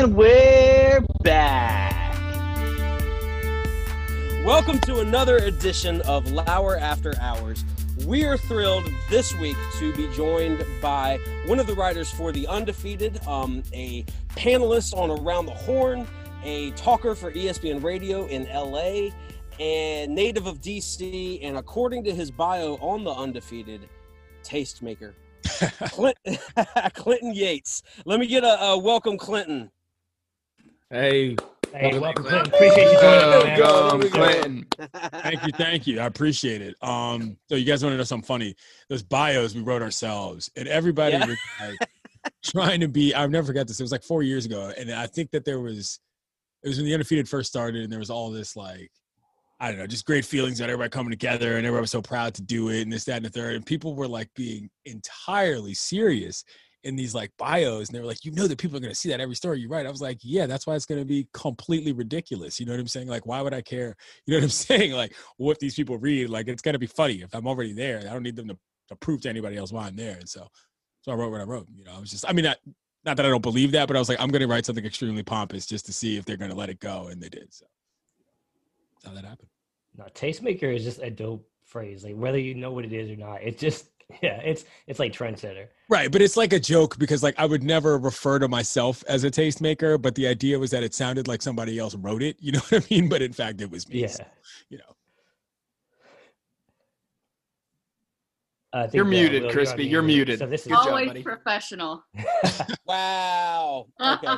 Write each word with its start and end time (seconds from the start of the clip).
And 0.00 0.16
we're 0.16 1.04
back. 1.22 2.16
Welcome 4.46 4.78
to 4.78 5.00
another 5.00 5.36
edition 5.36 6.00
of 6.02 6.32
Lauer 6.32 6.78
After 6.78 7.12
Hours. 7.20 7.62
We 8.06 8.24
are 8.24 8.38
thrilled 8.38 8.90
this 9.10 9.36
week 9.36 9.58
to 9.78 9.94
be 9.94 10.10
joined 10.14 10.64
by 10.80 11.18
one 11.44 11.60
of 11.60 11.66
the 11.66 11.74
writers 11.74 12.10
for 12.10 12.32
The 12.32 12.46
Undefeated, 12.46 13.20
um, 13.26 13.62
a 13.74 14.04
panelist 14.30 14.96
on 14.96 15.10
Around 15.10 15.44
the 15.44 15.52
Horn, 15.52 16.06
a 16.44 16.70
talker 16.70 17.14
for 17.14 17.30
ESPN 17.32 17.84
Radio 17.84 18.24
in 18.24 18.44
LA, 18.44 19.10
and 19.62 20.14
native 20.14 20.46
of 20.46 20.62
DC, 20.62 21.40
and 21.42 21.58
according 21.58 22.04
to 22.04 22.14
his 22.14 22.30
bio 22.30 22.76
on 22.76 23.04
The 23.04 23.12
Undefeated, 23.12 23.86
tastemaker. 24.44 25.12
Clint, 25.90 26.16
Clinton 26.94 27.34
Yates. 27.34 27.82
Let 28.06 28.18
me 28.18 28.26
get 28.26 28.44
a, 28.44 28.62
a 28.62 28.78
welcome, 28.78 29.18
Clinton. 29.18 29.70
Hey, 30.92 31.36
Hey, 31.72 31.96
welcome, 32.00 32.24
Clinton. 32.24 32.52
Appreciate 32.52 32.90
you 32.90 32.98
joining 33.00 33.20
us, 33.20 33.60
welcome, 33.60 34.00
There 34.00 34.10
we 34.10 34.10
go. 34.10 34.10
Clinton. 34.10 34.66
Thank 35.22 35.46
you, 35.46 35.52
thank 35.52 35.86
you. 35.86 36.00
I 36.00 36.06
appreciate 36.06 36.62
it. 36.62 36.74
Um, 36.82 37.36
so 37.48 37.54
you 37.54 37.64
guys 37.64 37.84
want 37.84 37.92
to 37.92 37.96
know 37.96 38.02
something 38.02 38.26
funny? 38.26 38.56
Those 38.88 39.04
bios 39.04 39.54
we 39.54 39.62
wrote 39.62 39.82
ourselves, 39.82 40.50
and 40.56 40.66
everybody 40.66 41.16
Yeah. 41.16 41.26
was 41.26 41.36
like 41.60 41.78
trying 42.44 42.80
to 42.80 42.88
be. 42.88 43.14
I've 43.14 43.30
never 43.30 43.46
forget 43.46 43.68
this. 43.68 43.78
It 43.78 43.84
was 43.84 43.92
like 43.92 44.02
four 44.02 44.24
years 44.24 44.46
ago, 44.46 44.72
and 44.76 44.90
I 44.90 45.06
think 45.06 45.30
that 45.30 45.44
there 45.44 45.60
was. 45.60 46.00
It 46.64 46.68
was 46.68 46.76
when 46.78 46.86
the 46.86 46.94
undefeated 46.94 47.28
first 47.28 47.50
started, 47.50 47.84
and 47.84 47.92
there 47.92 48.00
was 48.00 48.10
all 48.10 48.32
this 48.32 48.56
like, 48.56 48.90
I 49.60 49.70
don't 49.70 49.78
know, 49.78 49.86
just 49.86 50.04
great 50.04 50.24
feelings 50.24 50.58
about 50.58 50.70
everybody 50.70 50.90
coming 50.90 51.10
together, 51.10 51.56
and 51.56 51.64
everybody 51.64 51.82
was 51.82 51.92
so 51.92 52.02
proud 52.02 52.34
to 52.34 52.42
do 52.42 52.68
it, 52.70 52.82
and 52.82 52.92
this, 52.92 53.04
that, 53.04 53.18
and 53.18 53.24
the 53.26 53.30
third, 53.30 53.54
and 53.54 53.64
people 53.64 53.94
were 53.94 54.08
like 54.08 54.28
being 54.34 54.68
entirely 54.86 55.72
serious 55.72 56.44
in 56.84 56.96
these 56.96 57.14
like 57.14 57.30
bios 57.36 57.88
and 57.88 57.94
they 57.94 58.00
were 58.00 58.06
like 58.06 58.24
you 58.24 58.32
know 58.32 58.46
that 58.46 58.58
people 58.58 58.76
are 58.76 58.80
going 58.80 58.92
to 58.92 58.98
see 58.98 59.10
that 59.10 59.20
every 59.20 59.34
story 59.34 59.60
you 59.60 59.68
write. 59.68 59.86
I 59.86 59.90
was 59.90 60.00
like 60.00 60.18
yeah 60.22 60.46
that's 60.46 60.66
why 60.66 60.74
it's 60.74 60.86
going 60.86 61.00
to 61.00 61.04
be 61.04 61.28
completely 61.32 61.92
ridiculous. 61.92 62.58
You 62.58 62.66
know 62.66 62.72
what 62.72 62.80
i'm 62.80 62.88
saying? 62.88 63.08
Like 63.08 63.26
why 63.26 63.42
would 63.42 63.54
i 63.54 63.60
care? 63.60 63.96
You 64.26 64.32
know 64.32 64.38
what 64.38 64.44
i'm 64.44 64.50
saying? 64.50 64.92
Like 64.92 65.14
what 65.36 65.58
these 65.58 65.74
people 65.74 65.98
read 65.98 66.30
like 66.30 66.48
it's 66.48 66.62
going 66.62 66.72
to 66.74 66.78
be 66.78 66.86
funny 66.86 67.22
if 67.22 67.34
i'm 67.34 67.46
already 67.46 67.72
there. 67.72 67.98
I 68.00 68.12
don't 68.12 68.22
need 68.22 68.36
them 68.36 68.48
to, 68.48 68.58
to 68.88 68.96
prove 68.96 69.20
to 69.22 69.28
anybody 69.28 69.56
else 69.56 69.72
why 69.72 69.86
i'm 69.86 69.96
there. 69.96 70.16
And 70.16 70.28
so 70.28 70.48
so 71.02 71.12
i 71.12 71.14
wrote 71.14 71.30
what 71.30 71.40
i 71.40 71.44
wrote 71.44 71.66
you 71.74 71.84
know? 71.84 71.92
I 71.96 72.00
was 72.00 72.10
just 72.10 72.24
i 72.28 72.32
mean 72.32 72.44
not, 72.44 72.56
not 73.04 73.16
that 73.16 73.26
i 73.26 73.28
don't 73.28 73.42
believe 73.42 73.72
that 73.72 73.86
but 73.86 73.96
i 73.96 73.98
was 73.98 74.08
like 74.08 74.20
i'm 74.20 74.30
going 74.30 74.42
to 74.42 74.48
write 74.48 74.66
something 74.66 74.84
extremely 74.84 75.22
pompous 75.22 75.66
just 75.66 75.86
to 75.86 75.92
see 75.92 76.16
if 76.16 76.24
they're 76.24 76.36
going 76.36 76.50
to 76.50 76.56
let 76.56 76.70
it 76.70 76.80
go 76.80 77.08
and 77.08 77.22
they 77.22 77.28
did 77.28 77.52
so. 77.52 77.66
That's 78.94 79.14
how 79.14 79.20
that 79.20 79.28
happened. 79.28 79.48
Now 79.96 80.06
tastemaker 80.14 80.74
is 80.74 80.84
just 80.84 81.00
a 81.00 81.10
dope 81.10 81.46
phrase. 81.70 82.04
Like 82.04 82.16
whether 82.16 82.38
you 82.38 82.54
know 82.54 82.72
what 82.72 82.84
it 82.84 82.92
is 82.92 83.10
or 83.10 83.16
not, 83.16 83.42
it's 83.42 83.60
just 83.60 83.86
yeah, 84.22 84.40
it's 84.42 84.64
it's 84.86 84.98
like 84.98 85.12
trendsetter. 85.12 85.66
Right, 85.88 86.10
but 86.10 86.22
it's 86.22 86.36
like 86.36 86.52
a 86.52 86.60
joke 86.60 86.98
because 86.98 87.22
like 87.22 87.34
I 87.38 87.46
would 87.46 87.62
never 87.62 87.98
refer 87.98 88.38
to 88.38 88.48
myself 88.48 89.02
as 89.08 89.24
a 89.24 89.30
tastemaker, 89.30 90.00
but 90.00 90.14
the 90.14 90.26
idea 90.26 90.58
was 90.58 90.70
that 90.70 90.82
it 90.82 90.94
sounded 90.94 91.28
like 91.28 91.42
somebody 91.42 91.78
else 91.78 91.94
wrote 91.94 92.22
it. 92.22 92.36
You 92.40 92.52
know 92.52 92.60
what 92.68 92.84
I 92.84 92.86
mean? 92.94 93.08
But 93.08 93.22
in 93.22 93.32
fact, 93.32 93.60
it 93.60 93.70
was 93.70 93.88
me. 93.88 94.00
Yeah. 94.02 94.06
so, 94.08 94.24
you 94.70 94.78
know. 94.78 94.84
I 98.72 98.82
think, 98.82 98.94
You're 98.94 99.04
uh, 99.04 99.08
muted, 99.08 99.42
Will, 99.42 99.48
on 99.48 99.54
Crispy. 99.54 99.76
mute. 99.82 99.90
You're 99.90 100.02
muted. 100.02 100.38
So 100.38 100.46
this 100.46 100.60
is 100.62 100.68
Good 100.68 100.74
job, 100.74 100.86
Always 100.88 101.22
professional. 101.24 102.04
Wow. 102.86 103.86
Okay. 104.00 104.28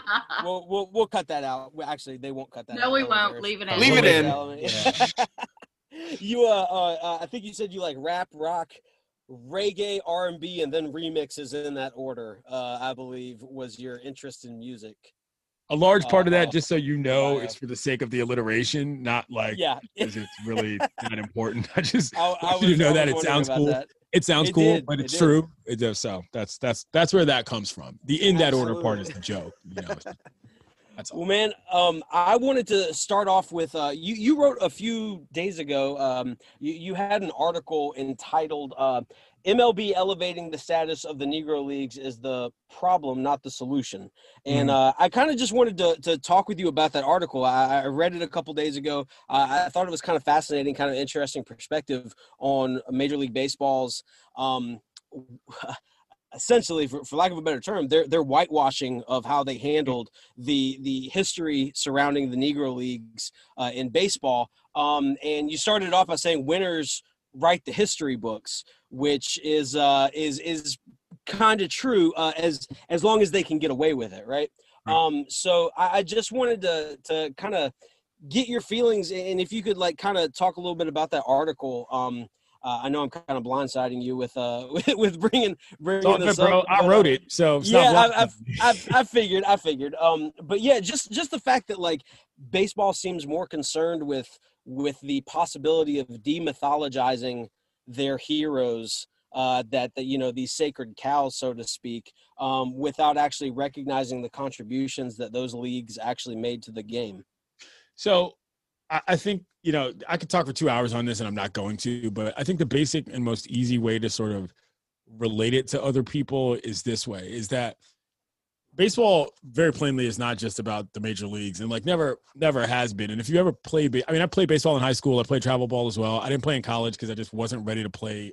we'll, 0.43 0.66
we'll 0.69 0.91
we'll 0.93 1.06
cut 1.06 1.28
that 1.28 1.44
out. 1.44 1.75
Well, 1.75 1.89
actually, 1.89 2.16
they 2.19 2.33
won't 2.33 2.50
cut 2.50 2.66
that 2.66 2.77
No, 2.77 2.84
out. 2.87 2.93
we 2.93 3.00
Don't 3.00 3.09
won't. 3.10 3.37
embarrass- 3.37 3.43
Leave 3.43 3.60
it 3.62 3.69
in. 3.69 3.81
Leave 3.81 3.97
it 3.97 5.28
in. 5.28 6.16
You 6.19 6.47
uh, 6.47 6.66
uh, 6.71 6.93
uh, 7.03 7.19
I 7.21 7.27
think 7.27 7.44
you 7.44 7.53
said 7.53 7.72
you 7.72 7.81
like 7.81 7.97
rap, 7.99 8.28
rock, 8.33 8.72
reggae, 9.31 10.00
R 10.06 10.28
and 10.28 10.41
B, 10.41 10.62
and 10.62 10.72
then 10.72 10.93
remixes 10.93 11.55
in 11.55 11.75
that 11.75 11.93
order. 11.94 12.41
Uh, 12.50 12.78
I 12.81 12.94
believe 12.94 13.38
was 13.41 13.78
your 13.78 13.99
interest 14.00 14.44
in 14.44 14.59
music. 14.59 14.97
A 15.71 15.77
large 15.77 16.05
part 16.05 16.27
of 16.27 16.34
Uh, 16.34 16.38
that, 16.38 16.53
just 16.53 16.69
so 16.69 16.75
you 16.77 16.99
know, 16.99 17.37
bio. 17.37 17.44
is 17.47 17.55
for 17.55 17.66
the 17.66 17.77
sake 17.77 18.03
of 18.03 18.10
the 18.10 18.21
alliteration, 18.21 19.03
not 19.03 19.25
like 19.31 19.56
Yeah. 19.56 19.78
it's 19.97 20.19
really 20.44 20.77
not 21.03 21.19
important. 21.19 21.69
I 21.77 21.81
just 21.81 22.15
I, 22.16 22.34
I 22.43 22.44
want 22.53 22.62
you 22.69 22.77
to 22.77 22.77
know 22.77 22.93
that 22.93 23.09
it 23.09 23.19
sounds 23.21 23.49
cool. 23.49 23.66
that. 23.66 23.88
It 24.12 24.25
sounds 24.25 24.50
It 24.50 24.53
cool, 24.53 24.75
did, 24.75 24.87
but 24.87 25.00
it's 25.00 25.12
did. 25.15 25.19
true. 25.19 25.49
It 25.65 25.77
does. 25.77 25.99
So 25.99 26.22
that's 26.34 26.59
that's 26.59 26.84
that's 26.93 27.15
where 27.15 27.25
that 27.25 27.47
comes 27.47 27.71
from. 27.71 27.99
The 28.04 28.28
in 28.28 28.37
that 28.37 28.53
order 28.53 28.75
part 28.83 28.99
is 28.99 29.09
the 29.09 29.21
joke. 29.21 29.54
You 29.65 29.81
know, 29.83 29.94
that's 30.97 31.10
all. 31.10 31.20
Well, 31.20 31.28
man, 31.28 31.53
um, 31.72 32.03
I 32.12 32.36
wanted 32.36 32.66
to 32.69 32.92
start 32.94 33.28
off 33.28 33.53
with 33.53 33.75
uh, 33.75 33.92
you. 33.94 34.14
You 34.14 34.41
wrote 34.41 34.58
a 34.60 34.70
few 34.70 35.26
days 35.32 35.58
ago. 35.58 35.98
Um, 35.98 36.36
you, 36.60 36.72
you 36.72 36.94
had 36.94 37.22
an 37.22 37.30
article 37.36 37.94
entitled 37.97 38.75
uh, 38.76 39.03
"MLB 39.47 39.92
elevating 39.94 40.50
the 40.50 40.58
status 40.58 41.04
of 41.04 41.19
the 41.19 41.25
Negro 41.25 41.64
leagues 41.64 41.97
is 41.98 42.19
the 42.19 42.50
problem, 42.70 43.22
not 43.22 43.42
the 43.42 43.50
solution." 43.50 44.10
And 44.44 44.70
uh, 44.70 44.92
I 44.98 45.08
kind 45.08 45.30
of 45.30 45.36
just 45.36 45.53
wanted 45.53 45.78
to, 45.78 45.97
to 46.03 46.19
talk 46.19 46.48
with 46.48 46.58
you 46.58 46.69
about 46.69 46.92
that 46.92 47.04
article. 47.04 47.44
I, 47.44 47.82
I 47.82 47.86
read 47.86 48.14
it 48.14 48.22
a 48.22 48.28
couple 48.28 48.53
days 48.54 48.76
ago. 48.76 49.06
Uh, 49.28 49.64
I 49.66 49.69
thought 49.69 49.86
it 49.86 49.91
was 49.91 50.03
kind 50.03 50.16
of 50.16 50.24
fascinating, 50.24 50.74
kind 50.74 50.91
of 50.91 50.97
interesting 50.97 51.44
perspective 51.44 52.14
on 52.38 52.80
Major 52.91 53.16
League 53.16 53.34
Baseball's. 53.34 54.04
Um, 54.36 54.80
essentially 56.34 56.87
for, 56.87 57.04
for 57.04 57.16
lack 57.16 57.31
of 57.31 57.38
a 57.38 57.43
better 57.43 57.60
term 57.60 57.88
they're 57.88 58.06
they're 58.06 58.22
whitewashing 58.22 59.03
of 59.09 59.24
how 59.24 59.45
they 59.45 59.59
handled 59.59 60.10
the 60.36 60.78
the 60.83 61.09
history 61.12 61.72
surrounding 61.74 62.30
the 62.30 62.36
negro 62.36 62.74
leagues 62.74 63.33
uh, 63.59 63.71
in 63.74 63.89
baseball 63.89 64.51
um, 64.74 65.16
and 65.22 65.51
you 65.51 65.56
started 65.56 65.92
off 65.92 66.06
by 66.06 66.16
saying 66.16 66.45
winners 66.47 67.03
write 67.34 67.65
the 67.65 67.72
history 67.72 68.16
books 68.16 68.65
which 68.91 69.39
is 69.42 69.77
uh, 69.77 70.09
is 70.15 70.39
is 70.41 70.78
kind 71.27 71.60
of 71.60 71.68
true 71.68 72.12
uh, 72.15 72.33
as 72.36 72.66
as 72.89 73.04
long 73.04 73.22
as 73.22 73.30
they 73.30 73.42
can 73.42 73.59
get 73.59 73.71
away 73.71 73.95
with 73.95 74.12
it 74.12 74.27
right 74.27 74.51
Right. 74.84 74.97
um, 74.97 75.27
so 75.28 75.71
I, 75.77 75.98
I 75.98 76.03
just 76.03 76.33
wanted 76.33 76.60
to 76.62 76.98
to 77.04 77.34
kind 77.36 77.54
of 77.54 77.72
get 78.28 78.48
your 78.48 78.60
feelings 78.60 79.10
and 79.12 79.41
if 79.41 79.53
you 79.53 79.62
could 79.62 79.77
like 79.77 79.97
kind 79.98 80.16
of 80.18 80.34
talk 80.34 80.56
a 80.56 80.60
little 80.60 80.74
bit 80.74 80.89
about 80.89 81.10
that 81.10 81.24
article 81.27 81.86
um, 81.91 82.27
uh, 82.64 82.80
I 82.82 82.88
know 82.88 83.03
I'm 83.03 83.10
kind 83.10 83.24
of 83.30 83.42
blindsiding 83.42 84.03
you 84.03 84.16
with 84.16 84.36
uh 84.36 84.68
with, 84.70 84.88
with 84.97 85.20
bringing 85.20 85.56
bringing 85.80 86.20
this 86.20 86.36
good, 86.36 86.47
bro. 86.47 86.60
up, 86.60 86.66
I 86.68 86.86
wrote 86.86 87.06
uh, 87.06 87.10
it, 87.10 87.32
so 87.32 87.59
it's 87.59 87.70
yeah, 87.70 87.92
not 87.92 88.16
I, 88.16 88.22
I, 88.22 88.28
I, 88.60 89.00
I 89.00 89.04
figured, 89.04 89.44
I 89.44 89.56
figured. 89.56 89.94
Um, 89.97 90.32
but 90.42 90.60
yeah, 90.60 90.80
just 90.80 91.10
just 91.10 91.30
the 91.30 91.38
fact 91.38 91.68
that 91.68 91.78
like 91.78 92.03
baseball 92.50 92.92
seems 92.92 93.26
more 93.26 93.47
concerned 93.47 94.03
with 94.06 94.38
with 94.64 95.00
the 95.00 95.20
possibility 95.22 95.98
of 95.98 96.06
demythologizing 96.09 97.48
their 97.86 98.16
heroes 98.16 99.08
uh, 99.34 99.62
that 99.70 99.94
the, 99.94 100.04
you 100.04 100.18
know 100.18 100.30
these 100.30 100.53
sacred 100.53 100.97
cows, 100.97 101.36
so 101.36 101.54
to 101.54 101.65
speak, 101.65 102.12
um, 102.38 102.76
without 102.76 103.16
actually 103.16 103.50
recognizing 103.50 104.22
the 104.22 104.28
contributions 104.28 105.16
that 105.16 105.32
those 105.32 105.54
leagues 105.54 105.98
actually 106.00 106.36
made 106.36 106.62
to 106.62 106.70
the 106.70 106.82
game. 106.82 107.24
So 107.94 108.32
I, 109.06 109.16
think, 109.16 109.42
you 109.62 109.72
know, 109.72 109.92
I 110.09 110.16
could 110.16 110.28
talk 110.28 110.47
for 110.47 110.53
two 110.53 110.68
hours 110.68 110.92
on 110.92 111.04
this 111.04 111.21
and 111.21 111.28
I'm 111.28 111.34
not 111.34 111.53
going 111.53 111.77
to, 111.78 112.10
but 112.10 112.34
I 112.36 112.44
think 112.44 112.59
the 112.59 112.66
basic 112.66 113.09
and 113.09 113.24
most 113.24 113.47
easy 113.48 113.78
way 113.78 113.98
to 113.98 114.10
sort 114.10 114.33
of 114.33 114.53
relate 115.18 115.54
it 115.54 115.68
to 115.68 115.83
other 115.83 116.03
people 116.03 116.54
is 116.65 116.83
this 116.83 117.06
way 117.06 117.30
is 117.30 117.48
that 117.48 117.77
baseball 118.74 119.33
very 119.44 119.72
plainly 119.72 120.06
is 120.06 120.18
not 120.18 120.39
just 120.39 120.59
about 120.59 120.91
the 120.94 121.00
major 121.00 121.27
leagues 121.27 121.60
and 121.60 121.68
like 121.68 121.84
never 121.84 122.18
never 122.34 122.66
has 122.66 122.94
been. 122.94 123.10
And 123.10 123.21
if 123.21 123.28
you 123.28 123.39
ever 123.39 123.53
play 123.53 123.91
i 124.09 124.12
mean 124.12 124.22
i 124.22 124.27
played 124.27 124.48
baseball 124.48 124.77
in 124.77 124.83
high 124.83 124.92
school. 124.92 125.18
I 125.18 125.24
played 125.24 125.42
travel 125.42 125.66
ball 125.66 125.86
as 125.86 125.98
well. 125.98 126.21
I 126.21 126.28
didn't 126.28 126.42
play 126.42 126.56
in 126.56 126.62
college 126.62 126.94
because 126.94 127.10
i 127.10 127.15
just 127.15 127.33
wasn't 127.33 127.66
ready 127.66 127.83
to 127.83 127.91
play 127.91 128.33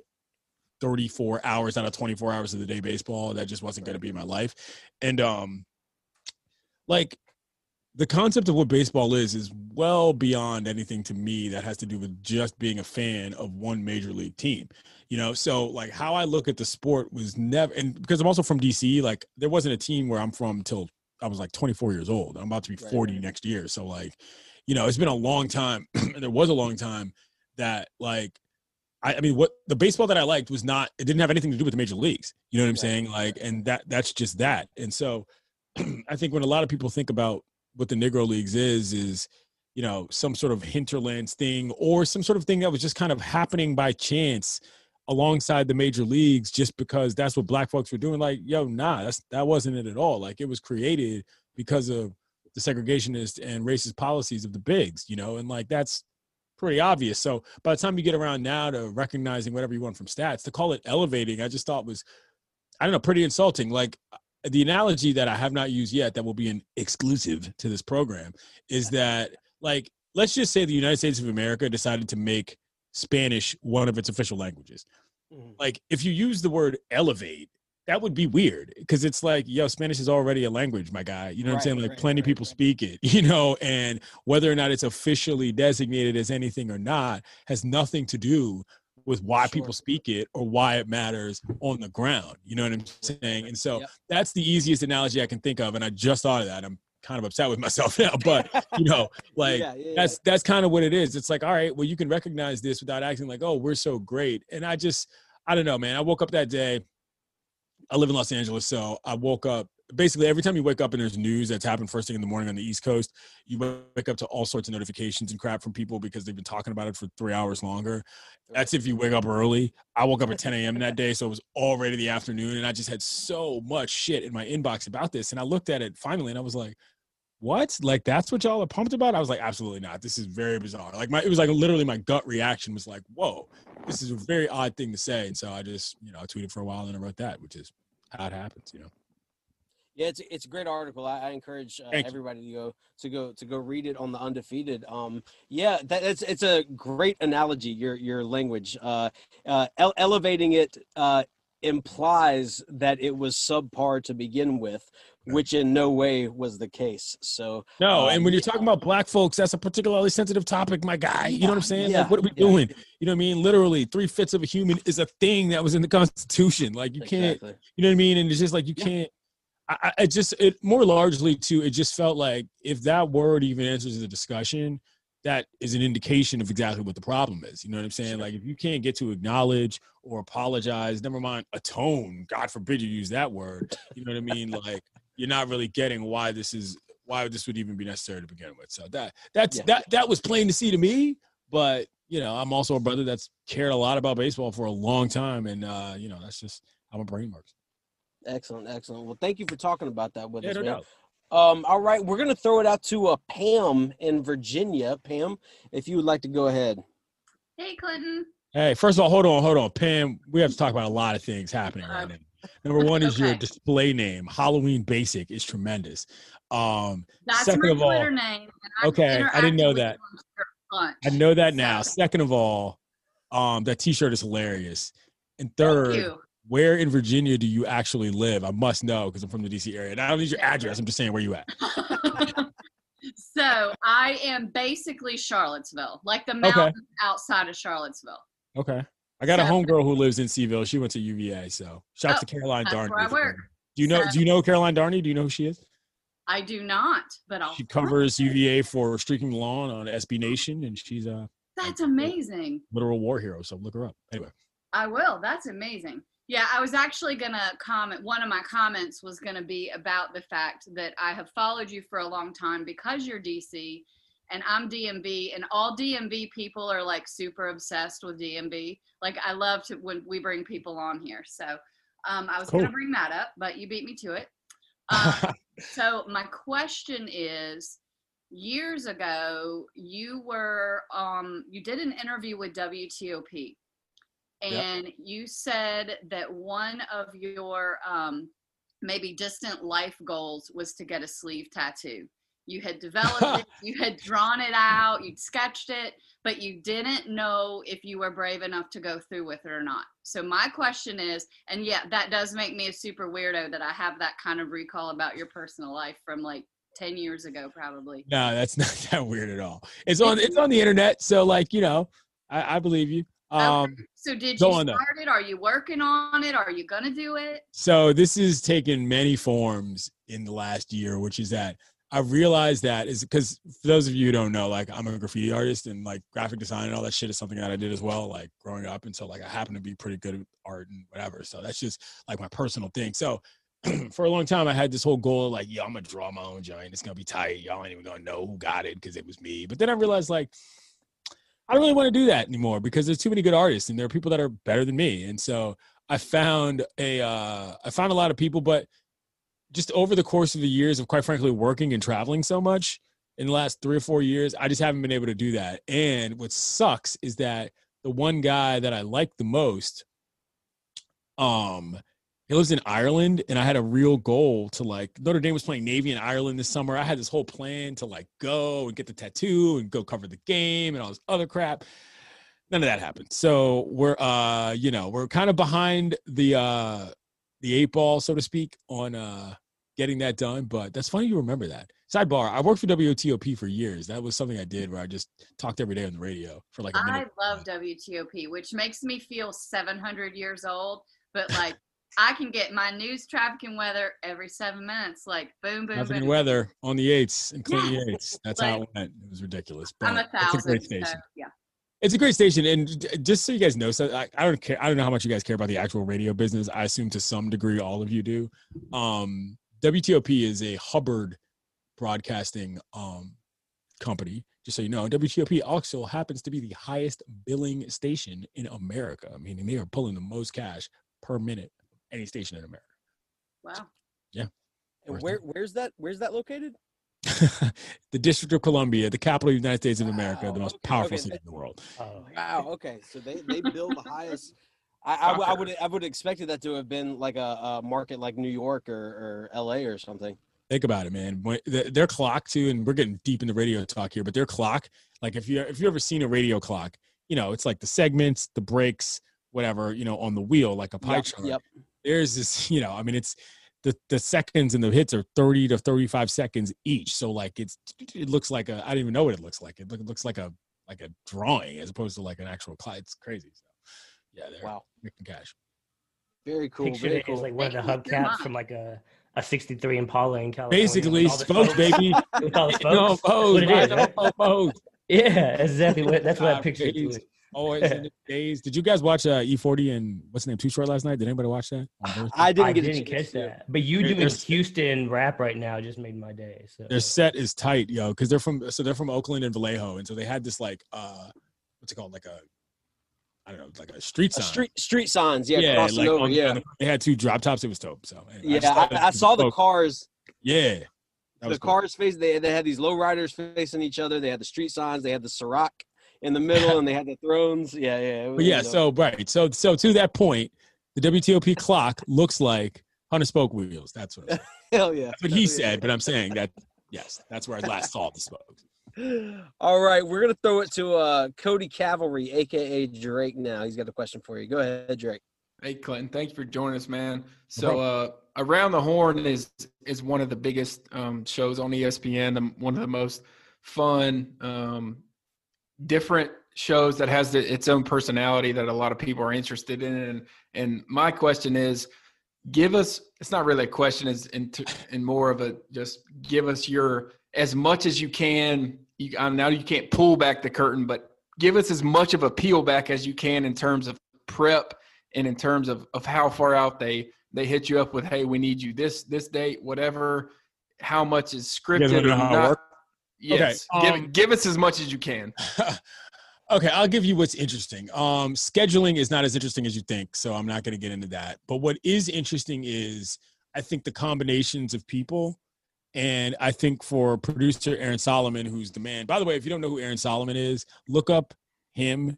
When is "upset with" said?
97.24-97.58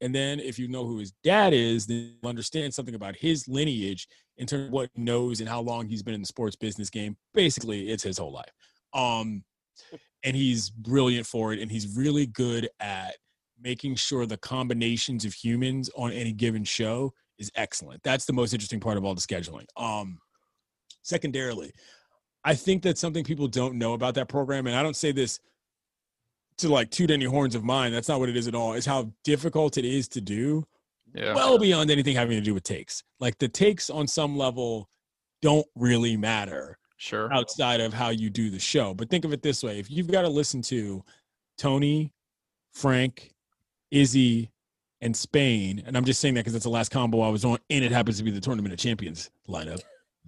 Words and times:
And 0.00 0.14
then 0.14 0.40
if 0.40 0.58
you 0.58 0.68
know 0.68 0.86
who 0.86 0.98
his 0.98 1.12
dad 1.22 1.52
is, 1.52 1.86
then 1.86 2.14
you'll 2.22 2.30
understand 2.30 2.72
something 2.72 2.94
about 2.94 3.16
his 3.16 3.46
lineage 3.46 4.08
in 4.38 4.46
terms 4.46 4.68
of 4.68 4.72
what 4.72 4.88
he 4.94 5.02
knows 5.02 5.40
and 5.40 5.48
how 5.48 5.60
long 5.60 5.86
he's 5.86 6.02
been 6.02 6.14
in 6.14 6.22
the 6.22 6.26
sports 6.26 6.56
business 6.56 6.88
game. 6.88 7.18
Basically, 7.34 7.90
it's 7.90 8.02
his 8.02 8.16
whole 8.16 8.32
life. 8.32 8.50
Um, 8.94 9.44
and 10.24 10.36
he's 10.36 10.70
brilliant 10.70 11.26
for 11.26 11.52
it. 11.52 11.60
And 11.60 11.70
he's 11.70 11.96
really 11.96 12.26
good 12.26 12.68
at 12.80 13.16
making 13.60 13.94
sure 13.96 14.26
the 14.26 14.36
combinations 14.36 15.24
of 15.24 15.34
humans 15.34 15.90
on 15.96 16.12
any 16.12 16.32
given 16.32 16.64
show 16.64 17.12
is 17.38 17.50
excellent. 17.54 18.02
That's 18.02 18.24
the 18.24 18.32
most 18.32 18.52
interesting 18.52 18.80
part 18.80 18.96
of 18.96 19.04
all 19.04 19.14
the 19.14 19.20
scheduling. 19.20 19.66
Um, 19.76 20.18
secondarily, 21.02 21.72
I 22.44 22.54
think 22.54 22.82
that's 22.82 23.00
something 23.00 23.24
people 23.24 23.48
don't 23.48 23.76
know 23.76 23.94
about 23.94 24.14
that 24.14 24.28
program. 24.28 24.66
And 24.66 24.76
I 24.76 24.82
don't 24.82 24.96
say 24.96 25.12
this 25.12 25.40
to 26.58 26.68
like 26.68 26.90
toot 26.90 27.10
any 27.10 27.24
horns 27.24 27.54
of 27.54 27.64
mine. 27.64 27.92
That's 27.92 28.08
not 28.08 28.20
what 28.20 28.28
it 28.28 28.36
is 28.36 28.48
at 28.48 28.54
all. 28.54 28.74
It's 28.74 28.86
how 28.86 29.12
difficult 29.24 29.78
it 29.78 29.84
is 29.84 30.08
to 30.08 30.20
do. 30.20 30.64
Yeah. 31.14 31.34
Well 31.34 31.58
beyond 31.58 31.90
anything 31.90 32.14
having 32.14 32.36
to 32.36 32.44
do 32.44 32.54
with 32.54 32.62
takes. 32.62 33.02
Like 33.18 33.36
the 33.38 33.48
takes 33.48 33.90
on 33.90 34.06
some 34.06 34.36
level 34.36 34.88
don't 35.42 35.66
really 35.74 36.16
matter 36.16 36.78
Sure. 37.00 37.32
outside 37.32 37.80
of 37.80 37.94
how 37.94 38.10
you 38.10 38.28
do 38.28 38.50
the 38.50 38.58
show. 38.58 38.92
But 38.92 39.08
think 39.08 39.24
of 39.24 39.32
it 39.32 39.40
this 39.40 39.62
way 39.62 39.78
if 39.78 39.90
you've 39.90 40.10
got 40.10 40.22
to 40.22 40.28
listen 40.28 40.60
to 40.62 41.02
Tony, 41.56 42.12
Frank, 42.72 43.32
Izzy, 43.90 44.50
and 45.00 45.16
Spain, 45.16 45.82
and 45.86 45.96
I'm 45.96 46.04
just 46.04 46.20
saying 46.20 46.34
that 46.34 46.40
because 46.40 46.54
it's 46.54 46.64
the 46.64 46.70
last 46.70 46.90
combo 46.90 47.22
I 47.22 47.30
was 47.30 47.42
on, 47.42 47.58
and 47.70 47.82
it 47.82 47.90
happens 47.90 48.18
to 48.18 48.22
be 48.22 48.30
the 48.30 48.40
Tournament 48.40 48.74
of 48.74 48.78
Champions 48.78 49.30
lineup. 49.48 49.80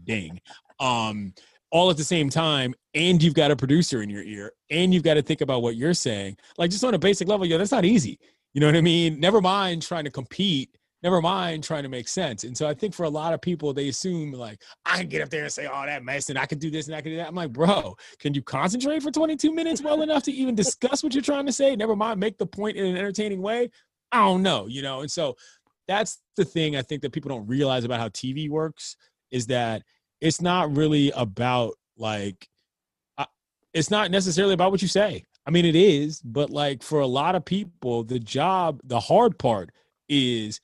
Dang. 0.05 0.41
Um, 0.81 1.35
all 1.71 1.91
at 1.91 1.99
the 1.99 2.05
same 2.05 2.31
time, 2.31 2.75
and 2.95 3.23
you've 3.23 3.35
got 3.35 3.51
a 3.51 3.57
producer 3.57 4.01
in 4.01 4.09
your 4.09 4.23
ear, 4.23 4.53
and 4.71 4.95
you've 4.95 5.03
got 5.03 5.15
to 5.15 5.23
think 5.23 5.43
about 5.43 5.61
what 5.61 5.77
you're 5.77 5.93
saying. 5.93 6.39
Like 6.57 6.71
just 6.71 6.85
on 6.85 6.95
a 6.95 6.99
basic 6.99 7.29
level, 7.29 7.45
yo, 7.45 7.59
that's 7.59 7.71
not 7.71 7.85
easy. 7.85 8.19
You 8.55 8.63
know 8.63 8.67
what 8.67 8.77
I 8.77 8.81
mean? 8.81 9.21
Never 9.21 9.43
mind 9.43 9.83
trying 9.83 10.05
to 10.05 10.11
compete 10.11 10.79
never 11.03 11.21
mind 11.21 11.65
trying 11.65 11.83
to 11.83 11.89
make 11.89 12.09
sense. 12.09 12.45
And 12.45 12.57
so 12.57 12.69
I 12.69 12.75
think 12.75 12.95
for 12.95 13.05
a 13.05 13.11
lot 13.11 13.35
of 13.35 13.41
people, 13.41 13.73
they 13.73 13.89
assume 13.89 14.33
like 14.33 14.61
I 14.87 14.99
can 14.99 15.09
get 15.09 15.23
up 15.23 15.31
there 15.31 15.43
and 15.43 15.53
say 15.53 15.67
all 15.67 15.85
that 15.85 16.05
mess 16.05 16.31
and 16.31 16.39
I 16.39 16.47
can 16.47 16.59
do 16.59 16.71
this 16.71 16.87
and 16.87 16.95
I 16.95 17.01
can 17.01 17.13
do 17.13 17.17
that. 17.17 17.29
I'm 17.29 17.35
like, 17.35 17.53
bro, 17.53 17.97
can 18.19 18.35
you 18.35 18.43
concentrate 18.43 19.03
for 19.03 19.11
22 19.11 19.53
minutes 19.53 19.83
well 19.83 20.03
enough 20.03 20.23
to 20.25 20.33
even 20.33 20.55
discuss 20.55 21.03
what 21.03 21.15
you're 21.15 21.23
trying 21.23 21.47
to 21.47 21.53
say? 21.53 21.75
Never 21.75 21.97
mind, 21.97 22.21
make 22.21 22.39
the 22.39 22.47
point 22.47 22.77
in 22.77 22.87
an 22.87 22.97
entertaining 22.97 23.43
way. 23.43 23.71
I 24.13 24.21
don't 24.21 24.43
know, 24.43 24.67
you 24.67 24.83
know. 24.83 25.01
And 25.01 25.11
so 25.11 25.37
that's 25.89 26.21
the 26.37 26.45
thing 26.45 26.77
I 26.77 26.83
think 26.83 27.03
that 27.03 27.13
people 27.13 27.31
don't 27.31 27.47
realize 27.47 27.85
about 27.85 28.01
how 28.01 28.09
TV 28.09 28.49
works 28.49 28.97
is 29.31 29.47
that 29.47 29.83
it's 30.21 30.41
not 30.41 30.77
really 30.77 31.11
about 31.17 31.75
like 31.97 32.49
uh, 33.19 33.27
it's 33.75 33.91
not 33.91 34.11
necessarily 34.11 34.55
about 34.55 34.71
what 34.71 34.83
you 34.83 34.89
say. 34.89 35.25
I 35.47 35.51
mean, 35.51 35.65
it 35.65 35.75
is, 35.75 36.21
but 36.21 36.51
like 36.51 36.83
for 36.83 37.01
a 37.01 37.07
lot 37.07 37.35
of 37.35 37.45
people, 37.45 38.05
the 38.05 38.21
job, 38.21 38.81
the 38.85 39.01
hard 39.01 39.39
part 39.39 39.71
is 40.09 40.61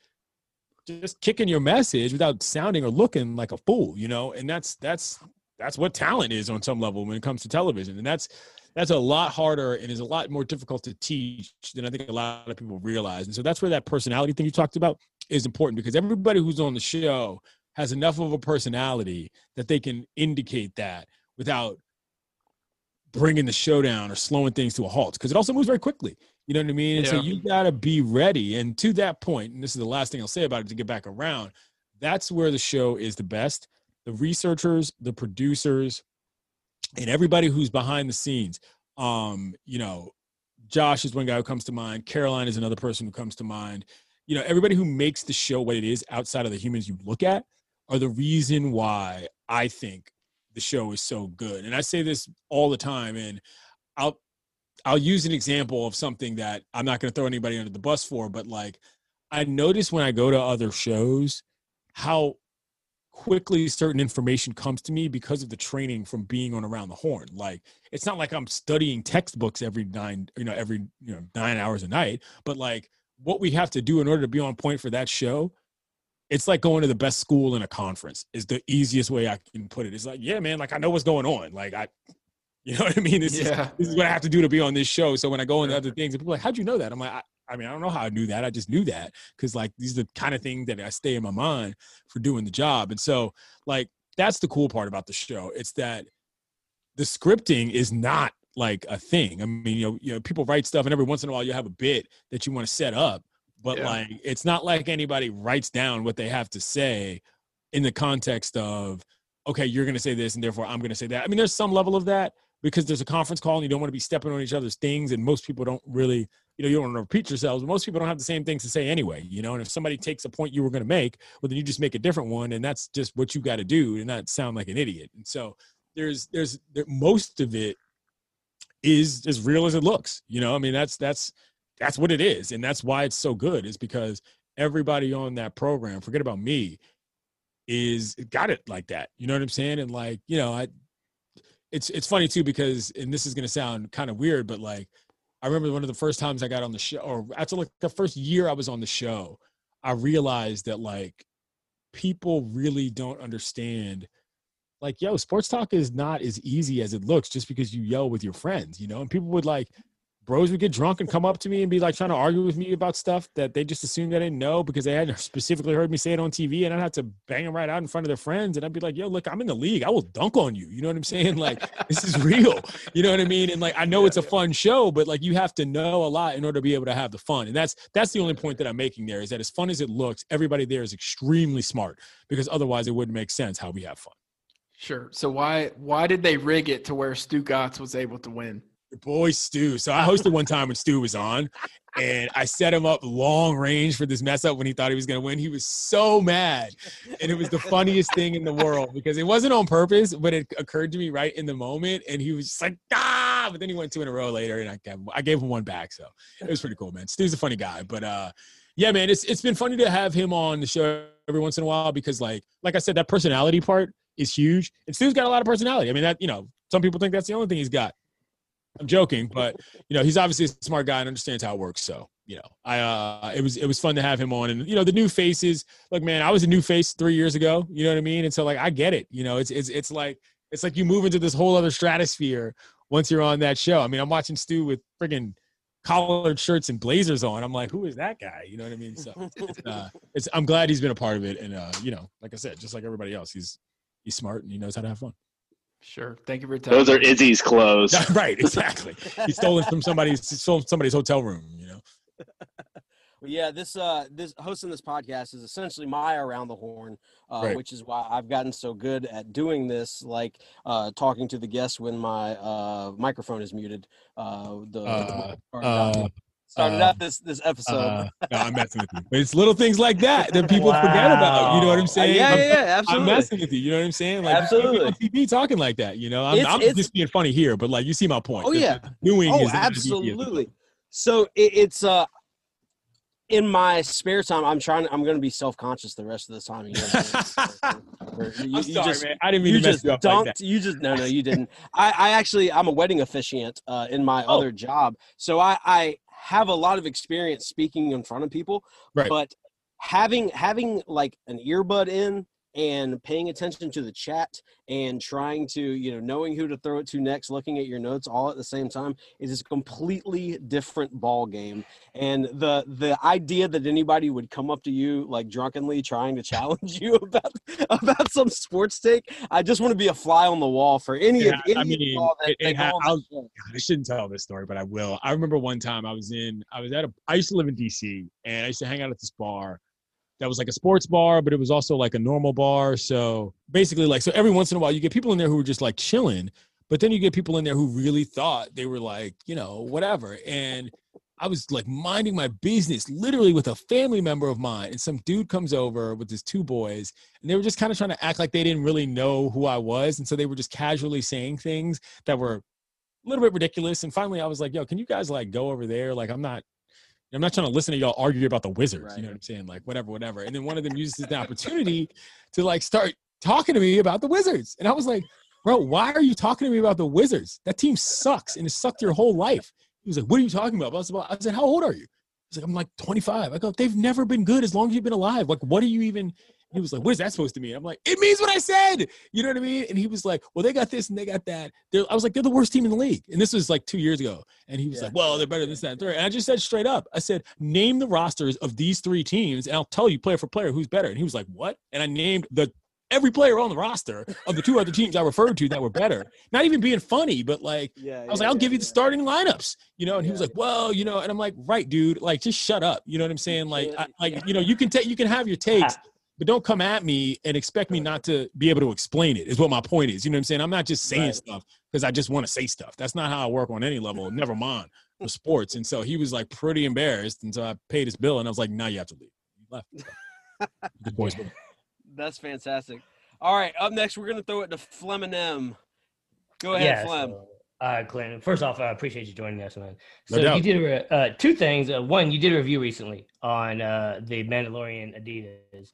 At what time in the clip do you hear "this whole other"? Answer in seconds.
231.19-231.71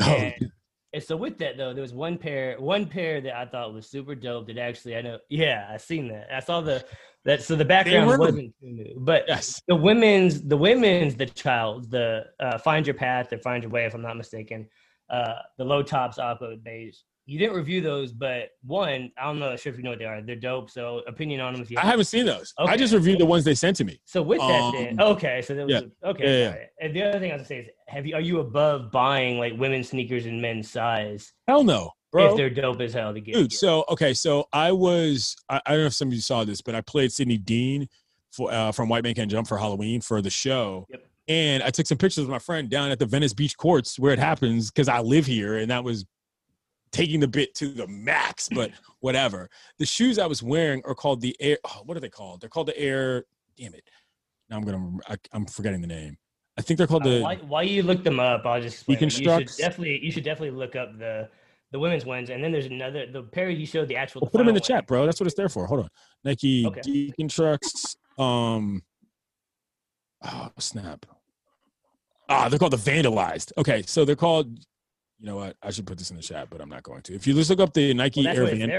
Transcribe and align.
Oh, 0.00 0.04
And, 0.04 0.50
and 0.92 1.02
so 1.02 1.16
with 1.16 1.38
that 1.38 1.56
though, 1.56 1.72
there 1.74 1.82
was 1.82 1.94
one 1.94 2.16
pair, 2.18 2.56
one 2.58 2.86
pair 2.86 3.20
that 3.20 3.36
I 3.36 3.46
thought 3.46 3.74
was 3.74 3.88
super 3.88 4.14
dope. 4.14 4.46
That 4.46 4.58
actually, 4.58 4.96
I 4.96 5.02
know, 5.02 5.18
yeah, 5.28 5.68
I 5.70 5.76
seen 5.76 6.08
that. 6.08 6.28
I 6.34 6.40
saw 6.40 6.60
the 6.60 6.84
that. 7.24 7.42
So 7.42 7.56
the 7.56 7.64
background 7.64 8.18
wasn't 8.18 8.54
too 8.60 8.70
new, 8.70 8.94
but 9.00 9.24
yes. 9.28 9.60
the 9.68 9.76
women's, 9.76 10.42
the 10.42 10.56
women's, 10.56 11.14
the 11.14 11.26
child, 11.26 11.90
the 11.90 12.24
uh, 12.40 12.58
find 12.58 12.86
your 12.86 12.94
path 12.94 13.32
or 13.32 13.38
find 13.38 13.62
your 13.62 13.70
way, 13.70 13.84
if 13.84 13.94
I'm 13.94 14.02
not 14.02 14.16
mistaken. 14.16 14.68
Uh, 15.10 15.34
the 15.58 15.64
low 15.64 15.82
tops, 15.82 16.18
aqua 16.18 16.56
beige. 16.56 16.96
You 17.28 17.40
didn't 17.40 17.56
review 17.56 17.80
those, 17.80 18.12
but 18.12 18.50
one, 18.64 19.10
I 19.18 19.24
don't 19.24 19.40
know, 19.40 19.56
sure 19.56 19.72
if 19.72 19.76
you 19.78 19.82
know 19.82 19.90
what 19.90 19.98
they 19.98 20.04
are. 20.04 20.22
They're 20.22 20.36
dope. 20.36 20.70
So 20.70 21.02
opinion 21.08 21.40
on 21.40 21.54
them 21.54 21.62
if 21.62 21.70
you. 21.72 21.76
I 21.78 21.80
haven't 21.82 22.04
seen 22.04 22.24
those. 22.24 22.54
I 22.56 22.76
just 22.76 22.94
reviewed 22.94 23.18
the 23.18 23.26
ones 23.26 23.42
they 23.44 23.54
sent 23.56 23.76
to 23.78 23.84
me. 23.84 24.00
So 24.04 24.22
with 24.22 24.38
that, 24.38 24.72
then 24.74 25.00
Um, 25.00 25.08
okay, 25.14 25.42
so 25.42 25.54
that 25.56 25.66
was 25.66 25.72
yeah. 25.74 26.08
okay. 26.10 26.42
Yeah, 26.44 26.54
yeah. 26.54 26.64
And 26.86 26.94
the 26.94 27.02
other 27.02 27.18
thing 27.18 27.32
I 27.32 27.34
was 27.34 27.40
gonna 27.40 27.48
say 27.48 27.58
is, 27.58 27.68
have 27.88 28.06
you 28.06 28.14
are 28.14 28.20
you 28.20 28.38
above 28.40 28.92
buying 28.92 29.38
like 29.38 29.54
women's 29.58 29.88
sneakers 29.88 30.26
in 30.26 30.40
men's 30.40 30.70
size 30.70 31.32
Hell 31.48 31.64
no, 31.64 31.90
bro. 32.12 32.30
if 32.30 32.36
they're 32.36 32.48
dope 32.50 32.80
as 32.80 32.92
hell 32.94 33.12
to 33.14 33.20
get? 33.20 33.34
dude 33.34 33.52
so 33.52 33.84
okay 33.88 34.12
so 34.12 34.44
i 34.52 34.72
was 34.72 35.36
I, 35.48 35.60
I 35.66 35.70
don't 35.72 35.80
know 35.82 35.86
if 35.86 35.94
some 35.94 36.08
of 36.08 36.14
you 36.14 36.20
saw 36.20 36.42
this 36.44 36.60
but 36.62 36.74
i 36.74 36.80
played 36.80 37.12
Sidney 37.12 37.38
Deane 37.38 37.88
for 38.32 38.50
uh, 38.52 38.72
from 38.72 38.88
white 38.88 39.04
man 39.04 39.14
can 39.14 39.28
jump 39.28 39.46
for 39.46 39.56
halloween 39.56 40.00
for 40.00 40.20
the 40.20 40.30
show 40.30 40.84
Yep. 40.90 41.02
and 41.28 41.62
i 41.62 41.70
took 41.70 41.86
some 41.86 41.96
pictures 41.98 42.22
with 42.24 42.30
my 42.30 42.40
friend 42.40 42.68
down 42.68 42.90
at 42.90 42.98
the 42.98 43.06
venice 43.06 43.32
beach 43.32 43.56
courts 43.56 44.00
where 44.00 44.12
it 44.12 44.18
happens 44.18 44.70
because 44.72 44.88
i 44.88 44.98
live 45.00 45.26
here 45.26 45.58
and 45.58 45.70
that 45.70 45.84
was 45.84 46.04
taking 46.96 47.20
the 47.20 47.28
bit 47.28 47.54
to 47.56 47.68
the 47.68 47.86
max, 47.86 48.48
but 48.54 48.70
whatever. 49.00 49.48
The 49.78 49.86
shoes 49.86 50.18
I 50.18 50.26
was 50.26 50.42
wearing 50.42 50.82
are 50.84 50.94
called 50.94 51.20
the 51.20 51.36
Air. 51.40 51.58
Oh, 51.64 51.82
what 51.84 51.96
are 51.96 52.00
they 52.00 52.08
called? 52.08 52.40
They're 52.40 52.50
called 52.50 52.68
the 52.68 52.78
Air. 52.78 53.24
Damn 53.56 53.74
it! 53.74 53.84
Now 54.50 54.56
I'm 54.56 54.64
gonna. 54.64 54.98
I, 55.08 55.16
I'm 55.32 55.46
forgetting 55.46 55.80
the 55.80 55.86
name. 55.86 56.16
I 56.58 56.62
think 56.62 56.78
they're 56.78 56.86
called 56.86 57.06
Uh, 57.06 57.10
the. 57.10 57.20
while, 57.22 57.36
while 57.38 57.62
you 57.62 57.82
look 57.82 58.02
them 58.02 58.18
up, 58.18 58.46
I'll 58.46 58.60
just 58.60 58.78
explain. 58.88 58.98
You 59.00 59.10
should 59.10 59.56
definitely 59.56 60.04
you 60.04 60.10
should 60.10 60.24
definitely 60.24 60.56
look 60.56 60.74
up 60.76 60.98
the 60.98 61.28
the 61.72 61.78
women's 61.78 62.04
ones, 62.06 62.30
and 62.30 62.42
then 62.42 62.52
there's 62.52 62.66
another 62.66 63.06
the 63.10 63.22
pair 63.22 63.50
you 63.50 63.66
showed 63.66 63.88
the 63.88 63.96
actual. 63.96 64.20
Well, 64.22 64.30
put 64.30 64.38
them 64.38 64.48
in 64.48 64.54
the 64.54 64.60
one. 64.60 64.66
chat, 64.66 64.86
bro. 64.86 65.04
That's 65.06 65.20
what 65.20 65.26
it's 65.26 65.36
there 65.36 65.48
for. 65.48 65.66
Hold 65.66 65.80
on. 65.80 65.88
Nike 66.24 66.66
Okay. 66.66 67.12
Deconstructs. 67.18 67.96
Um. 68.18 68.82
Oh 70.24 70.50
snap! 70.58 71.04
Ah, 72.28 72.48
they're 72.48 72.58
called 72.58 72.72
the 72.72 72.76
Vandalized. 72.90 73.52
Okay, 73.58 73.82
so 73.86 74.04
they're 74.04 74.16
called. 74.16 74.58
You 75.18 75.26
know 75.26 75.36
what? 75.36 75.56
I 75.62 75.70
should 75.70 75.86
put 75.86 75.98
this 75.98 76.10
in 76.10 76.16
the 76.16 76.22
chat, 76.22 76.48
but 76.50 76.60
I'm 76.60 76.68
not 76.68 76.82
going 76.82 77.02
to. 77.02 77.14
If 77.14 77.26
you 77.26 77.32
just 77.34 77.48
look 77.48 77.60
up 77.60 77.72
the 77.72 77.94
Nike 77.94 78.24
Well, 78.24 78.36
Air 78.36 78.46
Van-. 78.46 78.70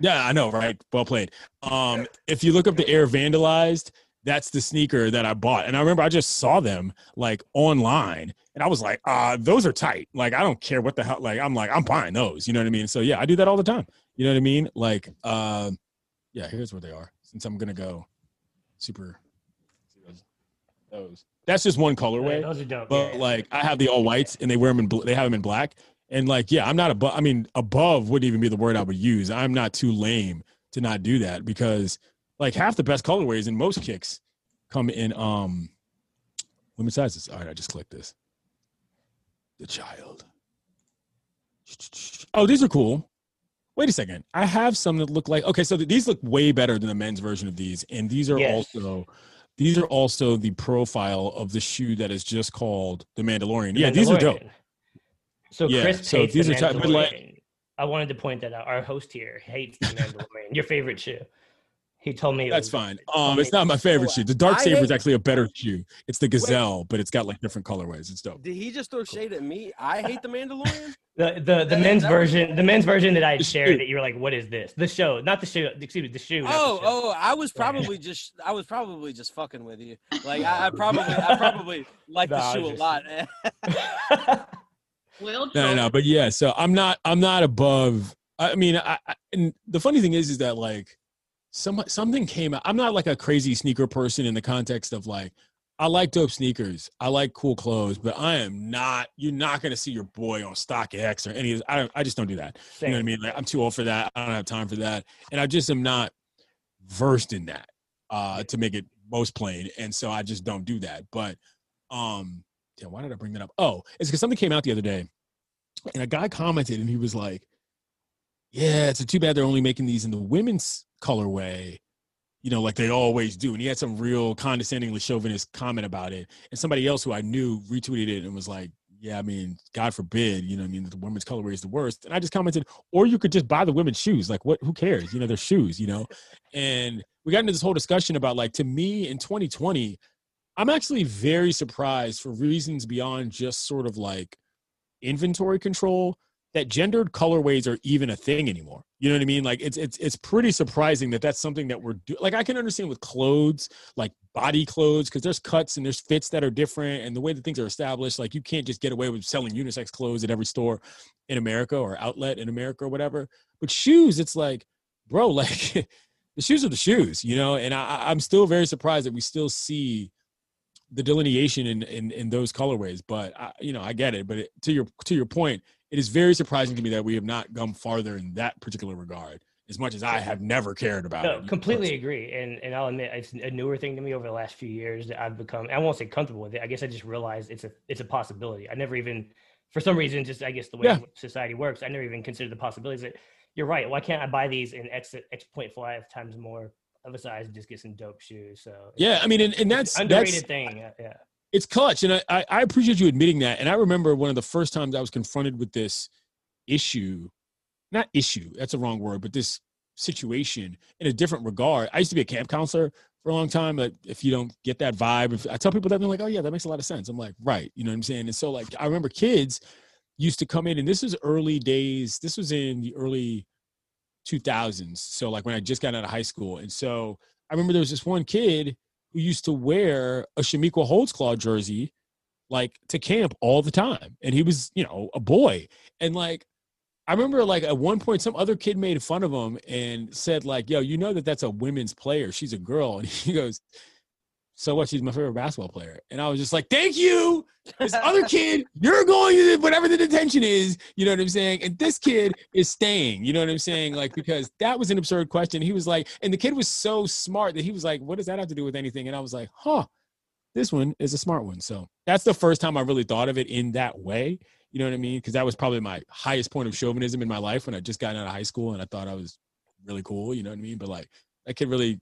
Yeah, 0.00 0.26
I 0.26 0.32
know, 0.32 0.50
right? 0.50 0.80
Well 0.92 1.04
played. 1.04 1.30
Um, 1.62 2.06
if 2.26 2.42
you 2.42 2.52
look 2.52 2.66
up 2.66 2.76
the 2.76 2.88
Air 2.88 3.06
Vandalized, 3.06 3.92
that's 4.24 4.50
the 4.50 4.60
sneaker 4.60 5.10
that 5.12 5.24
I 5.24 5.34
bought. 5.34 5.66
And 5.66 5.76
I 5.76 5.80
remember 5.80 6.02
I 6.02 6.08
just 6.08 6.38
saw 6.38 6.58
them 6.58 6.92
like 7.14 7.44
online 7.54 8.34
and 8.56 8.64
I 8.64 8.66
was 8.66 8.82
like, 8.82 9.00
uh, 9.06 9.36
those 9.38 9.64
are 9.64 9.72
tight. 9.72 10.08
Like, 10.12 10.34
I 10.34 10.40
don't 10.40 10.60
care 10.60 10.80
what 10.80 10.96
the 10.96 11.04
hell, 11.04 11.18
like, 11.20 11.38
I'm 11.38 11.54
like, 11.54 11.70
I'm 11.70 11.84
buying 11.84 12.12
those. 12.12 12.48
You 12.48 12.52
know 12.52 12.60
what 12.60 12.66
I 12.66 12.70
mean? 12.70 12.88
So 12.88 13.00
yeah, 13.00 13.20
I 13.20 13.26
do 13.26 13.36
that 13.36 13.46
all 13.46 13.56
the 13.56 13.62
time. 13.62 13.86
You 14.16 14.24
know 14.24 14.32
what 14.32 14.38
I 14.38 14.40
mean? 14.40 14.68
Like, 14.74 15.08
uh, 15.22 15.70
yeah, 16.32 16.48
here's 16.48 16.72
where 16.72 16.80
they 16.80 16.90
are. 16.90 17.12
Since 17.22 17.44
I'm 17.44 17.56
gonna 17.56 17.72
go 17.72 18.06
super. 18.78 19.20
Those. 20.90 21.24
That's 21.46 21.62
just 21.62 21.78
one 21.78 21.92
Yeah, 21.92 21.96
colorway 22.02 22.42
those 22.42 22.60
are 22.60 22.64
dope. 22.64 22.88
but 22.88 22.96
yeah, 22.96 23.12
yeah. 23.12 23.18
like 23.22 23.48
I 23.52 23.60
have 23.60 23.78
the 23.78 23.88
all 23.88 24.02
whites 24.04 24.36
and 24.40 24.50
they 24.50 24.56
wear 24.56 24.70
them 24.70 24.80
in 24.80 24.86
bl- 24.88 25.02
they 25.02 25.14
have 25.14 25.24
them 25.24 25.34
in 25.34 25.42
black 25.42 25.74
and 26.08 26.28
like 26.28 26.50
yeah 26.50 26.66
I'm 26.68 26.76
not 26.76 26.90
above 26.90 27.12
I 27.16 27.20
mean 27.20 27.46
above 27.54 28.08
wouldn't 28.10 28.26
even 28.26 28.40
be 28.40 28.48
the 28.48 28.56
word 28.56 28.76
I 28.76 28.82
would 28.82 28.96
use 28.96 29.30
I'm 29.30 29.54
not 29.54 29.72
too 29.72 29.92
lame 29.92 30.42
to 30.72 30.80
not 30.80 31.02
do 31.02 31.18
that 31.20 31.44
because 31.44 31.98
like 32.38 32.54
half 32.54 32.76
the 32.76 32.82
best 32.84 33.04
colorways 33.04 33.46
in 33.48 33.56
most 33.56 33.82
kicks 33.82 34.20
come 34.70 34.90
in 34.90 35.12
um 35.14 35.68
women's 36.76 36.94
sizes 36.94 37.28
all 37.28 37.38
right 37.38 37.48
I 37.48 37.54
just 37.54 37.70
clicked 37.70 37.90
this 37.90 38.14
the 39.58 39.66
child 39.66 40.24
oh 42.34 42.46
these 42.46 42.62
are 42.62 42.68
cool 42.68 43.08
wait 43.76 43.88
a 43.88 43.92
second 43.92 44.24
I 44.34 44.46
have 44.46 44.76
some 44.76 44.98
that 44.98 45.10
look 45.10 45.28
like 45.28 45.44
okay 45.44 45.64
so 45.64 45.76
these 45.76 46.06
look 46.06 46.18
way 46.22 46.52
better 46.52 46.78
than 46.78 46.88
the 46.88 46.94
men's 46.94 47.20
version 47.20 47.48
of 47.48 47.56
these 47.56 47.84
and 47.90 48.08
these 48.08 48.30
are 48.30 48.38
Yes. 48.38 48.52
also 48.54 49.06
these 49.58 49.78
are 49.78 49.86
also 49.86 50.36
the 50.36 50.50
profile 50.52 51.32
of 51.34 51.52
the 51.52 51.60
shoe 51.60 51.96
that 51.96 52.10
is 52.10 52.22
just 52.24 52.52
called 52.52 53.06
the 53.16 53.22
Mandalorian. 53.22 53.76
Yeah, 53.76 53.90
these 53.90 54.10
are 54.10 54.18
dope. 54.18 54.42
So 55.50 55.68
Yeah, 55.68 55.82
Chris 55.82 56.06
so 56.08 56.18
hates 56.18 56.34
these 56.34 56.46
the 56.48 56.56
are 56.66 56.72
like- 56.72 56.82
Mandalorian. 57.10 57.32
I 57.78 57.84
wanted 57.84 58.08
to 58.08 58.14
point 58.14 58.40
that 58.40 58.52
out. 58.54 58.66
Our 58.66 58.82
host 58.82 59.12
here 59.12 59.40
hates 59.44 59.78
the 59.78 59.86
Mandalorian. 59.86 60.52
Your 60.54 60.64
favorite 60.64 60.98
shoe. 60.98 61.20
He 62.06 62.14
told 62.14 62.36
me 62.36 62.46
it 62.46 62.50
That's 62.50 62.72
was- 62.72 62.82
fine. 62.82 62.98
Um, 63.14 63.38
it's 63.40 63.50
not 63.52 63.66
my 63.66 63.76
favorite 63.76 64.10
So, 64.10 64.20
shoe. 64.20 64.24
The 64.24 64.34
Dark 64.34 64.60
Saber 64.60 64.80
is 64.80 64.92
actually 64.92 65.14
a 65.14 65.18
better 65.18 65.48
shoe. 65.52 65.84
It's 66.06 66.18
the 66.18 66.28
Gazelle, 66.28 66.84
but 66.84 67.00
it's 67.00 67.10
got 67.10 67.26
like 67.26 67.40
different 67.40 67.66
colorways. 67.66 68.12
It's 68.12 68.22
dope. 68.22 68.42
Did 68.44 68.54
he 68.54 68.70
just 68.70 68.92
throw 68.92 69.02
shade 69.02 69.32
at 69.32 69.42
me? 69.42 69.72
I 69.76 70.02
hate 70.02 70.22
the 70.22 70.28
Mandalorian. 70.28 70.94
The 71.18 71.32
the, 71.36 71.40
the 71.40 71.64
That- 71.64 71.80
men's 71.80 72.04
version, 72.04 72.54
the 72.56 72.62
men's 72.62 72.84
version 72.84 73.14
that 73.14 73.24
I 73.24 73.38
The 73.38 73.42
shared 73.44 73.68
shoe. 73.70 73.78
that 73.78 73.88
you 73.88 73.94
were 73.96 74.02
like, 74.02 74.16
what 74.18 74.34
is 74.34 74.50
this? 74.50 74.74
The 74.76 74.86
show, 74.86 75.18
not 75.22 75.40
the 75.40 75.46
shoe. 75.46 75.66
Excuse 75.80 76.02
me, 76.02 76.08
the 76.08 76.18
shoe. 76.18 76.42
not 76.42 76.50
the 76.50 76.56
Oh, 76.58 76.76
show. 76.76 76.82
oh, 76.84 77.14
I 77.16 77.32
was 77.32 77.52
probably 77.54 77.96
just, 77.96 78.34
I 78.44 78.52
was 78.52 78.66
probably 78.66 79.14
just 79.14 79.34
fucking 79.34 79.64
with 79.64 79.80
you. 79.80 79.96
Like 80.26 80.44
I, 80.44 80.66
I 80.66 80.70
probably, 80.76 81.04
I 81.04 81.36
probably 81.38 81.86
like 82.06 82.28
Nah, 82.28 82.36
the 82.36 82.52
shoe 82.52 82.60
was 82.68 82.72
a 82.72 82.74
lot. 82.74 83.02
lot. 83.66 84.48
Will 85.22 85.46
No, 85.54 85.68
no, 85.70 85.74
no. 85.74 85.90
But 85.90 86.04
yeah, 86.04 86.28
so 86.28 86.52
I'm 86.56 86.74
not. 86.74 86.98
I'm 87.04 87.18
not 87.20 87.42
above. 87.42 88.14
I 88.38 88.54
mean, 88.54 88.76
I, 88.76 88.98
I 89.08 89.14
and 89.32 89.54
the 89.66 89.80
funny 89.80 90.02
thing 90.02 90.12
is, 90.12 90.28
is 90.28 90.36
that 90.38 90.58
like 90.58 90.98
some 91.56 91.82
something 91.86 92.26
came 92.26 92.52
out. 92.52 92.60
I'm 92.66 92.76
not 92.76 92.92
like 92.92 93.06
a 93.06 93.16
crazy 93.16 93.54
sneaker 93.54 93.86
person 93.86 94.26
in 94.26 94.34
the 94.34 94.42
context 94.42 94.92
of 94.92 95.06
like 95.06 95.32
I 95.78 95.86
like 95.86 96.10
dope 96.10 96.30
sneakers. 96.30 96.90
I 97.00 97.08
like 97.08 97.32
cool 97.32 97.56
clothes, 97.56 97.96
but 97.96 98.18
I 98.18 98.36
am 98.36 98.70
not. 98.70 99.08
You're 99.16 99.32
not 99.32 99.62
going 99.62 99.70
to 99.70 99.76
see 99.76 99.90
your 99.90 100.04
boy 100.04 100.46
on 100.46 100.52
StockX 100.52 101.26
or 101.26 101.30
any. 101.30 101.52
of 101.52 101.62
I 101.66 101.76
don't, 101.76 101.92
I 101.94 102.02
just 102.02 102.16
don't 102.16 102.26
do 102.26 102.36
that. 102.36 102.58
You 102.80 102.88
know 102.88 102.94
what 102.94 103.00
I 103.00 103.02
mean? 103.02 103.20
Like 103.22 103.34
I'm 103.36 103.44
too 103.44 103.62
old 103.62 103.74
for 103.74 103.84
that. 103.84 104.12
I 104.14 104.26
don't 104.26 104.34
have 104.34 104.44
time 104.44 104.68
for 104.68 104.76
that, 104.76 105.04
and 105.32 105.40
I 105.40 105.46
just 105.46 105.70
am 105.70 105.82
not 105.82 106.12
versed 106.88 107.32
in 107.32 107.46
that 107.46 107.70
uh, 108.10 108.42
to 108.44 108.58
make 108.58 108.74
it 108.74 108.84
most 109.10 109.34
plain. 109.34 109.68
And 109.78 109.94
so 109.94 110.10
I 110.10 110.22
just 110.22 110.44
don't 110.44 110.64
do 110.64 110.78
that. 110.80 111.04
But 111.10 111.36
um, 111.90 112.44
yeah, 112.76 112.88
why 112.88 113.00
did 113.00 113.12
I 113.12 113.16
bring 113.16 113.32
that 113.32 113.42
up? 113.42 113.50
Oh, 113.56 113.82
it's 113.98 114.10
because 114.10 114.20
something 114.20 114.36
came 114.36 114.52
out 114.52 114.62
the 114.62 114.72
other 114.72 114.82
day, 114.82 115.08
and 115.94 116.02
a 116.02 116.06
guy 116.06 116.28
commented, 116.28 116.80
and 116.80 116.88
he 116.88 116.96
was 116.96 117.14
like, 117.14 117.42
"Yeah, 118.52 118.90
it's 118.90 119.00
a 119.00 119.06
too 119.06 119.20
bad 119.20 119.36
they're 119.36 119.44
only 119.44 119.62
making 119.62 119.86
these 119.86 120.04
in 120.04 120.10
the 120.10 120.18
women's 120.18 120.85
colorway." 121.00 121.78
You 122.42 122.50
know, 122.50 122.62
like 122.62 122.76
they 122.76 122.90
always 122.90 123.36
do. 123.36 123.52
And 123.52 123.60
he 123.60 123.66
had 123.66 123.78
some 123.78 123.96
real 123.96 124.34
condescendingly 124.34 125.00
chauvinist 125.00 125.52
comment 125.52 125.84
about 125.84 126.12
it. 126.12 126.30
And 126.50 126.58
somebody 126.58 126.86
else 126.86 127.02
who 127.02 127.12
I 127.12 127.20
knew 127.20 127.60
retweeted 127.62 128.18
it 128.18 128.24
and 128.24 128.34
was 128.34 128.46
like, 128.46 128.70
yeah, 129.00 129.18
I 129.18 129.22
mean, 129.22 129.56
God 129.74 129.94
forbid, 129.94 130.44
you 130.44 130.56
know, 130.56 130.64
I 130.64 130.68
mean, 130.68 130.84
the 130.84 130.96
women's 130.96 131.24
colorway 131.24 131.52
is 131.52 131.60
the 131.60 131.68
worst. 131.68 132.04
And 132.04 132.14
I 132.14 132.18
just 132.18 132.32
commented, 132.32 132.66
or 132.92 133.06
you 133.06 133.18
could 133.18 133.32
just 133.32 133.48
buy 133.48 133.64
the 133.64 133.72
women's 133.72 133.98
shoes. 133.98 134.30
Like, 134.30 134.44
what? 134.44 134.58
Who 134.62 134.72
cares? 134.72 135.12
You 135.12 135.20
know, 135.20 135.26
they're 135.26 135.36
shoes. 135.36 135.80
You 135.80 135.86
know. 135.86 136.06
And 136.54 137.02
we 137.24 137.32
got 137.32 137.40
into 137.40 137.52
this 137.52 137.62
whole 137.62 137.74
discussion 137.74 138.16
about 138.16 138.36
like, 138.36 138.52
to 138.52 138.64
me, 138.64 139.08
in 139.08 139.18
2020, 139.18 139.98
I'm 140.56 140.70
actually 140.70 141.04
very 141.04 141.52
surprised 141.52 142.20
for 142.20 142.32
reasons 142.32 142.86
beyond 142.86 143.30
just 143.30 143.66
sort 143.66 143.86
of 143.86 143.96
like 143.96 144.36
inventory 145.02 145.58
control 145.58 146.16
that 146.54 146.68
gendered 146.68 147.12
colorways 147.12 147.70
are 147.70 147.78
even 147.82 148.10
a 148.10 148.16
thing 148.16 148.48
anymore. 148.48 148.82
You 148.98 149.10
know 149.10 149.16
what 149.16 149.22
I 149.22 149.26
mean? 149.26 149.44
Like 149.44 149.60
it's 149.60 149.76
it's 149.76 149.98
it's 149.98 150.16
pretty 150.16 150.50
surprising 150.50 151.10
that 151.10 151.20
that's 151.20 151.38
something 151.38 151.68
that 151.68 151.82
we're 151.82 151.94
do- 152.06 152.16
like 152.18 152.32
I 152.34 152.42
can 152.42 152.56
understand 152.56 152.88
with 152.88 153.00
clothes, 153.00 153.68
like 153.96 154.12
body 154.32 154.64
clothes 154.64 155.10
because 155.10 155.20
there's 155.20 155.38
cuts 155.38 155.76
and 155.76 155.84
there's 155.84 156.00
fits 156.00 156.30
that 156.30 156.42
are 156.42 156.50
different 156.50 157.04
and 157.04 157.14
the 157.14 157.20
way 157.20 157.34
that 157.34 157.44
things 157.44 157.58
are 157.58 157.66
established 157.66 158.18
like 158.18 158.34
you 158.34 158.40
can't 158.40 158.66
just 158.66 158.80
get 158.80 158.92
away 158.92 159.10
with 159.10 159.22
selling 159.24 159.52
unisex 159.52 159.90
clothes 159.90 160.24
at 160.24 160.30
every 160.30 160.46
store 160.46 160.80
in 161.28 161.36
America 161.36 161.76
or 161.76 161.98
outlet 162.00 162.38
in 162.38 162.48
America 162.48 162.84
or 162.84 162.88
whatever. 162.88 163.28
But 163.60 163.70
shoes 163.70 164.18
it's 164.18 164.34
like 164.34 164.64
bro 165.08 165.28
like 165.42 165.72
the 166.36 166.42
shoes 166.42 166.64
are 166.64 166.70
the 166.70 166.76
shoes, 166.76 167.22
you 167.22 167.36
know? 167.36 167.56
And 167.56 167.74
I 167.74 168.10
I'm 168.10 168.20
still 168.20 168.46
very 168.46 168.66
surprised 168.66 169.04
that 169.04 169.12
we 169.12 169.20
still 169.20 169.50
see 169.50 170.10
the 170.92 171.02
delineation 171.02 171.66
in 171.66 171.82
in, 171.82 172.10
in 172.12 172.30
those 172.30 172.52
colorways 172.52 173.02
but 173.06 173.38
I, 173.38 173.50
you 173.60 173.72
know 173.72 173.82
i 173.82 173.92
get 173.92 174.14
it 174.14 174.26
but 174.26 174.38
it, 174.38 174.50
to 174.62 174.72
your 174.72 174.86
to 175.04 175.14
your 175.14 175.26
point 175.26 175.62
it 175.96 176.00
is 176.00 176.08
very 176.08 176.34
surprising 176.34 176.76
to 176.76 176.82
me 176.82 176.90
that 176.90 177.02
we 177.02 177.14
have 177.14 177.24
not 177.24 177.54
gone 177.54 177.72
farther 177.72 178.18
in 178.18 178.34
that 178.34 178.60
particular 178.60 178.94
regard 178.94 179.42
as 179.70 179.78
much 179.78 179.94
as 179.94 180.02
i 180.02 180.18
have 180.18 180.42
never 180.42 180.74
cared 180.74 181.06
about 181.06 181.24
No, 181.24 181.38
it 181.38 181.48
completely 181.48 181.94
agree, 181.94 182.32
and 182.32 182.62
and 182.62 182.74
I'll 182.74 182.88
admit 182.88 183.10
it's 183.14 183.32
a 183.32 183.50
newer 183.50 183.78
thing 183.78 183.96
to 183.96 184.02
me 184.02 184.12
over 184.12 184.26
the 184.26 184.32
last 184.32 184.56
few 184.56 184.68
years 184.68 185.08
that 185.08 185.20
I've 185.20 185.38
become. 185.38 185.68
I 185.72 185.78
won't 185.78 185.96
say 185.96 186.04
comfortable 186.06 186.42
with 186.42 186.54
it. 186.54 186.60
I 186.62 186.66
guess 186.66 186.82
I 186.82 186.86
just 186.86 187.02
realized 187.02 187.50
it's 187.50 187.64
a 187.64 187.72
it's 187.88 188.02
a 188.02 188.04
possibility. 188.04 188.68
I 188.70 188.74
never 188.74 188.94
even, 188.94 189.32
for 189.72 189.80
some 189.80 189.96
reason, 189.96 190.22
just 190.22 190.42
I 190.42 190.50
guess 190.52 190.68
the 190.68 190.76
way 190.76 190.86
Yeah. 190.86 190.98
society 191.14 191.54
works, 191.54 191.82
I 191.82 191.88
never 191.88 192.04
even 192.04 192.22
considered 192.22 192.52
the 192.52 192.56
possibilities 192.66 193.00
that 193.00 193.14
you're 193.56 193.66
right. 193.66 193.88
Why 193.90 194.00
can't 194.00 194.22
I 194.22 194.26
buy 194.26 194.46
these 194.46 194.72
in 194.74 194.88
X 194.90 195.14
X 195.32 195.44
point 195.52 195.72
five 195.72 196.08
times 196.10 196.36
more 196.36 196.72
of 197.04 197.14
a 197.14 197.18
size 197.18 197.46
and 197.46 197.54
just 197.54 197.68
get 197.68 197.80
some 197.80 197.94
dope 197.94 198.20
shoes? 198.20 198.60
So 198.62 198.72
yeah 198.96 199.20
i 199.22 199.26
mean 199.26 199.40
and, 199.40 199.54
and 199.54 199.68
that's 199.70 199.98
an 199.98 200.06
that's 200.06 200.30
underrated 200.30 200.46
thing. 200.46 200.76
Yeah. 201.00 201.14
It's 201.56 201.66
clutch 201.66 202.02
and 202.02 202.22
I, 202.28 202.44
I 202.48 202.62
appreciate 202.62 203.00
you 203.00 203.08
admitting 203.08 203.38
that 203.40 203.60
and 203.60 203.68
i 203.68 203.74
remember 203.74 204.14
one 204.14 204.28
of 204.28 204.36
the 204.36 204.42
first 204.42 204.72
times 204.72 204.94
i 204.94 205.00
was 205.00 205.10
confronted 205.10 205.58
with 205.58 205.72
this 205.72 206.08
issue 206.66 207.28
not 207.92 208.08
issue 208.12 208.50
that's 208.58 208.74
a 208.74 208.78
wrong 208.78 208.98
word 208.98 209.22
but 209.22 209.32
this 209.32 209.60
situation 209.96 210.76
in 211.00 211.06
a 211.06 211.12
different 211.12 211.44
regard. 211.44 211.88
I 211.92 211.98
used 211.98 212.10
to 212.10 212.14
be 212.14 212.20
a 212.20 212.24
camp 212.24 212.48
counselor 212.48 212.92
for 213.22 213.30
a 213.30 213.34
long 213.34 213.48
time 213.48 213.76
but 213.76 213.92
if 214.04 214.22
you 214.22 214.30
don't 214.30 214.52
get 214.62 214.78
that 214.78 214.94
vibe 214.94 215.32
if 215.32 215.46
i 215.50 215.56
tell 215.56 215.72
people 215.72 215.88
that 215.88 215.98
they're 215.98 216.08
like 216.08 216.20
oh 216.20 216.26
yeah 216.26 216.42
that 216.42 216.52
makes 216.52 216.64
a 216.64 216.68
lot 216.68 216.78
of 216.78 216.84
sense. 216.84 217.08
I'm 217.08 217.18
like 217.18 217.34
right 217.42 217.72
you 217.74 217.84
know 217.84 217.90
what 217.90 217.96
i'm 217.96 218.02
saying? 218.02 218.26
And 218.26 218.34
so 218.34 218.50
like 218.50 218.68
i 218.78 218.84
remember 218.84 219.08
kids 219.08 219.60
used 220.18 220.38
to 220.38 220.46
come 220.46 220.66
in 220.66 220.78
and 220.78 220.86
this 220.86 221.02
is 221.02 221.16
early 221.22 221.58
days 221.58 222.18
this 222.18 222.36
was 222.36 222.52
in 222.52 222.80
the 222.80 222.94
early 222.94 223.46
2000s 224.28 224.98
so 224.98 225.30
like 225.30 225.44
when 225.44 225.54
i 225.54 225.60
just 225.60 225.82
got 225.82 225.94
out 225.94 226.04
of 226.04 226.10
high 226.10 226.22
school 226.22 226.58
and 226.58 226.70
so 226.70 227.18
i 227.50 227.54
remember 227.54 227.72
there 227.72 227.80
was 227.80 227.90
this 227.90 228.06
one 228.06 228.24
kid 228.24 228.76
who 229.16 229.22
used 229.22 229.46
to 229.46 229.52
wear 229.52 230.26
a 230.36 230.42
Chamique 230.42 230.72
Holdsclaw 230.72 231.38
jersey 231.38 231.90
like 232.50 232.78
to 232.88 232.98
camp 232.98 233.34
all 233.40 233.62
the 233.62 233.70
time. 233.70 234.18
And 234.22 234.34
he 234.34 234.42
was, 234.42 234.70
you 234.74 234.84
know, 234.84 235.08
a 235.14 235.20
boy. 235.20 235.68
And 236.00 236.14
like, 236.14 236.44
I 237.08 237.14
remember 237.14 237.42
like 237.42 237.62
at 237.62 237.78
one 237.78 237.98
point, 237.98 238.20
some 238.20 238.36
other 238.36 238.56
kid 238.56 238.76
made 238.76 239.02
fun 239.02 239.22
of 239.22 239.32
him 239.32 239.58
and 239.66 240.14
said, 240.14 240.44
like, 240.44 240.68
yo, 240.68 240.80
you 240.80 240.98
know 240.98 241.14
that 241.14 241.24
that's 241.24 241.44
a 241.44 241.48
women's 241.48 241.94
player. 241.94 242.30
She's 242.30 242.52
a 242.52 242.58
girl. 242.58 242.98
And 242.98 243.08
he 243.08 243.32
goes, 243.40 243.62
so 244.58 244.74
what? 244.74 244.88
She's 244.88 245.02
my 245.02 245.12
favorite 245.12 245.34
basketball 245.34 245.68
player. 245.68 246.00
And 246.10 246.20
I 246.20 246.28
was 246.28 246.40
just 246.40 246.52
like, 246.54 246.66
thank 246.70 246.96
you. 246.96 247.44
This 247.78 247.92
other 247.92 248.22
kid, 248.28 248.64
you're 248.80 249.04
going 249.04 249.36
to 249.36 249.58
whatever 249.58 249.86
the 249.86 249.98
detention 249.98 250.42
is. 250.42 250.78
You 250.96 251.04
know 251.04 251.12
what 251.12 251.20
I'm 251.20 251.28
saying? 251.28 251.62
And 251.62 251.78
this 251.78 251.98
kid 251.98 252.32
is 252.54 252.70
staying. 252.70 253.22
You 253.22 253.34
know 253.34 253.40
what 253.40 253.50
I'm 253.50 253.58
saying? 253.58 253.94
Like, 253.94 254.14
because 254.14 254.50
that 254.58 254.78
was 254.78 254.90
an 254.90 254.96
absurd 254.96 255.28
question. 255.28 255.60
He 255.60 255.72
was 255.72 255.86
like, 255.86 256.08
and 256.22 256.32
the 256.32 256.38
kid 256.38 256.56
was 256.56 256.68
so 256.68 257.04
smart 257.04 257.54
that 257.54 257.64
he 257.64 257.70
was 257.70 257.84
like, 257.84 258.00
what 258.00 258.16
does 258.16 258.26
that 258.26 258.38
have 258.38 258.48
to 258.48 258.54
do 258.54 258.64
with 258.64 258.76
anything? 258.76 259.08
And 259.08 259.16
I 259.16 259.20
was 259.20 259.34
like, 259.34 259.50
huh, 259.52 259.84
this 260.54 260.72
one 260.72 260.94
is 260.98 261.12
a 261.12 261.18
smart 261.18 261.44
one. 261.44 261.60
So 261.60 261.86
that's 262.06 262.24
the 262.24 262.32
first 262.32 262.62
time 262.62 262.78
I 262.78 262.80
really 262.80 263.04
thought 263.04 263.28
of 263.28 263.36
it 263.36 263.48
in 263.48 263.72
that 263.72 263.98
way. 263.98 264.38
You 264.72 264.78
know 264.78 264.86
what 264.86 264.94
I 264.94 264.98
mean? 264.98 265.18
Because 265.18 265.34
that 265.34 265.44
was 265.44 265.54
probably 265.54 265.80
my 265.80 266.00
highest 266.08 266.50
point 266.50 266.66
of 266.66 266.74
chauvinism 266.76 267.20
in 267.20 267.28
my 267.28 267.38
life 267.38 267.66
when 267.66 267.74
I 267.74 267.80
just 267.80 268.00
got 268.00 268.16
out 268.16 268.26
of 268.26 268.32
high 268.32 268.42
school 268.42 268.72
and 268.72 268.80
I 268.80 268.86
thought 268.86 269.06
I 269.06 269.14
was 269.14 269.38
really 269.86 270.02
cool. 270.02 270.34
You 270.34 270.42
know 270.42 270.50
what 270.50 270.58
I 270.58 270.62
mean? 270.62 270.78
But 270.78 270.88
like 270.88 271.08
that 271.44 271.56
kid 271.56 271.68
really 271.68 272.00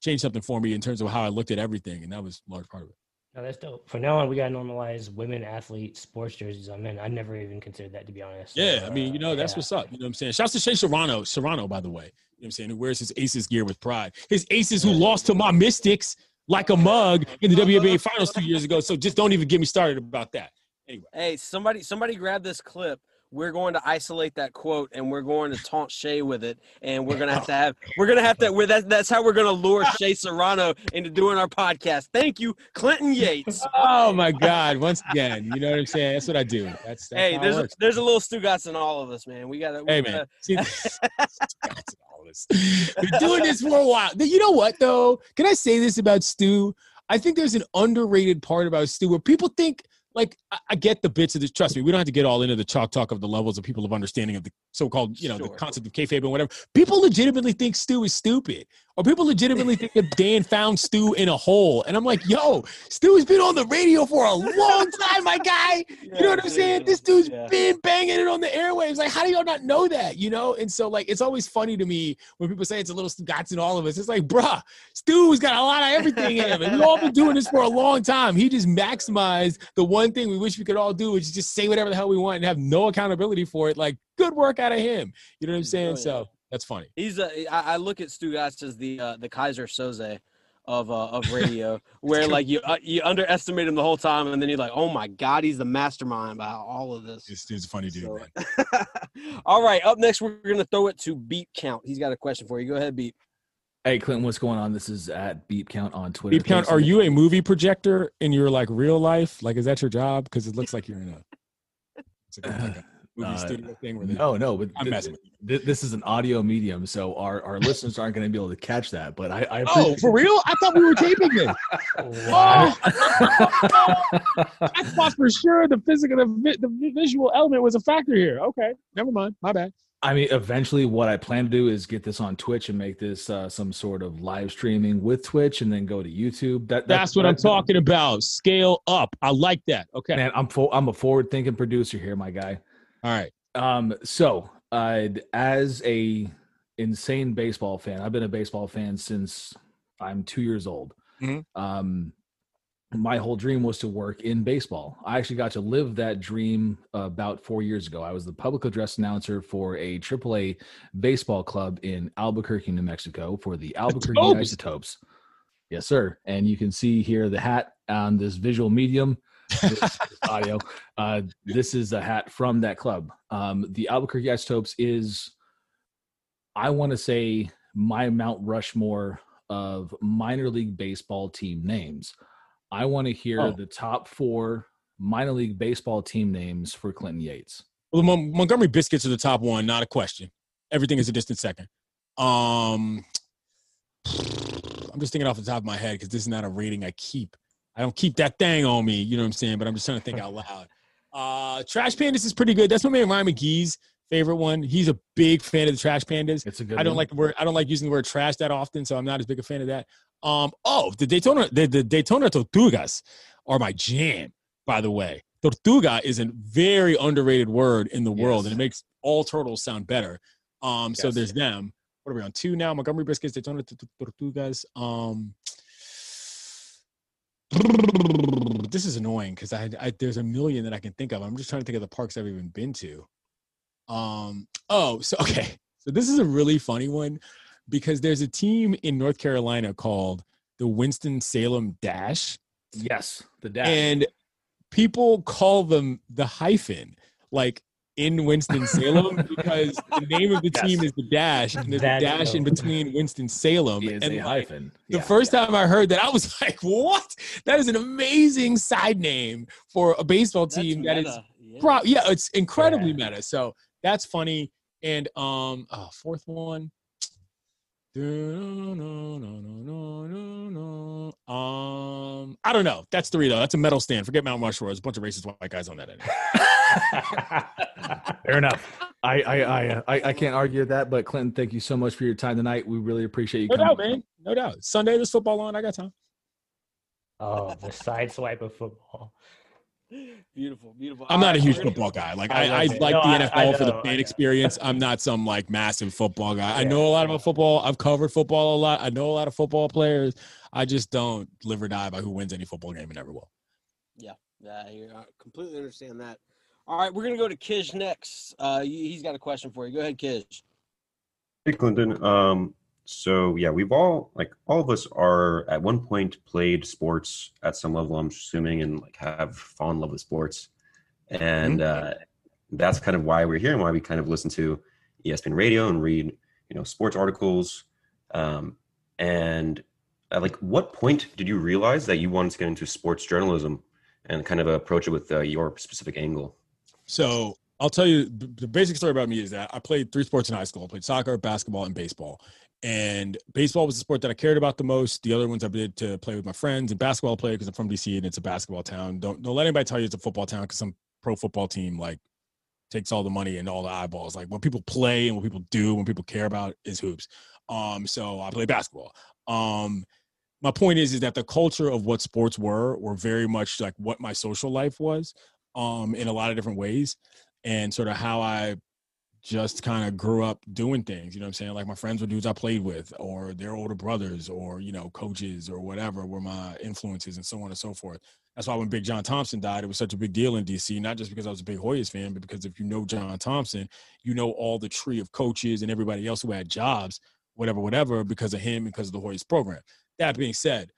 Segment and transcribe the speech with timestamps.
[0.00, 2.42] changed something for me in terms of how I looked at everything, and that was
[2.48, 2.96] a large part of it.
[3.34, 3.88] No, that's dope.
[3.88, 6.98] From now on, we gotta normalize women athlete sports jerseys on men.
[6.98, 8.54] I never even considered that to be honest.
[8.54, 9.58] So, Yeah, I mean, you uh, know, that's yeah.
[9.58, 9.86] what's up.
[9.92, 10.32] You know what I'm saying?
[10.32, 12.04] Shouts to Shea Serrano, Serrano, by the way.
[12.04, 12.70] You know what I'm saying?
[12.70, 14.14] Who wears his Aces gear with pride.
[14.28, 16.16] His Aces who lost to my Mystics
[16.48, 18.80] like a mug in the WNBA finals two years ago.
[18.80, 20.50] So just don't even get me started about that.
[20.88, 21.04] Anyway.
[21.12, 23.00] Hey, somebody, somebody grab this clip.
[23.30, 26.58] We're going to isolate that quote and we're going to taunt Shea with it.
[26.82, 29.32] And we're gonna have to have we're gonna have to we're, that, that's how we're
[29.34, 32.08] gonna lure Shea Serrano into doing our podcast.
[32.12, 33.66] Thank you, Clinton Yates.
[33.80, 34.78] Oh my God.
[34.78, 36.14] Once again, you know what I'm saying?
[36.14, 36.64] That's what I do.
[36.84, 39.48] That's, that's hey, there's a, there's a little Stugotz in all of us, man.
[39.48, 42.46] We gotta we Hey gotta- man, see, all this.
[42.46, 44.10] Been doing this for a while.
[44.16, 45.20] You know what though?
[45.36, 46.74] Can I say this about Stu?
[47.08, 49.84] I think there's an underrated part about Stu where people think
[50.18, 51.52] like I, I get the bits of this.
[51.52, 53.56] Trust me, we don't have to get all into the chalk talk of the levels
[53.56, 56.50] of people of understanding of the so-called you know the concept of kayfabe and whatever.
[56.74, 58.66] People legitimately think Stu is stupid,
[58.98, 61.84] or people legitimately think that Dan found Stu in a hole.
[61.84, 65.38] And I'm like, yo, Stu has been on the radio for a long time, my
[65.38, 65.84] guy.
[66.02, 66.84] You know what I'm saying?
[66.84, 67.46] This dude's Yeah.
[67.46, 68.96] been banging it on the airwaves.
[68.96, 70.18] Like, how do y'all not know that?
[70.18, 70.54] You know?
[70.54, 73.52] And so, like, it's always funny to me when people say it's a little Stugotz
[73.52, 73.98] in all of us.
[73.98, 74.60] It's like, bruh,
[74.94, 76.62] Stu's got a lot of everything in him.
[76.62, 78.34] And we've all been doing this for a long time.
[78.34, 81.54] He just maximized the one thing we wish we could all do, which is just
[81.54, 83.76] say whatever the hell we want and have no accountability for it.
[83.76, 85.12] Like, good work out of him.
[85.38, 85.86] You know what I'm mm, saying?
[85.86, 85.94] Oh, yeah.
[85.94, 86.86] So that's funny.
[86.96, 87.46] He's a.
[87.52, 90.18] I, I look at Stu Stugotz as the uh, the Keyser Söze
[90.66, 94.40] of uh, of radio, where like you uh, you underestimate him the whole time, and
[94.40, 97.24] then you're like, oh my god, he's the mastermind behind all of this.
[97.26, 98.18] This dude's a funny dude, So-
[98.74, 98.86] man.
[99.46, 101.82] all right, up next we're gonna throw it to Beat Count.
[101.84, 102.68] He's got a question for you.
[102.68, 103.14] Go ahead, Beat.
[103.84, 104.72] Hey, Clinton, what's going on?
[104.72, 106.36] This is at Beep Count on Twitter.
[106.36, 109.42] Beep count, are you a movie projector in your like real life?
[109.42, 110.24] Like, is that your job?
[110.24, 111.16] Because it looks like you're in
[112.44, 112.84] a,
[113.18, 114.84] it's like a, like a movie Uh, studio thing where they, No, no, but I'm
[114.84, 115.20] thi- messing with
[115.60, 118.50] thi- this is an audio medium, so our, our listeners aren't going to be able
[118.50, 119.16] to catch that.
[119.16, 120.40] But I, I Oh, for real?
[120.46, 121.54] I thought we were taping this.
[122.28, 122.74] Wow.
[122.82, 128.38] I thought for sure the physical, the, vi- the visual element was a factor here.
[128.40, 129.34] Okay, never mind.
[129.42, 129.72] My bad.
[130.00, 133.00] I mean, eventually, what I plan to do is get this on Twitch and make
[133.00, 136.68] this uh, some sort of live streaming with Twitch, and then go to YouTube.
[136.68, 138.22] That, That's what I'm talking about.
[138.22, 139.16] Scale up.
[139.22, 139.88] I like that.
[139.96, 140.14] Okay.
[140.14, 142.60] Man, I'm fo- I'm a forward thinking producer here, my guy.
[143.02, 143.32] All right.
[143.54, 146.28] Um, so uh, as a
[146.78, 149.54] insane baseball fan, I've been a baseball fan since
[150.00, 150.94] I'm two years old.
[151.20, 151.44] Mhm.
[151.54, 152.12] Um,
[152.94, 154.96] my whole dream was to work in baseball.
[155.04, 158.02] I actually got to live that dream about four years ago.
[158.02, 160.56] I was the public address announcer for a AAA
[160.98, 164.40] baseball club in Albuquerque, New Mexico, for the Albuquerque Topes.
[164.40, 164.98] Isotopes.
[165.68, 166.16] Yes, sir.
[166.24, 169.18] And you can see here the hat on this visual medium.
[170.28, 170.58] Audio.
[170.96, 173.10] Uh, this is a hat from that club.
[173.30, 175.32] Um, the Albuquerque Isotopes is,
[176.56, 182.14] I want to say, my Mount Rushmore of minor league baseball team names.
[182.70, 183.52] I want to hear Oh.
[183.52, 184.66] the top four
[184.98, 187.62] minor league baseball team names for Clinton Yates.
[187.92, 190.30] Well, the Mon- Montgomery Biscuits are the top one, not a question.
[190.70, 191.68] Everything is a distant second.
[192.18, 193.04] Um,
[194.92, 196.84] I'm just thinking off the top of my head because this is not a rating
[196.84, 197.36] I keep.
[197.78, 199.58] I don't keep that thing on me, you know what I'm saying?
[199.58, 200.66] But I'm just trying to think out loud.
[201.12, 202.68] Uh, Trash Pandas is pretty good.
[202.70, 203.78] That's my man Ryan McGee's
[204.10, 204.62] favorite one.
[204.62, 206.44] He's a big fan of the Trash Pandas.
[206.46, 206.78] It's a good.
[206.78, 206.96] I don't one.
[206.96, 207.34] like the word.
[207.38, 209.42] I don't like using the word trash that often, so I'm not as big a
[209.42, 209.86] fan of that.
[210.22, 210.50] Um.
[210.64, 213.02] Oh, the Daytona, the, the Daytona Tortugas
[213.46, 214.32] are my jam.
[214.66, 218.82] By the way, Tortuga is a very underrated word in the world, and it makes
[219.02, 220.18] all turtles sound better.
[220.62, 220.94] Um.
[220.94, 221.14] So Yes.
[221.14, 221.72] there's them.
[222.02, 222.74] What are we on two now?
[222.74, 223.62] Montgomery Biscuits, Daytona
[224.02, 224.64] Tortugas.
[224.74, 225.34] Um.
[227.50, 231.22] This is annoying because I, I there's a million that I can think of.
[231.22, 233.06] I'm just trying to think of the parks I've even been to.
[233.88, 234.46] Um.
[234.68, 235.56] Oh, so okay.
[235.80, 237.20] So this is a really funny one
[237.68, 240.22] because there's a team in North Carolina called
[240.58, 242.38] the Winston Salem Dash,
[242.72, 243.68] Yes, the dash.
[243.68, 244.06] and
[244.70, 246.96] people call them the hyphen,
[247.30, 247.62] like
[247.98, 250.64] in Winston Salem, because the name of the Yes.
[250.64, 254.20] team is the Dash, and there's a dash in between Winston Salem and a like,
[254.20, 254.72] hyphen.
[254.88, 255.44] the Yeah, first yeah.
[255.44, 257.14] time I heard that, I was like, "What?
[257.44, 261.06] That is an amazing side name for a baseball team that is.
[261.06, 261.60] Yeah.
[261.60, 263.20] Pro- yeah, it's incredibly meta.
[263.20, 264.52] So that's funny.
[264.82, 266.70] And um, oh, fourth one.
[271.26, 272.84] Um, I don't know.
[272.90, 273.38] That's three though.
[273.38, 274.06] That's a metal stand.
[274.06, 274.68] Forget Mount Rushmore.
[274.70, 276.00] There's a bunch of racist white guys on that end.
[278.24, 278.78] Fair enough.
[279.02, 280.90] I I I, uh, I I can't argue with that.
[280.90, 282.66] But Clinton, thank you so much for your time tonight.
[282.66, 283.68] We really appreciate you No coming.
[283.68, 284.02] doubt, man.
[284.24, 284.64] No doubt.
[284.64, 285.54] Sunday, there's football on.
[285.56, 285.92] I got time.
[287.20, 289.12] Oh, the side swipe of football.
[290.34, 291.06] beautiful, beautiful.
[291.08, 292.12] I'm not a huge football guy.
[292.14, 294.58] Like I I, I, like No, the NFL I for the fan experience.
[294.60, 296.58] I'm not some like massive football guy.
[296.60, 297.60] I know a lot about football.
[297.60, 298.80] I've covered football a lot.
[298.82, 300.14] I know a lot of football players.
[300.52, 303.30] I just don't live or die by who wins any football game and never will.
[303.96, 304.12] Yeah,
[304.64, 306.18] I hear- I completely understand that.
[306.68, 308.34] All right, we're gonna go to Kish next.
[308.38, 309.72] Uh, he- he's got a question for you.
[309.72, 310.44] Go ahead, Kish.
[311.46, 312.02] Hey, Clinton.
[312.04, 312.52] Um,
[312.84, 317.56] so yeah, we've all like all of us are at one point played sports at
[317.56, 317.98] some level.
[317.98, 320.50] I'm assuming and like have fallen in love with sports,
[321.08, 321.94] and uh,
[322.52, 324.60] that's kind of why we're here and why we kind of listen to
[325.06, 326.14] ESPN Radio and read
[326.50, 327.64] you know sports articles.
[328.10, 328.56] Um,
[328.98, 329.62] and
[330.10, 333.62] at like what point did you realize that you wanted to get into sports journalism
[334.04, 336.36] and kind of approach it with uh, your specific angle?
[336.88, 340.30] So I'll tell you the basic story about me is that I played three sports
[340.30, 340.64] in high school.
[340.64, 342.20] I played soccer, basketball, and baseball.
[342.62, 345.02] And baseball was the sport that I cared about the most.
[345.02, 346.72] The other ones I did to play with my friends.
[346.72, 348.98] And basketball I played because I'm from DC and it's a basketball town.
[348.98, 351.78] Don't don't let anybody tell you it's a football town because some pro football team
[351.78, 352.00] like
[352.70, 354.16] takes all the money and all the eyeballs.
[354.16, 357.06] Like what people play and what people do, when people care about is hoops.
[357.48, 358.92] Um, so I play basketball.
[359.26, 359.84] Um,
[360.42, 363.74] my point is is that the culture of what sports were were very much like
[363.76, 365.14] what my social life was
[365.58, 366.96] um in a lot of different ways
[367.44, 368.56] and sort of how i
[369.20, 371.52] just kind of grew up doing things you know what i'm saying?
[371.52, 374.90] Like my friends were dudes i played with or their older brothers or you know
[374.90, 377.98] coaches or whatever were my influences and so on and so forth.
[378.36, 380.80] That's why when big john thompson died it was such a big deal in dc
[380.80, 383.18] not just because i was a big hoyas fan but because if you know john
[383.18, 383.68] thompson
[384.04, 387.00] you know all the tree of coaches and everybody else who had jobs
[387.38, 389.60] whatever whatever because of him because of the hoyas program.
[389.98, 390.70] That being said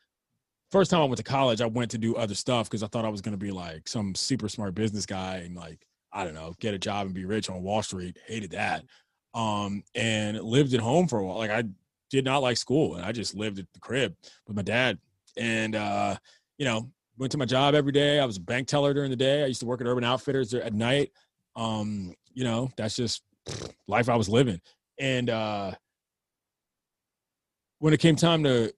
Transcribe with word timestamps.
first 0.70 0.90
time 0.90 1.00
I 1.00 1.04
went 1.04 1.16
to 1.18 1.22
college, 1.22 1.60
I 1.60 1.66
went 1.66 1.90
to 1.92 1.98
do 1.98 2.16
other 2.16 2.34
stuff 2.34 2.68
because 2.68 2.82
I 2.82 2.86
thought 2.86 3.04
I 3.04 3.08
was 3.08 3.20
going 3.20 3.32
to 3.32 3.38
be 3.38 3.50
like 3.50 3.88
some 3.88 4.14
super 4.14 4.48
smart 4.48 4.74
business 4.74 5.06
guy 5.06 5.38
and 5.38 5.56
like, 5.56 5.86
I 6.12 6.24
don't 6.24 6.34
know, 6.34 6.54
get 6.60 6.74
a 6.74 6.78
job 6.78 7.06
and 7.06 7.14
be 7.14 7.24
rich 7.24 7.50
on 7.50 7.62
Wall 7.62 7.82
Street. 7.82 8.18
Hated 8.26 8.52
that. 8.52 8.84
Um, 9.34 9.82
and 9.94 10.40
lived 10.40 10.74
at 10.74 10.80
home 10.80 11.06
for 11.06 11.18
a 11.18 11.26
while. 11.26 11.38
Like 11.38 11.50
I 11.50 11.64
did 12.10 12.24
not 12.24 12.42
like 12.42 12.56
school 12.56 12.96
and 12.96 13.04
I 13.04 13.12
just 13.12 13.34
lived 13.34 13.58
at 13.58 13.66
the 13.72 13.80
crib 13.80 14.14
with 14.46 14.56
my 14.56 14.62
dad. 14.62 14.98
And, 15.36 15.76
uh, 15.76 16.16
you 16.58 16.64
know, 16.64 16.90
went 17.18 17.32
to 17.32 17.38
my 17.38 17.44
job 17.44 17.74
every 17.74 17.92
day. 17.92 18.18
I 18.18 18.24
was 18.24 18.36
a 18.36 18.40
bank 18.40 18.66
teller 18.66 18.92
during 18.92 19.10
the 19.10 19.16
day. 19.16 19.42
I 19.42 19.46
used 19.46 19.60
to 19.60 19.66
work 19.66 19.80
at 19.80 19.86
Urban 19.86 20.04
Outfitters 20.04 20.52
at 20.54 20.74
night. 20.74 21.12
Um, 21.54 22.14
you 22.32 22.44
know, 22.44 22.70
that's 22.76 22.96
just 22.96 23.22
life 23.86 24.08
I 24.08 24.16
was 24.16 24.28
living. 24.28 24.60
And, 24.98 25.30
uh, 25.30 25.72
when 27.78 27.94
it 27.94 28.00
came 28.00 28.16
time 28.16 28.44
to 28.44 28.72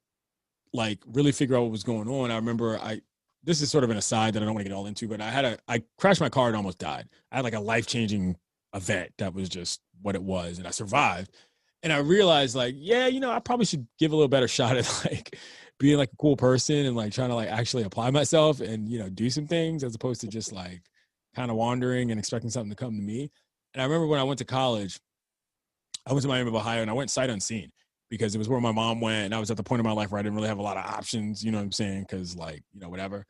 like 0.72 0.98
really 1.06 1.32
figure 1.32 1.56
out 1.56 1.62
what 1.62 1.70
was 1.70 1.84
going 1.84 2.08
on. 2.08 2.30
I 2.30 2.36
remember 2.36 2.78
I 2.78 3.00
this 3.44 3.60
is 3.60 3.70
sort 3.70 3.84
of 3.84 3.90
an 3.90 3.96
aside 3.96 4.34
that 4.34 4.42
I 4.42 4.46
don't 4.46 4.54
want 4.54 4.64
to 4.64 4.70
get 4.70 4.76
all 4.76 4.86
into, 4.86 5.08
but 5.08 5.20
I 5.20 5.30
had 5.30 5.44
a 5.44 5.58
I 5.68 5.82
crashed 5.98 6.20
my 6.20 6.28
car 6.28 6.48
and 6.48 6.56
almost 6.56 6.78
died. 6.78 7.08
I 7.30 7.36
had 7.36 7.44
like 7.44 7.54
a 7.54 7.60
life 7.60 7.86
changing 7.86 8.36
event 8.74 9.12
that 9.18 9.34
was 9.34 9.48
just 9.48 9.80
what 10.00 10.14
it 10.14 10.22
was, 10.22 10.58
and 10.58 10.66
I 10.66 10.70
survived. 10.70 11.30
And 11.82 11.92
I 11.92 11.98
realized 11.98 12.54
like, 12.54 12.74
yeah, 12.78 13.08
you 13.08 13.20
know, 13.20 13.30
I 13.30 13.40
probably 13.40 13.66
should 13.66 13.86
give 13.98 14.12
a 14.12 14.16
little 14.16 14.28
better 14.28 14.48
shot 14.48 14.76
at 14.76 15.04
like 15.04 15.38
being 15.78 15.98
like 15.98 16.12
a 16.12 16.16
cool 16.16 16.36
person 16.36 16.86
and 16.86 16.96
like 16.96 17.12
trying 17.12 17.30
to 17.30 17.34
like 17.34 17.48
actually 17.48 17.82
apply 17.82 18.10
myself 18.10 18.60
and 18.60 18.88
you 18.88 18.98
know 18.98 19.08
do 19.08 19.28
some 19.30 19.46
things 19.46 19.82
as 19.82 19.94
opposed 19.94 20.20
to 20.20 20.28
just 20.28 20.52
like 20.52 20.82
kind 21.34 21.50
of 21.50 21.56
wandering 21.56 22.10
and 22.10 22.20
expecting 22.20 22.50
something 22.50 22.70
to 22.70 22.76
come 22.76 22.96
to 22.96 23.02
me. 23.02 23.30
And 23.74 23.82
I 23.82 23.84
remember 23.84 24.06
when 24.06 24.20
I 24.20 24.24
went 24.24 24.38
to 24.38 24.44
college, 24.44 25.00
I 26.06 26.12
went 26.12 26.22
to 26.22 26.28
Miami 26.28 26.48
of 26.48 26.54
Ohio 26.54 26.82
and 26.82 26.90
I 26.90 26.94
went 26.94 27.10
sight 27.10 27.30
unseen 27.30 27.72
because 28.12 28.34
it 28.34 28.38
was 28.38 28.46
where 28.46 28.60
my 28.60 28.72
mom 28.72 29.00
went 29.00 29.24
and 29.24 29.34
I 29.34 29.38
was 29.38 29.50
at 29.50 29.56
the 29.56 29.62
point 29.62 29.80
in 29.80 29.86
my 29.86 29.92
life 29.92 30.12
where 30.12 30.18
I 30.18 30.22
didn't 30.22 30.36
really 30.36 30.48
have 30.48 30.58
a 30.58 30.62
lot 30.62 30.76
of 30.76 30.84
options, 30.84 31.42
you 31.42 31.50
know 31.50 31.56
what 31.56 31.64
I'm 31.64 31.72
saying? 31.72 32.04
Cause 32.10 32.36
like, 32.36 32.62
you 32.74 32.78
know, 32.78 32.90
whatever. 32.90 33.24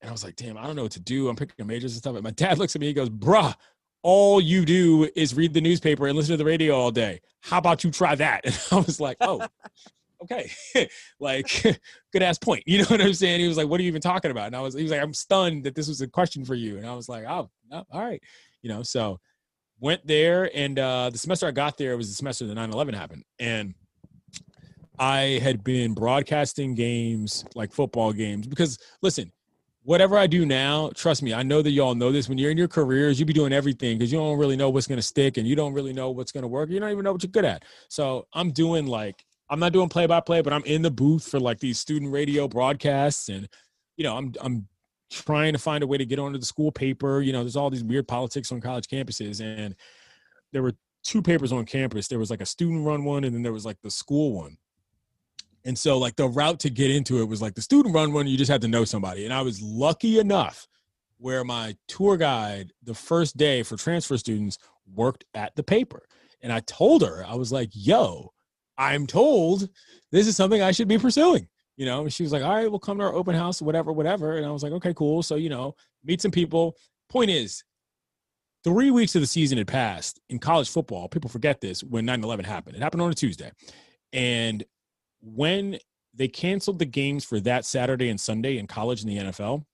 And 0.00 0.08
I 0.08 0.12
was 0.12 0.24
like, 0.24 0.36
damn, 0.36 0.56
I 0.56 0.66
don't 0.66 0.74
know 0.74 0.84
what 0.84 0.92
to 0.92 1.00
do. 1.00 1.28
I'm 1.28 1.36
picking 1.36 1.66
majors 1.66 1.92
and 1.92 1.98
stuff. 1.98 2.14
And 2.14 2.24
my 2.24 2.30
dad 2.30 2.56
looks 2.58 2.74
at 2.74 2.80
me, 2.80 2.86
he 2.86 2.94
goes, 2.94 3.10
bruh, 3.10 3.54
all 4.02 4.40
you 4.40 4.64
do 4.64 5.06
is 5.14 5.34
read 5.34 5.52
the 5.52 5.60
newspaper 5.60 6.06
and 6.06 6.16
listen 6.16 6.32
to 6.32 6.38
the 6.38 6.46
radio 6.46 6.74
all 6.74 6.90
day. 6.90 7.20
How 7.40 7.58
about 7.58 7.84
you 7.84 7.90
try 7.90 8.14
that? 8.14 8.46
And 8.46 8.58
I 8.72 8.76
was 8.76 8.98
like, 8.98 9.18
oh, 9.20 9.46
okay. 10.22 10.50
like 11.20 11.62
good 12.10 12.22
ass 12.22 12.38
point. 12.38 12.62
You 12.64 12.78
know 12.78 12.86
what 12.86 13.02
I'm 13.02 13.12
saying? 13.12 13.38
He 13.38 13.48
was 13.48 13.58
like, 13.58 13.68
what 13.68 13.80
are 13.80 13.82
you 13.82 13.88
even 13.88 14.00
talking 14.00 14.30
about? 14.30 14.46
And 14.46 14.56
I 14.56 14.62
was, 14.62 14.72
he 14.72 14.82
was 14.82 14.92
like, 14.92 15.02
I'm 15.02 15.12
stunned 15.12 15.64
that 15.64 15.74
this 15.74 15.88
was 15.88 16.00
a 16.00 16.08
question 16.08 16.46
for 16.46 16.54
you. 16.54 16.78
And 16.78 16.86
I 16.86 16.94
was 16.94 17.06
like, 17.06 17.24
oh, 17.24 17.50
no, 17.70 17.84
all 17.92 18.00
right. 18.02 18.22
You 18.62 18.70
know, 18.70 18.82
so 18.82 19.20
went 19.78 20.06
there 20.06 20.50
and 20.56 20.78
uh, 20.78 21.10
the 21.10 21.18
semester 21.18 21.46
I 21.46 21.50
got 21.50 21.76
there 21.76 21.98
was 21.98 22.08
the 22.08 22.14
semester 22.14 22.46
that 22.46 22.56
9-11 22.56 22.94
happened. 22.94 23.24
And 23.38 23.74
I 25.02 25.40
had 25.42 25.64
been 25.64 25.94
broadcasting 25.94 26.76
games 26.76 27.44
like 27.56 27.72
football 27.72 28.12
games 28.12 28.46
because 28.46 28.78
listen, 29.02 29.32
whatever 29.82 30.16
I 30.16 30.28
do 30.28 30.46
now, 30.46 30.92
trust 30.94 31.24
me, 31.24 31.34
I 31.34 31.42
know 31.42 31.60
that 31.60 31.72
y'all 31.72 31.96
know 31.96 32.12
this. 32.12 32.28
When 32.28 32.38
you're 32.38 32.52
in 32.52 32.56
your 32.56 32.68
careers, 32.68 33.18
you 33.18 33.26
be 33.26 33.32
doing 33.32 33.52
everything 33.52 33.98
because 33.98 34.12
you 34.12 34.18
don't 34.20 34.38
really 34.38 34.54
know 34.54 34.70
what's 34.70 34.86
gonna 34.86 35.02
stick 35.02 35.38
and 35.38 35.48
you 35.48 35.56
don't 35.56 35.72
really 35.72 35.92
know 35.92 36.12
what's 36.12 36.30
gonna 36.30 36.46
work. 36.46 36.70
You 36.70 36.78
don't 36.78 36.92
even 36.92 37.02
know 37.02 37.10
what 37.10 37.24
you're 37.24 37.32
good 37.32 37.44
at. 37.44 37.64
So 37.88 38.28
I'm 38.32 38.52
doing 38.52 38.86
like 38.86 39.24
I'm 39.50 39.58
not 39.58 39.72
doing 39.72 39.88
play 39.88 40.06
by 40.06 40.20
play, 40.20 40.40
but 40.40 40.52
I'm 40.52 40.62
in 40.66 40.82
the 40.82 40.90
booth 40.92 41.26
for 41.26 41.40
like 41.40 41.58
these 41.58 41.80
student 41.80 42.12
radio 42.12 42.46
broadcasts, 42.46 43.28
and 43.28 43.48
you 43.96 44.04
know 44.04 44.16
I'm 44.16 44.32
I'm 44.40 44.68
trying 45.10 45.52
to 45.52 45.58
find 45.58 45.82
a 45.82 45.86
way 45.88 45.98
to 45.98 46.06
get 46.06 46.20
onto 46.20 46.38
the 46.38 46.46
school 46.46 46.70
paper. 46.70 47.22
You 47.22 47.32
know, 47.32 47.40
there's 47.40 47.56
all 47.56 47.70
these 47.70 47.82
weird 47.82 48.06
politics 48.06 48.52
on 48.52 48.60
college 48.60 48.86
campuses, 48.86 49.40
and 49.40 49.74
there 50.52 50.62
were 50.62 50.76
two 51.02 51.22
papers 51.22 51.50
on 51.50 51.64
campus. 51.64 52.06
There 52.06 52.20
was 52.20 52.30
like 52.30 52.40
a 52.40 52.46
student 52.46 52.86
run 52.86 53.02
one, 53.02 53.24
and 53.24 53.34
then 53.34 53.42
there 53.42 53.52
was 53.52 53.66
like 53.66 53.78
the 53.82 53.90
school 53.90 54.34
one. 54.34 54.58
And 55.64 55.78
so 55.78 55.98
like 55.98 56.16
the 56.16 56.28
route 56.28 56.60
to 56.60 56.70
get 56.70 56.90
into 56.90 57.20
it 57.20 57.28
was 57.28 57.40
like 57.40 57.54
the 57.54 57.62
student 57.62 57.94
run 57.94 58.12
one, 58.12 58.26
you 58.26 58.36
just 58.36 58.50
had 58.50 58.62
to 58.62 58.68
know 58.68 58.84
somebody. 58.84 59.24
And 59.24 59.32
I 59.32 59.42
was 59.42 59.62
lucky 59.62 60.18
enough 60.18 60.66
where 61.18 61.44
my 61.44 61.76
tour 61.86 62.16
guide 62.16 62.72
the 62.82 62.94
first 62.94 63.36
day 63.36 63.62
for 63.62 63.76
transfer 63.76 64.18
students 64.18 64.58
worked 64.92 65.24
at 65.34 65.54
the 65.54 65.62
paper. 65.62 66.02
And 66.42 66.52
I 66.52 66.60
told 66.60 67.02
her, 67.02 67.24
I 67.26 67.36
was 67.36 67.52
like, 67.52 67.70
yo, 67.72 68.32
I'm 68.76 69.06
told 69.06 69.68
this 70.10 70.26
is 70.26 70.36
something 70.36 70.60
I 70.60 70.72
should 70.72 70.88
be 70.88 70.98
pursuing. 70.98 71.46
You 71.76 71.86
know, 71.86 72.08
she 72.08 72.24
was 72.24 72.32
like, 72.32 72.42
all 72.42 72.54
right, 72.54 72.68
we'll 72.68 72.80
come 72.80 72.98
to 72.98 73.04
our 73.04 73.14
open 73.14 73.34
house, 73.34 73.62
whatever, 73.62 73.92
whatever. 73.92 74.36
And 74.36 74.44
I 74.44 74.50
was 74.50 74.62
like, 74.62 74.72
okay, 74.72 74.92
cool. 74.94 75.22
So, 75.22 75.36
you 75.36 75.48
know, 75.48 75.74
meet 76.04 76.20
some 76.20 76.32
people. 76.32 76.76
Point 77.08 77.30
is, 77.30 77.62
three 78.64 78.90
weeks 78.90 79.14
of 79.14 79.20
the 79.20 79.26
season 79.26 79.58
had 79.58 79.66
passed 79.66 80.20
in 80.28 80.38
college 80.38 80.68
football. 80.68 81.08
People 81.08 81.30
forget 81.30 81.60
this 81.60 81.82
when 81.82 82.04
9 82.04 82.22
11 82.22 82.44
happened. 82.44 82.76
It 82.76 82.82
happened 82.82 83.02
on 83.02 83.10
a 83.10 83.14
Tuesday. 83.14 83.50
And 84.12 84.64
when 85.22 85.78
they 86.14 86.28
canceled 86.28 86.78
the 86.78 86.84
games 86.84 87.24
for 87.24 87.40
that 87.40 87.64
Saturday 87.64 88.08
and 88.08 88.20
Sunday 88.20 88.58
in 88.58 88.66
college 88.66 89.02
and 89.02 89.10
the 89.10 89.18
NFL, 89.18 89.64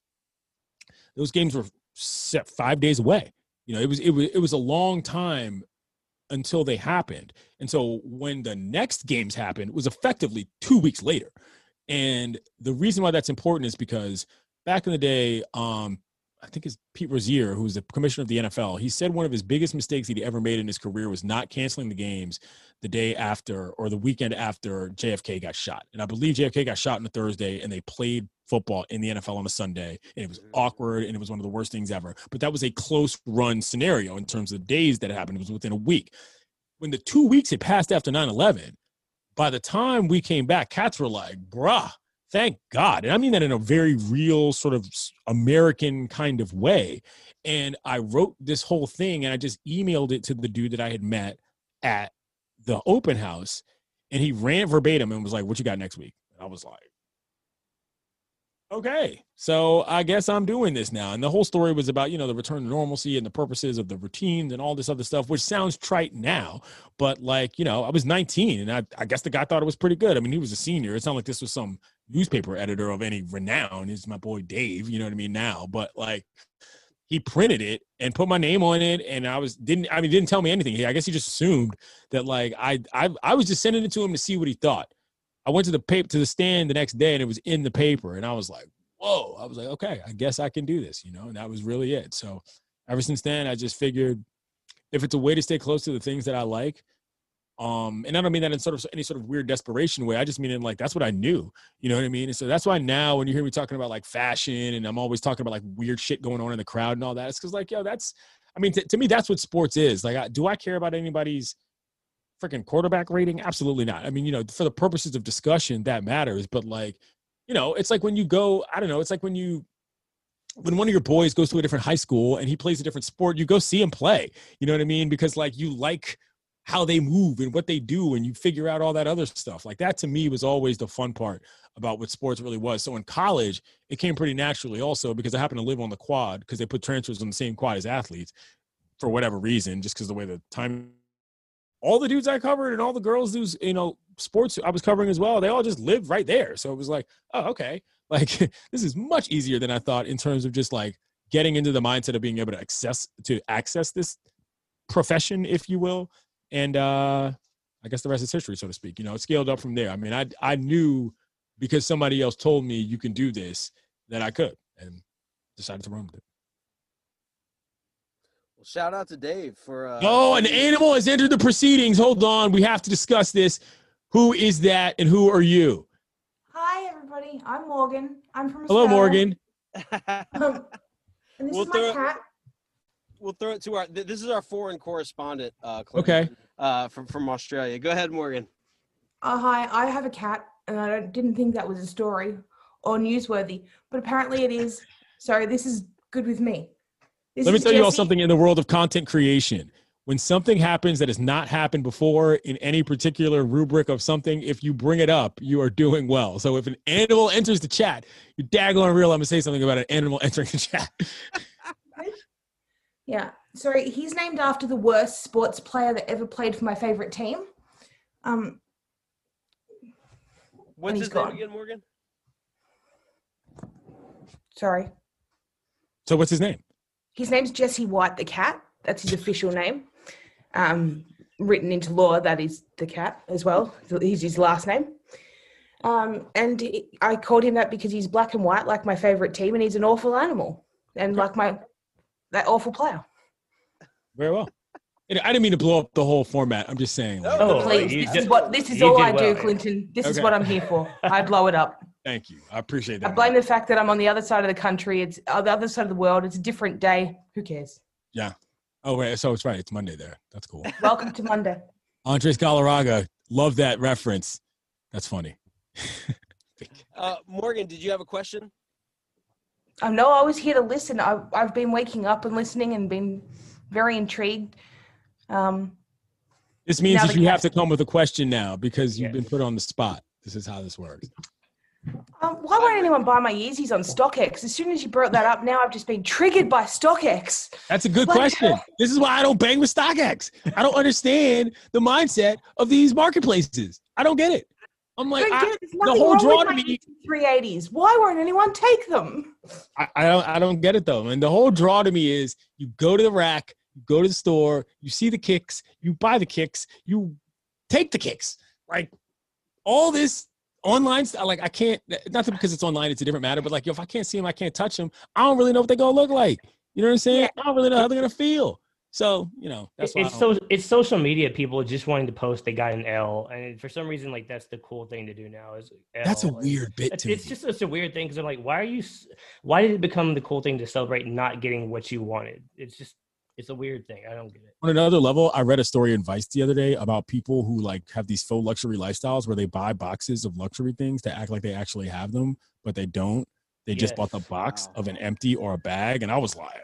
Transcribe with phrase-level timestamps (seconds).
[1.16, 3.32] those games were set five days away.
[3.66, 5.64] You know, it was it was it was a long time
[6.30, 7.32] until they happened.
[7.60, 11.30] And so when the next games happened, it was effectively two weeks later.
[11.88, 14.26] And the reason why that's important is because
[14.66, 15.98] back in the day, um,
[16.42, 18.78] I think it's Pete Rozelle, who's the commissioner of the NFL.
[18.78, 21.50] He said one of his biggest mistakes he'd ever made in his career was not
[21.50, 22.38] canceling the games
[22.80, 25.84] the day after or the weekend after JFK got shot.
[25.92, 29.10] And I believe JFK got shot on a Thursday and they played football in the
[29.10, 29.98] NFL on a Sunday.
[30.16, 30.48] And it was mm.
[30.54, 32.14] awkward and it was one of the worst things ever.
[32.30, 35.38] But that was a close run scenario in terms of the days that happened.
[35.38, 36.14] It was within a week.
[36.78, 38.76] When the two weeks had passed after 9 11,
[39.34, 41.90] by the time we came back, cats were like, bruh,
[42.32, 43.04] thank God.
[43.04, 44.86] And I mean that in a very real, sort of
[45.26, 47.02] American kind of way.
[47.44, 50.80] And I wrote this whole thing and I just emailed it to the dude that
[50.80, 51.38] I had met
[51.82, 52.12] at
[52.64, 53.62] the open house.
[54.10, 56.14] And he ran verbatim and was like, What you got next week?
[56.34, 56.88] And I was like,
[58.70, 62.18] okay so i guess i'm doing this now and the whole story was about you
[62.18, 65.04] know the return to normalcy and the purposes of the routines and all this other
[65.04, 66.60] stuff which sounds trite now
[66.98, 69.66] but like you know i was 19 and i, I guess the guy thought it
[69.66, 71.78] was pretty good i mean he was a senior it's not like this was some
[72.10, 75.66] newspaper editor of any renown is my boy dave you know what i mean now
[75.70, 76.24] but like
[77.08, 80.10] he printed it and put my name on it and i was didn't i mean
[80.10, 81.74] didn't tell me anything i guess he just assumed
[82.10, 84.54] that like i i, I was just sending it to him to see what he
[84.54, 84.88] thought
[85.48, 87.62] I went to the paper to the stand the next day and it was in
[87.62, 89.34] the paper and I was like, whoa.
[89.40, 91.62] I was like, okay, I guess I can do this, you know, and that was
[91.62, 92.12] really it.
[92.12, 92.42] So
[92.86, 94.22] ever since then, I just figured
[94.92, 96.82] if it's a way to stay close to the things that I like,
[97.58, 100.16] um, and I don't mean that in sort of any sort of weird desperation way.
[100.16, 101.52] I just mean in like that's what I knew.
[101.80, 102.28] You know what I mean?
[102.28, 104.98] And so that's why now when you hear me talking about like fashion and I'm
[104.98, 107.38] always talking about like weird shit going on in the crowd and all that, it's
[107.38, 108.14] because like yo, that's
[108.58, 110.02] I mean, t- to me, that's what sports is.
[110.02, 111.54] Like, I, do I care about anybody's
[112.42, 113.40] freaking quarterback rating?
[113.40, 114.04] Absolutely not.
[114.04, 116.46] I mean, you know, for the purposes of discussion, that matters.
[116.48, 116.96] But like,
[117.46, 119.64] you know, it's like when you go, I don't know, it's like when you
[120.56, 122.82] when one of your boys goes to a different high school and he plays a
[122.82, 124.28] different sport, you go see him play.
[124.58, 125.08] You know what I mean?
[125.08, 126.18] Because like you like
[126.68, 129.64] how they move and what they do and you figure out all that other stuff.
[129.64, 131.42] Like that to me was always the fun part
[131.78, 132.82] about what sports really was.
[132.82, 135.96] So in college, it came pretty naturally also because I happened to live on the
[135.96, 138.34] quad because they put transfers on the same quad as athletes
[138.98, 140.90] for whatever reason, just because the way the time
[141.80, 144.82] all the dudes I covered and all the girls who's you know sports I was
[144.82, 146.54] covering as well, they all just lived right there.
[146.56, 150.18] So it was like, oh, okay, like this is much easier than I thought in
[150.18, 150.98] terms of just like
[151.30, 154.18] getting into the mindset of being able to access to access this
[154.90, 156.10] profession, if you will.
[156.50, 157.32] And uh
[157.84, 158.98] I guess the rest is history, so to speak.
[158.98, 159.90] You know, it scaled up from there.
[159.90, 161.14] I mean, I I knew
[161.58, 163.70] because somebody else told me you can do this
[164.08, 165.00] that I could, and
[165.56, 166.22] decided to run with it.
[168.56, 169.86] Well, shout out to Dave for.
[169.86, 171.98] Uh, oh, an animal has entered the proceedings.
[171.98, 173.60] Hold on, we have to discuss this.
[174.10, 175.86] Who is that, and who are you?
[176.52, 177.40] Hi, everybody.
[177.46, 178.16] I'm Morgan.
[178.34, 178.66] I'm from.
[178.66, 178.96] Hello, Australia.
[178.96, 179.36] Morgan.
[180.32, 180.64] Um,
[181.38, 182.20] and this We'll is my throw cat.
[183.20, 183.86] We'll throw it to our.
[183.86, 185.52] th- This is our foreign correspondent.
[185.62, 186.28] Uh, Clint, Okay.
[186.58, 187.78] Uh, from from Australia.
[187.78, 188.46] Go ahead, Morgan.
[189.22, 189.68] Oh, hi.
[189.70, 192.36] I have a cat, and I didn't think that was a story
[192.82, 194.80] or newsworthy, but apparently it is.
[195.18, 196.70] So this is good with me.
[197.34, 199.70] This Let me is tell you all something in the world of content creation.
[200.04, 204.62] When something happens that has not happened before in any particular rubric of something, if
[204.64, 206.38] you bring it up, you are doing well.
[206.38, 208.06] So if an animal enters the chat,
[208.36, 210.90] you're daggone real I'm gonna say something about an animal entering the chat.
[213.08, 213.30] Yeah.
[213.54, 217.38] Sorry, he's named after the worst sports player that ever played for my favorite team.
[218.22, 218.60] Um,
[220.76, 221.82] What's he's his name again, Morgan?
[224.54, 224.90] sorry.
[226.06, 226.58] So what's his name?
[227.14, 228.60] His name's Jesse White the cat.
[228.84, 229.84] That's his official name.
[230.54, 231.04] Um,
[231.38, 233.74] written into law, that is the cat as well.
[234.00, 234.88] He's his last name.
[235.82, 239.32] Um, and he- I called him that because he's black and white, like my favorite
[239.32, 240.64] team, and he's an awful animal
[240.96, 241.58] and like my
[242.32, 243.04] that awful player.
[244.16, 244.48] Very well.
[245.10, 246.68] I didn't mean to blow up the whole format.
[246.68, 247.22] I'm just saying.
[247.22, 249.34] like, Oh, Please, this did- is what this is all did I do.
[249.34, 249.88] Clinton.
[249.94, 250.86] This is what I'm here for.
[251.02, 251.82] I blow it up.
[252.04, 252.40] Thank you.
[252.52, 253.06] I appreciate that.
[253.06, 253.16] I that.
[253.16, 255.00] blame the fact that I'm on the other side of the country.
[255.02, 256.24] It's on the other side of the world.
[256.24, 257.16] It's a different day.
[257.34, 257.80] Who cares?
[258.12, 258.32] Yeah.
[258.84, 259.58] Oh wait, so it's right.
[259.58, 260.16] It's Monday there.
[260.32, 260.64] That's cool.
[260.82, 261.56] Welcome to Monday.
[262.04, 263.06] Andres Galarraga.
[263.30, 264.40] Love that reference.
[264.92, 265.36] That's funny.
[266.96, 268.50] Uh, Morgan, did you have a question?
[269.82, 271.00] I know I was here to listen.
[271.00, 273.22] I've, I've been waking up and listening and been
[273.70, 274.56] very intrigued.
[275.28, 275.72] Um,
[276.66, 279.40] This means that you have to come with a question now because you've been put
[279.40, 280.02] on the spot.
[280.24, 281.08] This is how this works.
[282.20, 284.42] um, why won't anyone buy my Yeezys on StockX?
[284.42, 287.54] As soon as you brought that up, now I've just been triggered by StockX.
[287.68, 288.16] That's a good What?
[288.16, 288.58] question.
[288.78, 290.30] This is why I don't bang with StockX.
[290.56, 293.80] I don't understand the mindset of these marketplaces.
[293.96, 294.48] I don't get it.
[294.98, 295.58] I'm like, I, get it.
[295.60, 297.72] There's nothing whole draw to me- Yeezy 380s.
[297.72, 299.36] Why won't anyone take them?
[299.76, 301.06] I, I don't I don't get it though.
[301.06, 304.08] And the whole draw to me is you go to the rack, you go to
[304.08, 307.14] the store, you see the kicks, you buy the kicks, you
[307.70, 308.38] take the kicks.
[308.68, 308.90] Like
[309.64, 310.26] all this
[310.64, 313.52] online stuff, like I can't not that because it's online, it's a different matter, but
[313.52, 315.68] like if I can't see them, I can't touch them, I don't really know what
[315.68, 316.40] they're gonna look like.
[316.74, 317.20] You know what I'm saying?
[317.20, 317.28] Yeah.
[317.42, 318.60] I don't really know how they're gonna feel.
[318.90, 322.12] So, you know, that's why it's don't- so it's social media people just wanting to
[322.12, 325.14] post they got an L, and for some reason, like that's the cool thing to
[325.14, 325.54] do now.
[325.54, 327.28] Is that's a L, and weird bit It's, to it's me.
[327.28, 328.82] just such a weird thing because I'm like, why are you?
[329.42, 332.42] Why did it become the cool thing to celebrate not getting what you wanted?
[332.56, 332.94] It's just
[333.36, 334.02] It's a weird thing.
[334.10, 334.54] I don't get it.
[334.62, 337.60] On another level, I read a story in Vice the other day about people who
[337.60, 341.30] like have these faux luxury lifestyles where they buy boxes of luxury things to act
[341.30, 343.28] like they actually have them, but they don't.
[343.66, 344.72] They just bought the box Wow.
[344.80, 346.62] of an empty or a bag, and I was like,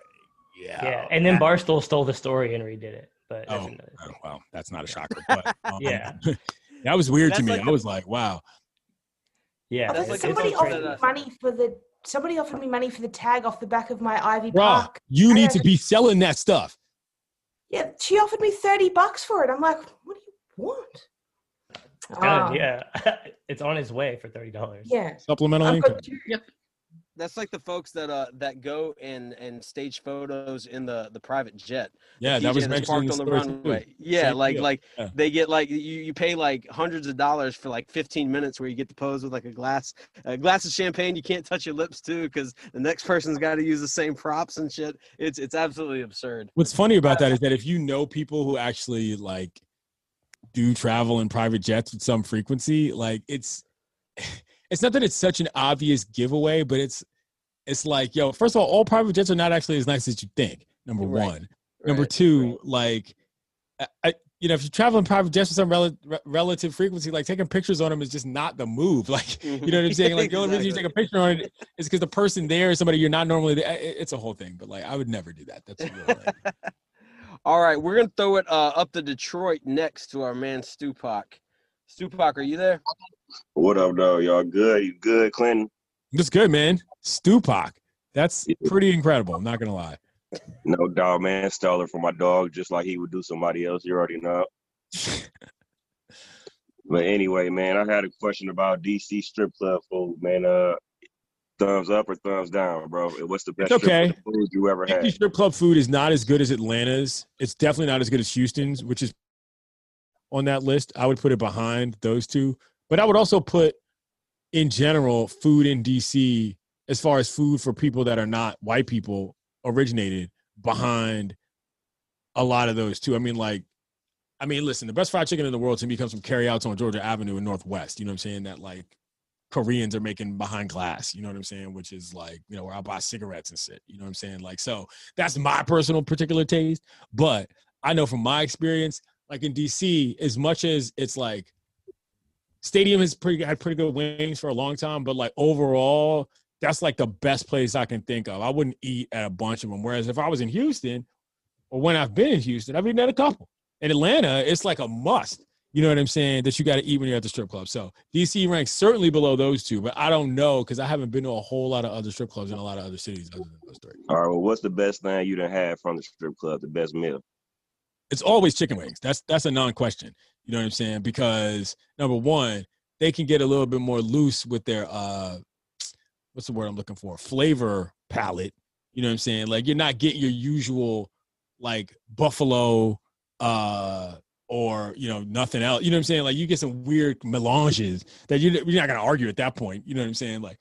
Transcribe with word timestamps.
yeah. 0.57 0.85
Yeah, 0.85 1.07
and 1.11 1.25
then 1.25 1.35
that- 1.35 1.43
Barstool 1.43 1.83
stole 1.83 2.05
the 2.05 2.15
story 2.15 2.55
and 2.55 2.63
redid 2.65 2.83
it. 2.85 3.11
But 3.29 3.47
that's 3.49 3.53
Oh, 3.65 3.65
oh, 3.65 3.67
thing. 3.67 4.15
well, 4.23 4.43
that's 4.53 4.71
not 4.71 4.85
a 4.85 4.87
shocker, 4.87 5.17
but 5.29 5.47
um, 5.65 5.79
Yeah. 5.81 6.13
that 6.85 6.97
was 6.97 7.11
weird 7.11 7.35
to 7.35 7.43
me. 7.43 7.53
like 7.53 7.61
I 7.63 7.65
the- 7.65 7.73
was 7.73 7.85
like, 7.85 8.07
wow. 8.07 8.41
Yeah, 9.71 9.93
That's 9.93 10.11
like 10.11 10.21
somebody 10.21 10.51
it's 10.51 10.59
offered 10.61 10.83
me 10.85 10.97
money 11.01 11.33
for 11.41 11.51
the 11.51 11.77
somebody 12.05 12.39
offered 12.39 12.61
me 12.61 12.67
money 12.69 12.91
for 12.91 13.01
the 13.01 13.09
tag 13.09 13.47
off 13.47 13.59
the 13.61 13.67
back 13.67 13.89
of 13.91 14.01
my 14.01 14.25
Ivy 14.25 14.51
Bruh, 14.53 14.61
Park. 14.61 15.01
you 15.09 15.33
need 15.33 15.51
to 15.51 15.59
be 15.61 15.77
selling 15.77 16.19
that 16.21 16.37
stuff. 16.37 16.77
Yeah, 17.71 17.91
she 17.99 18.19
offered 18.19 18.41
me 18.41 18.51
thirty 18.51 18.91
bucks 18.91 19.25
for 19.25 19.43
it. 19.43 19.51
I'm 19.51 19.61
like, 19.63 19.79
what 20.05 20.15
do 20.17 20.21
you 20.27 20.65
want? 20.65 21.09
it's 21.73 22.07
kinda- 22.07 22.21
Ah, 22.29 22.53
yeah, 22.53 22.83
it's 23.49 23.63
on 23.63 23.79
its 23.79 23.91
way 23.91 24.17
for 24.21 24.29
thirty 24.29 24.51
dollars. 24.53 24.87
yeah. 24.89 25.17
Supplemental 25.17 25.67
I've 25.69 25.77
income. 25.77 25.93
got 25.95 26.05
two. 26.05 26.19
That's 27.17 27.37
like 27.37 27.51
the 27.51 27.61
folks 27.61 27.93
that 27.93 28.11
uh 28.11 28.27
that 28.35 28.61
go 28.61 28.95
and 29.01 29.35
and 29.35 29.65
stage 29.65 30.03
photos 30.03 30.67
in 30.67 30.85
the 30.85 31.11
the 31.13 31.21
private 31.21 31.57
jet. 31.57 31.91
Yeah, 32.19 32.39
that 32.41 32.55
was 32.55 32.67
parked 32.67 32.89
on 32.91 33.07
the 33.07 33.13
story 33.13 33.41
too. 33.43 33.49
runway. 33.51 33.87
Yeah, 33.99 34.31
Same 34.31 34.37
like 34.37 34.55
deal. 34.57 34.63
like 34.65 34.83
Yeah. 34.99 35.09
they 35.15 35.31
get 35.31 35.49
like 35.49 35.71
you 35.71 35.77
you 35.79 36.13
pay 36.13 36.35
like 36.35 36.67
hundreds 36.71 37.07
of 37.07 37.17
dollars 37.17 37.55
for 37.55 37.69
like 37.69 37.91
15 37.91 38.31
minutes 38.31 38.59
where 38.59 38.69
you 38.69 38.75
get 38.75 38.89
to 38.89 38.95
pose 38.95 39.23
with 39.23 39.33
like 39.33 39.45
a 39.45 39.51
glass 39.53 39.95
a 40.25 40.37
glass 40.37 40.65
of 40.65 40.73
champagne. 40.73 41.15
You 41.15 41.23
can't 41.23 41.45
touch 41.47 41.67
your 41.67 41.75
lips 41.75 42.01
too 42.01 42.25
because 42.25 42.55
the 42.73 42.81
next 42.81 43.05
person's 43.07 43.39
got 43.39 43.57
to 43.57 43.65
use 43.65 43.81
the 43.81 43.89
same 43.89 44.15
props 44.15 44.57
and 44.57 44.71
shit. 44.73 44.97
It's 45.19 45.39
it's 45.39 45.55
absolutely 45.55 46.03
absurd. 46.03 46.51
What's 46.55 46.73
funny 46.73 46.97
about 46.97 47.19
that 47.21 47.31
is 47.33 47.39
that 47.41 47.53
if 47.53 47.65
you 47.65 47.79
know 47.79 48.07
people 48.07 48.45
who 48.45 48.59
actually 48.59 49.17
like 49.17 49.61
do 50.53 50.75
travel 50.75 51.21
in 51.21 51.29
private 51.29 51.61
jets 51.61 51.93
with 51.93 52.03
some 52.03 52.23
frequency, 52.23 52.93
like 52.93 53.23
it's 53.29 53.65
it's 54.71 54.83
not 54.83 54.93
that 54.93 55.03
it's 55.03 55.17
such 55.17 55.41
an 55.41 55.49
obvious 55.55 56.05
giveaway, 56.05 56.63
but 56.63 56.81
it's 56.81 57.05
it's 57.67 57.87
like, 57.87 58.15
yo, 58.15 58.33
first 58.33 58.57
of 58.57 58.61
all, 58.61 58.69
all 58.69 58.85
private 58.85 59.15
jets 59.15 59.31
are 59.31 59.35
not 59.35 59.53
actually 59.53 59.79
as 59.79 59.87
nice 59.87 60.07
as 60.09 60.23
you 60.23 60.29
think. 60.37 60.67
Number 60.87 61.05
Right, 61.05 61.25
one. 61.25 61.49
Number 61.87 62.05
two, 62.05 62.51
right. 62.51 62.59
like 62.65 63.15
I- 64.03 64.15
you 64.41 64.49
know, 64.49 64.55
if 64.55 64.63
you 64.63 64.69
travel 64.69 64.99
in 64.99 65.07
private 65.07 65.33
jets 65.33 65.49
with 65.49 65.57
some 65.57 65.71
rel- 65.71 65.97
relative 66.27 66.75
frequency, 66.75 67.11
like 67.11 67.25
taking 67.25 67.47
pictures 67.47 67.81
on 67.81 67.89
them 67.89 68.03
is 68.03 68.11
just 68.11 68.27
not 68.27 68.59
the 68.59 68.67
move. 68.67 69.09
Like, 69.15 69.43
you 69.45 69.59
know 69.59 69.79
what 69.79 69.87
I'm 69.87 69.95
saying? 69.95 70.17
Like, 70.17 70.31
the 70.33 70.37
only 70.37 70.51
reason 70.59 70.67
you 70.67 70.73
take 70.73 70.85
a 70.85 70.91
picture 70.91 71.19
on 71.19 71.41
it 71.41 71.53
is 71.79 71.87
because 71.87 72.01
the 72.01 72.07
person 72.07 72.47
there 72.47 72.71
is 72.71 72.79
somebody 72.79 72.99
you're 72.99 73.09
not 73.09 73.27
normally. 73.27 73.55
There. 73.55 73.77
It's 73.81 74.13
a 74.13 74.19
whole 74.19 74.35
thing, 74.35 74.57
but 74.59 74.69
like, 74.69 74.85
I 74.85 74.97
would 74.97 75.09
never 75.09 75.33
do 75.33 75.47
that. 75.47 75.65
That's 75.65 75.81
like, 75.83 76.55
All 77.47 77.63
right, 77.63 77.81
we're 77.81 77.97
gonna 77.97 78.13
throw 78.19 78.37
it 78.37 78.47
uh, 78.51 78.73
up 78.77 78.93
to 78.93 79.01
Detroit 79.03 79.61
next 79.65 80.09
to 80.09 80.21
our 80.23 80.35
man 80.35 80.61
Stupak. 80.61 81.25
Stupak, 81.89 82.37
are 82.37 82.43
you 82.43 82.59
there? 82.59 82.83
What 83.55 83.79
up, 83.79 83.97
though? 83.97 84.19
Y'all 84.19 84.45
good? 84.45 84.85
You 84.85 84.95
good, 85.01 85.33
Clinton? 85.33 85.71
That's 86.13 86.31
good, 86.31 86.51
man. 86.51 86.81
Stupak. 87.05 87.73
That's 88.15 88.47
pretty 88.67 88.93
incredible. 88.93 89.35
I'm 89.35 89.45
not 89.45 89.59
gonna 89.59 89.75
lie. 89.75 89.97
No 90.65 90.89
dog, 90.89 91.23
man. 91.23 91.51
Stole 91.51 91.83
it 91.83 91.91
from 91.91 92.03
my 92.03 92.13
dog, 92.13 92.53
just 92.53 92.71
like 92.71 92.87
he 92.87 92.99
would 92.99 93.11
do 93.11 93.23
somebody 93.23 93.65
else. 93.65 93.85
You 93.85 93.95
already 93.95 94.21
know. 94.21 94.45
But 96.87 97.07
anyway, 97.07 97.49
man, 97.49 97.77
I 97.77 97.93
had 97.93 98.05
a 98.05 98.11
question 98.21 98.51
about 98.51 98.83
DC 98.83 99.23
strip 99.23 99.53
club 99.55 99.81
food, 99.91 100.17
man. 100.21 100.45
Uh, 100.45 100.75
thumbs 101.59 101.89
up 101.89 102.09
or 102.09 102.15
thumbs 102.17 102.51
down, 102.51 102.89
bro? 102.89 103.11
What's 103.27 103.45
the 103.45 103.53
best 103.53 103.73
It's 103.73 103.83
okay. 103.85 104.09
strip 104.09 104.23
club 104.25 104.35
food 104.35 104.49
you 104.53 104.69
ever 104.69 104.87
had? 104.87 105.03
DC 105.03 105.15
strip 105.15 105.33
club 105.33 105.55
food 105.55 105.77
is 105.77 105.89
not 105.89 106.13
as 106.13 106.25
good 106.25 106.41
as 106.41 106.51
Atlanta's. 106.51 107.27
It's 107.39 107.55
definitely 107.55 107.87
not 107.87 108.01
as 108.01 108.11
good 108.11 108.21
as 108.21 108.31
Houston's, 108.35 108.85
which 108.85 109.03
is 109.03 109.15
on 110.31 110.45
that 110.45 110.63
list. 110.63 110.93
I 110.95 111.07
would 111.07 111.19
put 111.19 111.33
it 111.33 111.39
behind 111.39 111.97
those 112.03 112.27
two. 112.27 112.57
But 112.95 113.01
I 113.01 113.07
would 113.07 113.17
also 113.17 113.41
put, 113.41 113.75
in 114.53 114.71
general, 114.71 115.27
food 115.27 115.67
in 115.67 115.83
DC, 115.83 116.55
as 116.89 117.01
far 117.01 117.19
as 117.19 117.29
food 117.29 117.61
for 117.61 117.73
people 117.73 118.05
that 118.05 118.21
are 118.21 118.27
not 118.27 118.57
white 118.61 118.87
people, 118.87 119.35
originated 119.65 120.31
behind 120.61 121.35
a 122.37 122.45
lot 122.45 122.69
of 122.69 122.77
those 122.77 123.01
too. 123.01 123.17
I 123.17 123.19
mean, 123.19 123.35
like, 123.35 123.65
I 124.39 124.47
mean, 124.47 124.65
listen, 124.65 124.87
the 124.87 124.93
best 124.93 125.11
fried 125.11 125.27
chicken 125.27 125.45
in 125.45 125.51
the 125.51 125.59
world 125.59 125.79
to 125.79 125.89
me 125.89 125.97
comes 125.97 126.13
from 126.13 126.21
carryouts 126.21 126.67
on 126.67 126.77
Georgia 126.77 127.05
Avenue 127.05 127.37
in 127.37 127.43
Northwest. 127.43 127.99
You 127.99 128.05
know 128.05 128.11
what 128.11 128.13
I'm 128.13 128.19
saying? 128.19 128.45
That 128.45 128.61
like 128.61 128.87
Koreans 129.51 129.97
are 129.97 130.01
making 130.01 130.39
behind 130.39 130.69
glass. 130.69 131.17
You 131.17 131.23
know 131.23 131.29
what 131.31 131.37
I'm 131.37 131.43
saying? 131.43 131.75
Which 131.75 131.91
is 131.91 132.15
like, 132.15 132.43
you 132.49 132.57
know, 132.57 132.63
where 132.63 132.77
I 132.77 132.81
buy 132.81 133.01
cigarettes 133.01 133.51
and 133.51 133.59
shit. 133.59 133.83
You 133.89 133.99
know 133.99 134.05
what 134.05 134.11
I'm 134.11 134.15
saying? 134.15 134.39
Like, 134.39 134.61
so 134.61 134.87
that's 135.17 135.37
my 135.37 135.65
personal 135.65 136.01
particular 136.01 136.45
taste. 136.45 136.85
But 137.13 137.51
I 137.83 137.93
know 137.93 138.07
from 138.07 138.21
my 138.21 138.43
experience, 138.43 139.01
like 139.29 139.43
in 139.43 139.53
DC, 139.53 140.17
as 140.21 140.39
much 140.39 140.63
as 140.63 140.93
it's 140.97 141.17
like 141.17 141.53
Stadium 142.65 143.03
has 143.03 143.15
pretty 143.15 143.45
had 143.45 143.61
pretty 143.61 143.77
good 143.77 143.95
wings 143.95 144.41
for 144.41 144.49
a 144.49 144.55
long 144.55 144.75
time, 144.75 145.05
but 145.05 145.15
like 145.15 145.33
overall, 145.37 146.31
that's 146.63 146.81
like 146.81 146.97
the 146.97 147.07
best 147.07 147.47
place 147.47 147.75
I 147.75 147.85
can 147.85 148.01
think 148.01 148.27
of. 148.27 148.41
I 148.41 148.49
wouldn't 148.49 148.77
eat 148.81 149.09
at 149.13 149.27
a 149.27 149.31
bunch 149.31 149.65
of 149.65 149.71
them. 149.71 149.83
Whereas 149.83 150.09
if 150.09 150.19
I 150.19 150.29
was 150.29 150.41
in 150.41 150.49
Houston, 150.49 151.07
or 151.71 151.81
when 151.81 151.95
I've 151.95 152.15
been 152.15 152.33
in 152.33 152.41
Houston, 152.41 152.75
I've 152.75 152.87
eaten 152.87 152.99
at 153.01 153.11
a 153.11 153.13
couple. 153.13 153.49
In 153.83 153.91
Atlanta, 153.91 154.39
it's 154.39 154.65
like 154.65 154.79
a 154.79 154.89
must. 154.89 155.45
You 155.75 155.83
know 155.83 155.89
what 155.89 155.99
I'm 155.99 156.07
saying? 156.07 156.45
That 156.45 156.59
you 156.59 156.65
got 156.65 156.77
to 156.77 156.85
eat 156.85 156.99
when 156.99 157.09
you're 157.09 157.17
at 157.19 157.23
the 157.23 157.29
strip 157.29 157.51
club. 157.51 157.69
So 157.69 157.93
DC 158.15 158.49
ranks 158.49 158.71
certainly 158.71 159.11
below 159.11 159.37
those 159.37 159.63
two, 159.63 159.83
but 159.83 159.93
I 159.95 160.09
don't 160.09 160.35
know 160.35 160.65
because 160.65 160.79
I 160.79 160.87
haven't 160.87 161.11
been 161.11 161.25
to 161.25 161.31
a 161.31 161.41
whole 161.41 161.69
lot 161.69 161.85
of 161.85 161.91
other 161.91 162.13
strip 162.13 162.31
clubs 162.31 162.51
in 162.51 162.57
a 162.57 162.63
lot 162.63 162.79
of 162.79 162.87
other 162.87 162.97
cities 162.97 163.29
other 163.35 163.43
than 163.43 163.59
those 163.67 163.79
three. 163.83 164.01
All 164.09 164.17
right. 164.17 164.29
Well, 164.29 164.41
what's 164.41 164.63
the 164.63 164.71
best 164.71 165.03
thing 165.03 165.27
you 165.27 165.37
done 165.37 165.51
had 165.51 165.79
from 165.81 165.97
the 165.97 166.03
strip 166.03 166.37
club? 166.37 166.63
The 166.63 166.69
best 166.69 166.95
meal? 166.95 167.21
It's 168.11 168.23
always 168.23 168.55
chicken 168.55 168.77
wings. 168.77 168.99
That's 169.01 169.23
that's 169.29 169.47
a 169.47 169.51
non-question. 169.51 170.15
You 170.45 170.53
know 170.53 170.59
what 170.59 170.65
I'm 170.65 170.71
saying? 170.71 171.03
Because 171.03 171.77
number 171.99 172.17
one, 172.17 172.65
they 173.01 173.13
can 173.13 173.27
get 173.27 173.41
a 173.41 173.47
little 173.47 173.67
bit 173.67 173.81
more 173.81 174.01
loose 174.01 174.45
with 174.47 174.65
their 174.65 174.87
uh 174.91 175.39
what's 176.33 176.47
the 176.47 176.53
word 176.53 176.67
I'm 176.67 176.77
looking 176.77 176.97
for? 176.97 177.17
Flavor 177.17 177.93
palette. 178.11 178.55
You 178.93 179.03
know 179.03 179.09
what 179.09 179.13
I'm 179.13 179.19
saying? 179.19 179.47
Like 179.49 179.67
you're 179.67 179.77
not 179.77 179.99
getting 179.99 180.21
your 180.21 180.31
usual 180.31 181.11
like 181.59 181.97
buffalo 182.15 182.99
uh 183.41 184.17
or 184.49 184.95
you 184.97 185.09
know 185.09 185.23
nothing 185.23 185.63
else. 185.63 185.83
You 185.83 185.91
know 185.91 185.97
what 185.97 186.01
I'm 186.01 186.05
saying? 186.05 186.25
Like 186.25 186.37
you 186.37 186.47
get 186.47 186.59
some 186.59 186.85
weird 186.85 187.25
melanges 187.25 188.05
that 188.29 188.39
you're, 188.39 188.53
you're 188.53 188.81
not 188.81 188.89
gonna 188.89 189.03
argue 189.03 189.29
at 189.29 189.37
that 189.37 189.57
point. 189.57 189.87
You 189.87 189.95
know 189.95 190.03
what 190.03 190.09
I'm 190.09 190.15
saying? 190.15 190.43
Like 190.43 190.59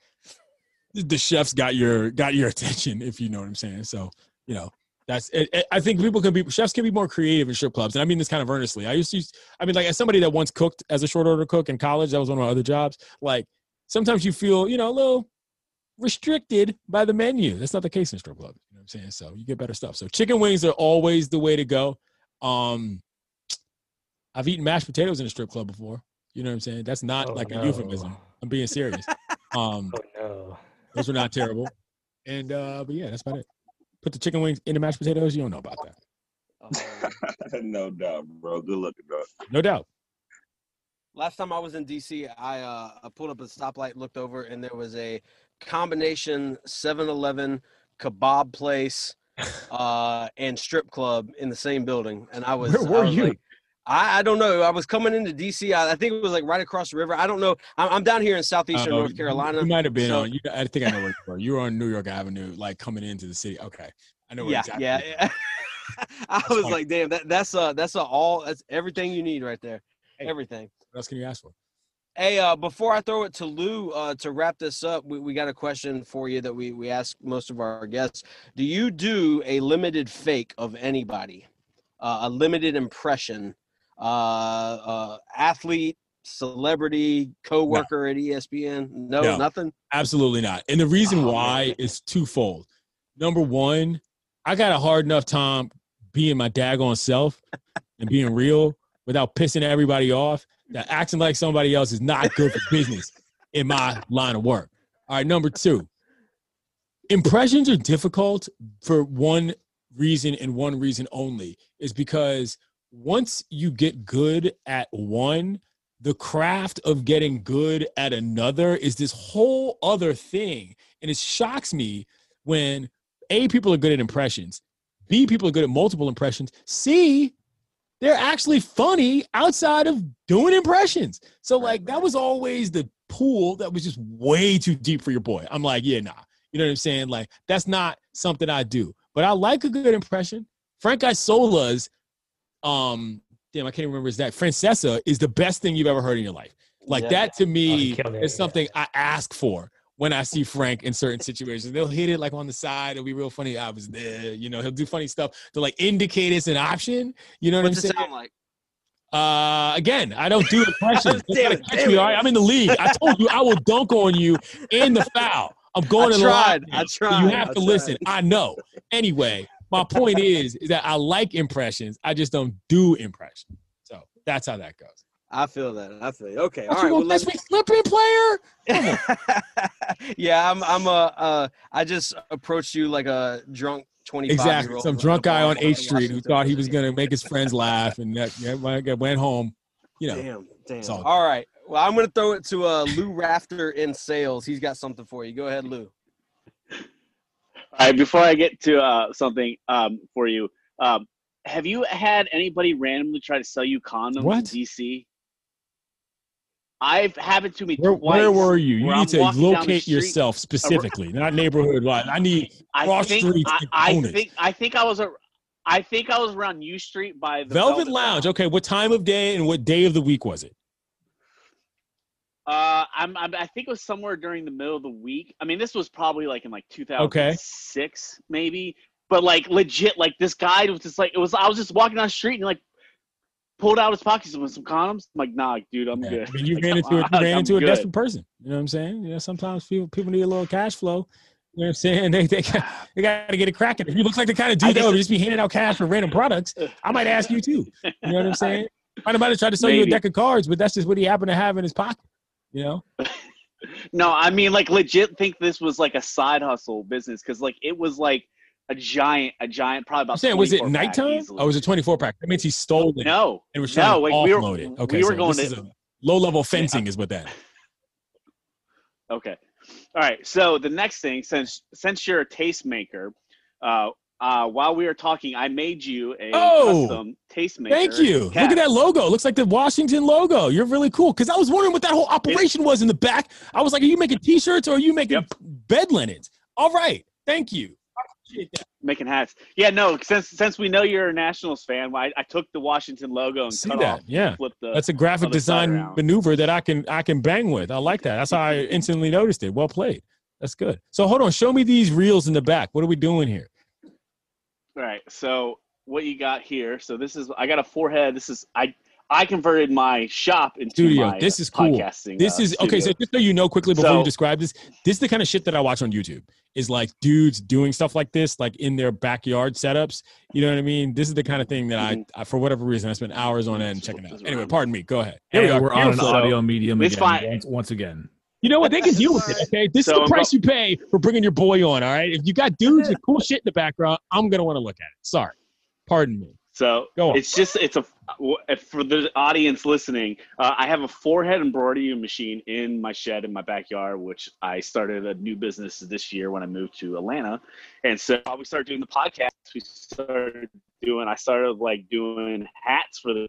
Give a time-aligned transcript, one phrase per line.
[0.94, 3.84] the chef's got your got your attention if you know what I'm saying.
[3.84, 4.10] So
[4.46, 4.70] you know
[5.06, 7.72] that's it, it- I think people can be chefs can be more creative in strip
[7.74, 8.86] clubs, and I mean this kind of earnestly.
[8.86, 9.22] I used to,
[9.60, 12.10] I mean, like as somebody that once cooked as a short order cook in college,
[12.12, 12.98] that was one of my other jobs.
[13.20, 13.44] Like
[13.86, 15.28] sometimes you feel, you know, a little
[15.98, 17.54] restricted by the menu.
[17.56, 18.58] That's not the case in strip clubs.
[18.70, 19.10] You know what I'm saying?
[19.10, 19.96] So you get better stuff.
[19.96, 21.98] So chicken wings are always the way to go.
[22.42, 23.00] Um,
[24.34, 26.02] I've eaten mashed potatoes in a strip club before.
[26.34, 26.84] You know what I'm saying?
[26.84, 27.60] That's not Oh, like no.
[27.60, 28.16] a euphemism.
[28.42, 29.06] I'm being serious.
[29.54, 30.58] Um, Oh no.
[30.96, 31.68] those were not terrible.
[32.26, 33.46] And uh, but yeah, that's about it.
[34.04, 35.34] Put the chicken wings in the mashed potatoes.
[35.34, 35.96] You don't know about that.
[36.60, 38.60] Oh, no doubt, bro.
[38.60, 39.22] Good looking, bro.
[39.50, 39.86] No doubt.
[41.14, 44.42] Last time I was in DC, I uh, I pulled up a stoplight, looked over,
[44.42, 45.22] and there was a
[45.60, 47.62] combination 7-Eleven
[47.98, 49.14] kebab place
[49.70, 53.16] uh, and strip club in the same building, and I was Where were I was
[53.16, 53.24] you?
[53.24, 53.40] like,
[53.86, 54.62] I, I don't know.
[54.62, 55.74] I was coming into DC.
[55.74, 57.14] I, I think it was like right across the river.
[57.14, 57.56] I don't know.
[57.76, 59.60] I'm, I'm down here in southeastern Uh, North Carolina.
[59.60, 60.32] You might have been so- on.
[60.32, 61.38] You, I think I know where you were.
[61.38, 63.58] You were on New York Avenue, like coming into the city.
[63.60, 63.90] Okay,
[64.30, 64.44] I know.
[64.44, 65.28] Where yeah, exactly yeah, yeah.
[66.28, 66.72] I was funny.
[66.72, 69.82] like, damn, that, that's a that's a all that's everything you need right there.
[70.18, 70.26] Hey.
[70.28, 70.70] Everything.
[70.92, 71.52] What else can you ask for?
[72.16, 75.34] Hey, uh, before I throw it to Lou uh, to wrap this up, we, we
[75.34, 78.22] got a question for you that we, we ask most of our guests.
[78.54, 81.48] Do you do a limited fake of anybody?
[81.98, 83.52] Uh, a limited impression?
[83.98, 88.88] Uh, uh, athlete, celebrity, coworker at E ESPN?
[88.90, 89.36] No, No.
[89.36, 89.72] nothing?
[89.92, 90.62] Absolutely not.
[90.68, 91.74] And the reason Oh, why man.
[91.78, 92.66] is twofold.
[93.16, 94.00] Number one,
[94.44, 95.70] I got a hard enough time
[96.12, 97.40] being my daggone self
[97.98, 98.74] and being real
[99.06, 103.12] without pissing everybody off, that acting like somebody else is not good for business
[103.52, 104.70] in my line of work.
[105.08, 105.86] All right, number two,
[107.10, 108.48] impressions are difficult
[108.82, 109.54] for one
[109.96, 112.56] reason and one reason only is because
[112.96, 115.60] once you get good at one,
[116.00, 120.76] the craft of getting good at another is this whole other thing.
[121.02, 122.06] And it shocks me
[122.44, 122.88] when
[123.30, 124.62] A, people are good at impressions,
[125.08, 127.34] B, people are good at multiple impressions, C,
[128.00, 131.20] they're actually funny outside of doing impressions.
[131.40, 135.20] So, like, that was always the pool that was just way too deep for your
[135.20, 135.46] boy.
[135.50, 136.12] I'm like, yeah, nah.
[136.52, 137.08] You know what I'm saying?
[137.08, 138.94] Like, that's not something I do.
[139.14, 140.46] But I like a good impression.
[140.80, 141.88] Frank Isola's,
[142.64, 143.20] um,
[143.52, 144.32] damn, I can't remember his that.
[144.32, 146.54] Francesa is the best thing you've ever heard in your life.
[146.86, 147.10] Like Yeah.
[147.10, 150.92] that to Oh, me it, is something I ask for when I see Frank in
[150.92, 151.72] certain situations.
[151.72, 152.92] They'll hit it like on the side.
[152.92, 153.56] It'll be real funny.
[153.56, 154.34] I was there.
[154.34, 157.14] You know, he'll do funny stuff to like indicate it's an option.
[157.40, 158.08] You know what What's I'm it saying?
[158.08, 158.32] sound like?
[159.12, 161.22] Uh, again, I don't do impressions.
[161.32, 162.18] Damn it, catch me, all right?
[162.18, 162.70] I'm in the league.
[162.70, 164.36] I told you I will dunk on you
[164.72, 165.54] in the foul.
[165.76, 166.62] I'm going I to tried.
[166.62, 166.64] line.
[166.72, 167.22] I tried.
[167.22, 167.96] You have I to listen.
[168.06, 168.56] I know.
[168.90, 171.98] Anyway, my point is, is that I like impressions.
[172.04, 173.58] I just don't do impressions.
[173.82, 175.04] So that's how that goes.
[175.30, 175.98] I feel that.
[176.00, 176.38] I feel you.
[176.38, 176.68] Okay.
[176.68, 176.92] What All you right.
[176.92, 178.38] Well, let's, catch me slipping, player?
[180.16, 180.62] yeah, I'm.
[180.62, 181.12] I'm a.
[181.16, 184.80] Uh, I just approached you like a drunk twenty Exactly.
[184.80, 187.98] Some drunk guy on H Street who thought he was gonna make his friends laugh,
[187.98, 189.56] and that yeah, went went home.
[190.00, 190.48] You know, Damn.
[190.68, 190.90] Damn.
[190.90, 191.02] All.
[191.02, 191.46] All right.
[191.66, 194.44] Well, I'm gonna throw it to uh, Lou Rafter in sales.
[194.44, 195.32] He's got something for you.
[195.32, 195.90] Go ahead, Lou.
[197.78, 200.48] All right, before I get to uh, something um, for you,
[200.78, 201.06] um,
[201.44, 204.38] have you had anybody randomly try to sell you condoms What?
[204.38, 205.06] in DC?
[206.80, 208.18] I've happened to me where, twice.
[208.18, 208.76] where were you?
[208.76, 211.86] You need I'm to walking down the locate yourself specifically, not neighborhood.
[211.86, 215.10] I need I cross think streets I, I think I think I was a,
[215.66, 218.26] I think I was around U Street by the Velvet, Lounge.
[218.26, 220.54] Okay, what time of day and what day of the week was it?
[222.46, 225.34] Uh, I'm, I'm I think it was somewhere during the middle of the week.
[225.40, 228.76] I mean, this was probably like in like 2006 maybe.
[229.10, 231.34] But like legit, like this guy was just like it was.
[231.34, 232.58] I was just walking down the street and like
[233.58, 235.06] pulled out his pockets with some condoms.
[235.14, 236.24] I'm like, nah, dude, I'm Yeah.
[236.26, 236.40] good.
[236.40, 238.24] You Like, ran I'm- into, a, you I'm ran into a desperate person.
[238.42, 239.02] You know what I'm saying?
[239.04, 241.06] You know, sometimes people people need a little cash flow.
[241.54, 242.12] You know what I'm saying?
[242.12, 242.64] They they, got-
[242.96, 243.88] they got to get it cracking.
[243.88, 245.76] If you look like the kind of dude that would just be handing out cash
[245.76, 247.66] for random products, I might ask you too.
[247.84, 248.66] You know what I'm saying?
[249.06, 250.74] I might have tried to try to sell you a deck of cards, but that's
[250.74, 251.98] just what he happened to have in his pocket.
[252.54, 252.84] You know?
[253.92, 257.56] No, I mean like legit think this was like a side hustle business because like
[257.62, 258.24] it was like
[258.70, 260.20] a giant, a giant, probably I'm about.
[260.20, 261.08] saying, was it nighttime?
[261.08, 261.42] easily.
[261.42, 262.14] Or was a 24 pack?
[262.20, 264.70] That means he stole it No, and was trying no, to like, we were- it.
[264.78, 265.66] Okay, we were so going this to-
[266.02, 267.26] low level fencing, is what that.
[269.10, 269.36] Okay.
[269.94, 270.26] All right.
[270.26, 273.10] So the next thing, since since you're a tastemaker,
[273.62, 273.88] uh,
[274.24, 277.70] uh, while we were talking, I made you a Oh, custom tastemaker.
[277.70, 278.30] Thank you.
[278.30, 278.42] cap.
[278.50, 279.06] Look at that logo.
[279.06, 280.48] It looks like the Washington logo.
[280.48, 281.12] You're really cool.
[281.12, 283.30] Because I was wondering what that whole operation was in the back.
[283.52, 285.24] I was like, are you making t-shirts or are you making
[285.68, 286.30] bed linens?
[286.56, 287.04] All right.
[287.26, 287.76] Thank you.
[287.98, 288.64] I appreciate that.
[288.82, 289.34] Making hats.
[289.56, 289.98] Yeah, no.
[290.02, 293.54] Since since we know you're a Nationals fan, I, I took the Washington logo and
[293.54, 293.94] See cut that?
[293.94, 294.36] off, Yeah.
[294.36, 294.72] flipped the.
[294.72, 297.70] That's a graphic design maneuver that I can I can bang with.
[297.70, 298.16] I like that.
[298.16, 299.54] That's how I instantly noticed it.
[299.54, 300.02] Well played.
[300.40, 300.80] That's good.
[300.90, 301.30] So hold on.
[301.30, 302.68] Show me these reels in the back.
[302.72, 303.48] What are we doing here?
[304.76, 305.00] All right.
[305.08, 306.78] So what you got here?
[306.78, 308.14] So this is I got a forehead.
[308.16, 308.74] This is I
[309.10, 311.10] I converted my shop into Studio.
[311.10, 311.78] my This is cool.
[311.78, 312.18] podcasting.
[312.18, 312.80] This uh, is okay.
[312.80, 314.52] So just so you know, quickly before So- you describe this,
[314.84, 316.22] this is the kind of shit that I watch on YouTube.
[316.54, 320.04] Is like dudes doing stuff like this, like in their backyard setups.
[320.32, 320.94] You know what I mean?
[320.94, 322.02] This is the kind of thing that Mm-hmm.
[322.16, 324.20] I, I, for whatever reason, I spend hours on end checking out.
[324.24, 324.84] Anyway, pardon me.
[324.84, 325.18] Go ahead.
[325.30, 325.60] Here we are.
[325.60, 326.08] we're on an Beautiful.
[326.10, 327.08] audio medium It's again.
[327.08, 327.26] fine.
[327.28, 328.08] Once, once again.
[328.44, 328.70] You know what?
[328.72, 329.38] They can deal with it.
[329.48, 331.82] Okay, this So is the price go- you pay for bringing your boy on.
[331.82, 334.56] All right, if you got dudes with cool shit in the background, I'm gonna want
[334.56, 334.98] to look at it.
[335.00, 335.32] Sorry,
[335.88, 336.34] pardon me.
[336.52, 337.16] So Go on.
[337.16, 337.82] it's just it's a
[338.58, 340.18] for the audience listening.
[340.38, 344.60] Uh, I have a forehead embroidery machine in my shed in my backyard, which I
[344.60, 347.40] started a new business this year when I moved to Atlanta,
[347.82, 350.50] and so we started doing the podcast, we started
[350.82, 351.08] doing.
[351.08, 353.26] I started like doing hats for the.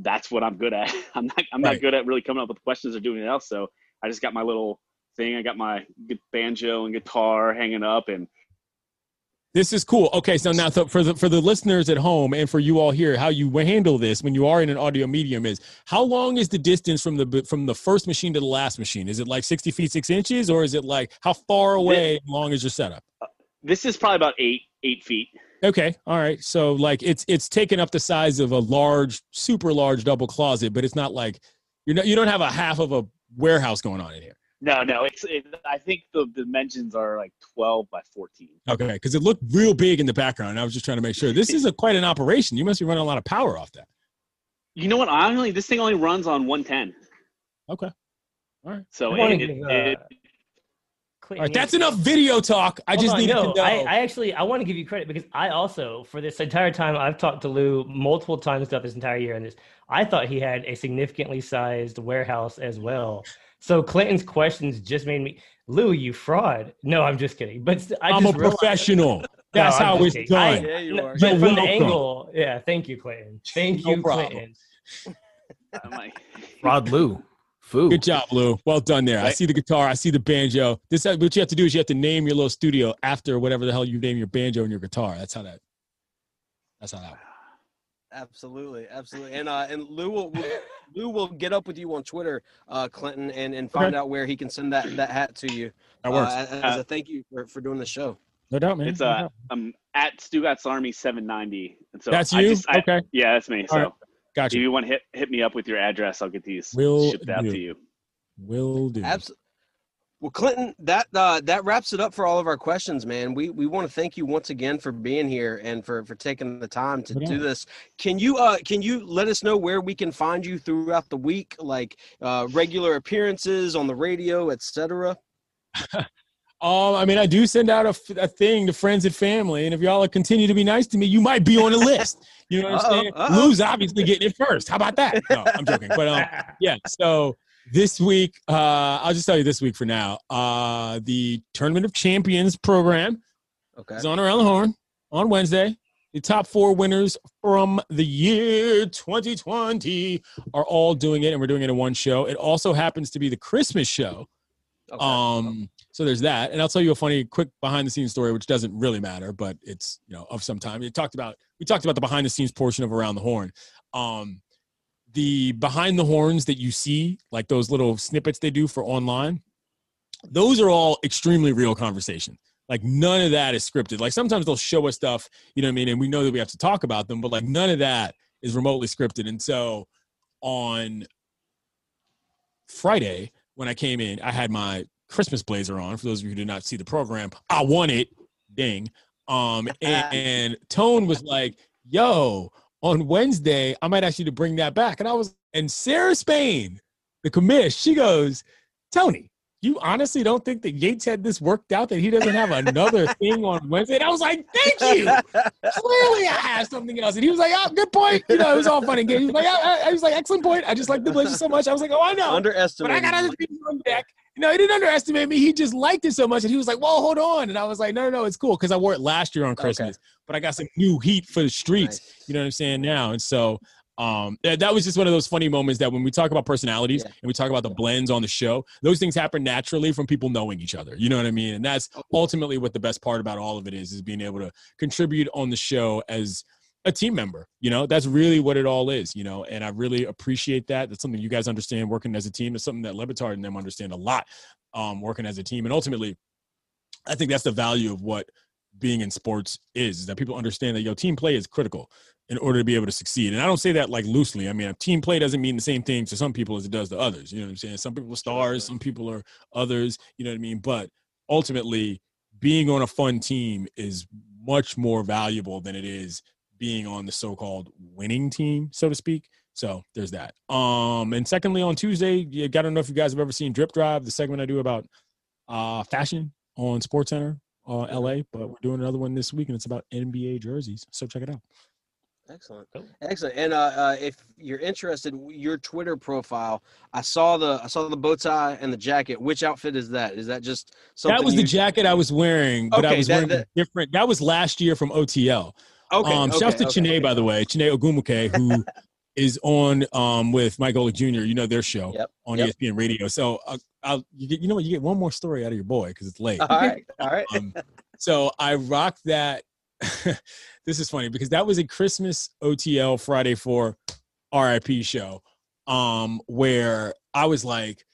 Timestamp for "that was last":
293.92-294.60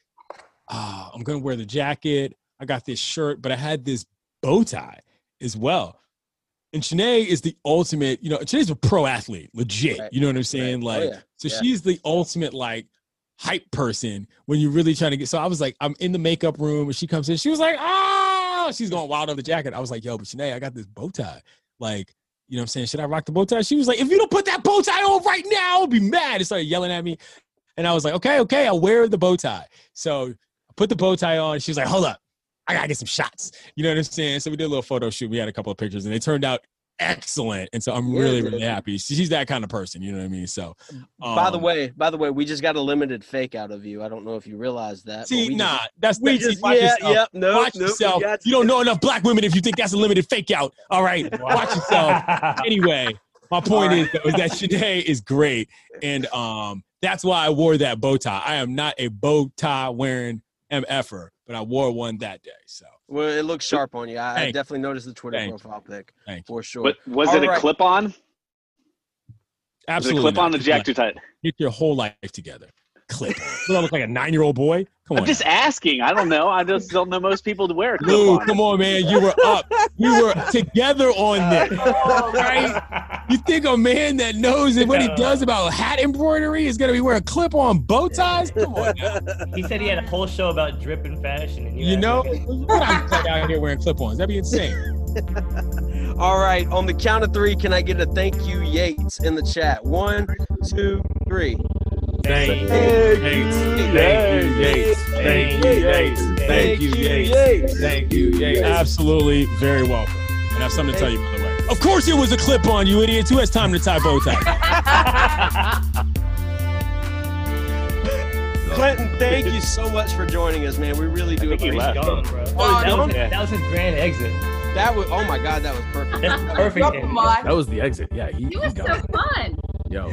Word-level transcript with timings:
ah, 0.70 1.10
I'm 1.14 1.22
gonna 1.22 1.38
wear 1.38 1.56
the 1.56 1.66
jacket. 1.66 2.34
I 2.60 2.64
got 2.64 2.84
this 2.84 2.98
shirt, 2.98 3.40
but 3.42 3.52
I 3.52 3.56
had 3.56 3.84
this 3.84 4.06
bow 4.42 4.64
tie 4.64 5.00
as 5.40 5.56
well. 5.56 6.00
And 6.74 6.82
Shanae 6.82 7.24
is 7.24 7.40
the 7.40 7.56
ultimate, 7.64 8.22
you 8.22 8.30
know, 8.30 8.38
Shanae's 8.38 8.68
a 8.68 8.76
pro 8.76 9.06
athlete, 9.06 9.48
legit. 9.54 9.98
Right, 9.98 10.12
You 10.12 10.20
know 10.20 10.26
what 10.26 10.36
I'm 10.36 10.42
saying? 10.42 10.84
right. 10.84 10.96
Oh, 10.96 11.00
Like, 11.06 11.10
yeah, 11.10 11.20
so 11.36 11.48
yeah. 11.48 11.60
she's 11.62 11.82
the 11.82 11.98
ultimate, 12.04 12.52
like, 12.52 12.86
hype 13.38 13.70
person 13.70 14.26
when 14.46 14.60
you're 14.60 14.70
really 14.70 14.94
trying 14.94 15.12
to 15.12 15.16
get. 15.16 15.28
So 15.28 15.38
I 15.38 15.46
was 15.46 15.60
like, 15.60 15.76
I'm 15.80 15.94
in 16.00 16.12
the 16.12 16.18
makeup 16.18 16.58
room 16.58 16.88
and 16.88 16.96
she 16.96 17.06
comes 17.06 17.28
in. 17.28 17.36
She 17.36 17.48
was 17.48 17.58
like, 17.58 17.76
oh, 17.78 18.70
she's 18.74 18.90
going 18.90 19.08
wild 19.08 19.30
on 19.30 19.36
the 19.36 19.42
jacket. 19.42 19.74
I 19.74 19.80
was 19.80 19.90
like, 19.90 20.04
yo, 20.04 20.18
but 20.18 20.26
Shanae, 20.26 20.52
I 20.52 20.58
got 20.58 20.74
this 20.74 20.86
bow 20.86 21.10
tie. 21.10 21.42
Like, 21.78 22.12
you 22.48 22.56
know 22.56 22.60
what 22.60 22.64
I'm 22.64 22.68
saying? 22.68 22.86
Should 22.86 23.00
I 23.00 23.04
rock 23.04 23.24
the 23.24 23.32
bow 23.32 23.44
tie? 23.44 23.62
She 23.62 23.76
was 23.76 23.88
like, 23.88 24.00
if 24.00 24.10
you 24.10 24.18
don't 24.18 24.30
put 24.30 24.44
that 24.46 24.62
bow 24.62 24.82
tie 24.82 25.02
on 25.02 25.22
right 25.24 25.44
now, 25.48 25.80
I'll 25.80 25.86
be 25.86 26.00
mad. 26.00 26.36
And 26.36 26.46
started 26.46 26.64
yelling 26.64 26.92
at 26.92 27.04
me. 27.04 27.18
And 27.76 27.86
I 27.86 27.94
was 27.94 28.04
like, 28.04 28.14
okay, 28.14 28.40
okay, 28.40 28.66
I'll 28.66 28.80
wear 28.80 29.08
the 29.08 29.18
bow 29.18 29.36
tie. 29.36 29.66
So 29.92 30.26
I 30.28 30.72
put 30.76 30.88
the 30.88 30.96
bow 30.96 31.16
tie 31.16 31.38
on. 31.38 31.58
She 31.60 31.70
was 31.70 31.76
like, 31.76 31.86
hold 31.86 32.04
up. 32.04 32.20
I 32.66 32.74
gotta 32.74 32.88
get 32.88 32.96
some 32.98 33.06
shots. 33.06 33.52
You 33.76 33.82
know 33.84 33.90
what 33.90 33.98
I'm 33.98 34.04
saying? 34.04 34.40
So 34.40 34.50
we 34.50 34.56
did 34.56 34.64
a 34.64 34.68
little 34.68 34.82
photo 34.82 35.10
shoot. 35.10 35.30
We 35.30 35.36
had 35.36 35.48
a 35.48 35.52
couple 35.52 35.70
of 35.72 35.78
pictures 35.78 36.04
and 36.06 36.14
they 36.14 36.18
turned 36.18 36.44
out 36.44 36.60
excellent. 36.98 37.68
And 37.72 37.82
so 37.82 37.92
I'm 37.92 38.08
Yeah, 38.08 38.20
really, 38.20 38.42
really 38.42 38.60
happy. 38.60 38.98
She's 38.98 39.28
that 39.30 39.46
kind 39.48 39.64
of 39.64 39.70
person. 39.70 40.02
You 40.02 40.12
know 40.12 40.18
what 40.18 40.24
I 40.24 40.28
mean? 40.28 40.46
So 40.46 40.76
by 41.18 41.50
the 41.50 41.56
um, 41.56 41.62
way, 41.62 41.92
by 41.96 42.10
the 42.10 42.16
way, 42.16 42.30
we 42.30 42.44
just 42.44 42.62
got 42.62 42.76
a 42.76 42.80
limited 42.80 43.24
fake 43.24 43.54
out 43.54 43.70
of 43.70 43.84
you. 43.84 44.02
I 44.02 44.08
don't 44.08 44.24
know 44.24 44.36
if 44.36 44.46
you 44.46 44.56
realize 44.56 45.02
that. 45.04 45.28
See, 45.28 45.48
we 45.48 45.54
nah, 45.56 45.76
just, 45.76 45.90
that's 45.98 46.20
we 46.20 46.32
that- 46.32 46.40
see, 46.42 46.50
just 46.50 46.62
watch 46.62 46.76
yeah, 46.76 46.92
yourself. 46.92 47.14
yep, 47.14 47.28
no, 47.32 47.56
watch 47.56 47.74
nope, 47.74 47.88
yourself. 47.88 48.22
got 48.22 48.46
You 48.46 48.52
don't 48.52 48.66
know 48.66 48.80
enough 48.80 49.00
black 49.00 49.24
women 49.24 49.44
if 49.44 49.54
you 49.54 49.60
think 49.60 49.76
that's 49.76 49.92
a 49.92 49.96
limited 49.96 50.28
fake 50.28 50.50
out. 50.50 50.72
All 50.90 51.02
right, 51.02 51.28
watch 51.40 51.74
yourself. 51.74 52.22
Anyway, 52.64 53.08
my 53.50 53.60
point 53.60 53.92
is, 53.92 54.08
though, 54.12 54.28
is 54.28 54.34
that 54.34 54.50
Shanae 54.52 55.02
is 55.02 55.20
great, 55.20 55.68
and 56.02 56.26
um, 56.26 56.82
that's 57.02 57.24
why 57.24 57.44
I 57.44 57.50
wore 57.50 57.76
that 57.76 58.00
bow 58.00 58.16
tie. 58.16 58.42
I 58.44 58.56
am 58.56 58.74
not 58.74 58.94
a 58.98 59.08
bow 59.08 59.50
tie 59.56 59.88
wearing 59.90 60.42
mf'er, 60.72 61.28
but 61.46 61.56
I 61.56 61.62
wore 61.62 61.92
one 61.92 62.16
that 62.18 62.42
day. 62.42 62.50
So 62.66 62.86
Well, 63.08 63.28
it 63.28 63.44
looks 63.44 63.66
sharp 63.66 63.94
on 63.94 64.08
you. 64.08 64.18
I, 64.18 64.30
I 64.30 64.34
Thank 64.34 64.46
you. 64.48 64.52
definitely 64.54 64.80
noticed 64.80 65.06
the 65.06 65.14
Twitter 65.14 65.38
Thank 65.38 65.52
you. 65.52 65.58
profile 65.58 65.80
pic 65.80 66.14
Thank 66.26 66.46
for 66.46 66.62
sure. 66.62 66.82
But 66.84 66.96
was 67.06 67.28
All 67.28 67.36
it 67.36 67.44
a 67.44 67.58
clip 67.58 67.80
on? 67.80 68.04
Was 68.06 68.14
absolutely, 69.88 70.18
it 70.18 70.20
a 70.20 70.32
clip 70.32 70.38
on 70.38 70.50
the 70.52 70.58
jack 70.58 70.84
too 70.84 70.94
tight? 70.94 71.16
Get 71.42 71.54
your 71.58 71.70
whole 71.70 71.94
life 71.94 72.14
together. 72.32 72.68
Clip. 73.08 73.36
Do 73.66 73.76
I 73.76 73.80
look 73.80 73.92
like 73.92 74.02
a 74.02 74.06
nine-year-old 74.06 74.56
boy? 74.56 74.86
Come 75.06 75.18
on. 75.18 75.22
I'm 75.22 75.26
just 75.26 75.44
now. 75.44 75.50
asking. 75.50 76.00
I 76.00 76.14
don't 76.14 76.30
know. 76.30 76.48
I 76.48 76.64
just 76.64 76.90
don't 76.90 77.10
know 77.10 77.20
most 77.20 77.44
people 77.44 77.68
to 77.68 77.74
wear 77.74 77.96
a 77.96 77.98
clip 77.98 78.08
Lou, 78.10 78.38
on. 78.38 78.46
come 78.46 78.58
on, 78.60 78.78
man. 78.78 79.04
You 79.06 79.20
were 79.20 79.34
up. 79.44 79.70
We 79.98 80.08
were 80.22 80.32
together 80.50 81.10
on 81.10 81.40
uh, 81.40 81.50
this. 81.50 81.78
Oh, 81.84 82.32
right? 82.32 83.22
You 83.28 83.36
think 83.38 83.66
a 83.66 83.76
man 83.76 84.16
that 84.16 84.36
knows 84.36 84.82
what 84.84 85.02
he 85.02 85.08
does 85.16 85.42
about 85.42 85.74
hat 85.74 86.00
embroidery 86.00 86.66
is 86.66 86.78
going 86.78 86.88
to 86.88 86.94
be 86.94 87.02
wearing 87.02 87.22
clip-on 87.22 87.80
bow 87.80 88.08
ties? 88.08 88.50
Come 88.50 88.74
on 88.74 88.94
now. 88.96 89.18
he 89.54 89.62
said 89.64 89.82
he 89.82 89.88
had 89.88 89.98
a 89.98 90.06
whole 90.08 90.26
show 90.26 90.48
about 90.48 90.80
drip 90.80 91.04
and 91.04 91.20
fashion, 91.20 91.66
and 91.66 91.78
you, 91.78 91.84
You 91.86 91.96
know, 91.98 92.22
him- 92.22 92.66
what 92.66 92.82
I'm 92.82 93.26
out 93.26 93.50
here 93.50 93.60
wearing 93.60 93.78
clip-ons. 93.80 94.16
That'd 94.16 94.28
be 94.28 94.38
insane. 94.38 94.74
All 96.18 96.38
right, 96.38 96.66
on 96.68 96.86
the 96.86 96.94
count 96.94 97.24
of 97.24 97.32
three, 97.32 97.54
can 97.56 97.72
I 97.72 97.82
get 97.82 98.00
a 98.00 98.06
thank 98.06 98.46
you, 98.46 98.62
Yates, 98.62 99.20
in 99.22 99.34
the 99.34 99.42
chat? 99.42 99.84
One, 99.84 100.26
two, 100.66 101.02
three. 101.28 101.58
Thank 102.24 102.62
you. 102.62 103.24
Yates. 103.24 103.56
Thank 103.94 104.44
you, 104.44 104.60
Yates. 104.60 105.02
Thank 105.10 105.64
you, 105.64 105.70
Yates. 105.70 106.22
Thank 106.46 106.80
you, 106.80 106.88
Yates. 106.90 107.80
Thank 107.80 108.12
you, 108.12 108.28
Yates. 108.30 108.62
Absolutely, 108.62 109.44
very 109.58 109.82
welcome. 109.82 110.14
And 110.52 110.58
I 110.58 110.62
have 110.62 110.72
something 110.72 110.94
to 110.94 111.00
tell 111.00 111.10
you, 111.10 111.18
by 111.18 111.38
the 111.38 111.44
way. 111.44 111.58
Of 111.70 111.80
course, 111.80 112.08
it 112.08 112.14
was 112.14 112.32
a 112.32 112.36
clip-on, 112.36 112.86
you 112.86 113.02
idiots. 113.02 113.30
Who 113.30 113.38
has 113.38 113.50
time 113.50 113.72
to 113.72 113.78
tie 113.78 113.98
bow 113.98 114.20
tie? 114.20 116.02
Clinton, 118.74 119.08
thank 119.18 119.46
you 119.46 119.60
so 119.60 119.88
much 119.88 120.12
for 120.14 120.26
joining 120.26 120.66
us, 120.66 120.78
man. 120.78 120.96
We 120.98 121.06
really 121.06 121.36
do 121.36 121.46
I 121.52 121.56
think 121.56 121.60
he 121.60 121.68
appreciate 121.68 121.94
left. 121.94 121.98
it. 121.98 122.02
Gone, 122.02 122.22
bro. 122.24 122.44
Oh, 122.58 122.80
that, 122.82 122.98
was, 122.98 123.12
that 123.14 123.40
was 123.40 123.50
his 123.50 123.60
grand 123.70 123.96
exit. 123.96 124.32
That 124.74 124.94
was 124.96 125.06
oh 125.10 125.24
my 125.26 125.38
god, 125.38 125.62
that 125.62 125.74
was 125.76 125.84
perfect. 125.92 126.22
That's 126.22 126.42
perfect. 126.56 126.76
Drop 126.78 126.94
ending. 126.94 127.12
mine. 127.12 127.44
That 127.44 127.54
was 127.54 127.68
the 127.68 127.80
exit. 127.80 128.08
Yeah, 128.12 128.30
he, 128.30 128.44
He 128.44 128.48
he 128.50 128.56
was 128.56 128.74
so 128.74 128.84
gone. 128.84 129.02
fun. 129.12 129.56
Yo, 129.90 130.10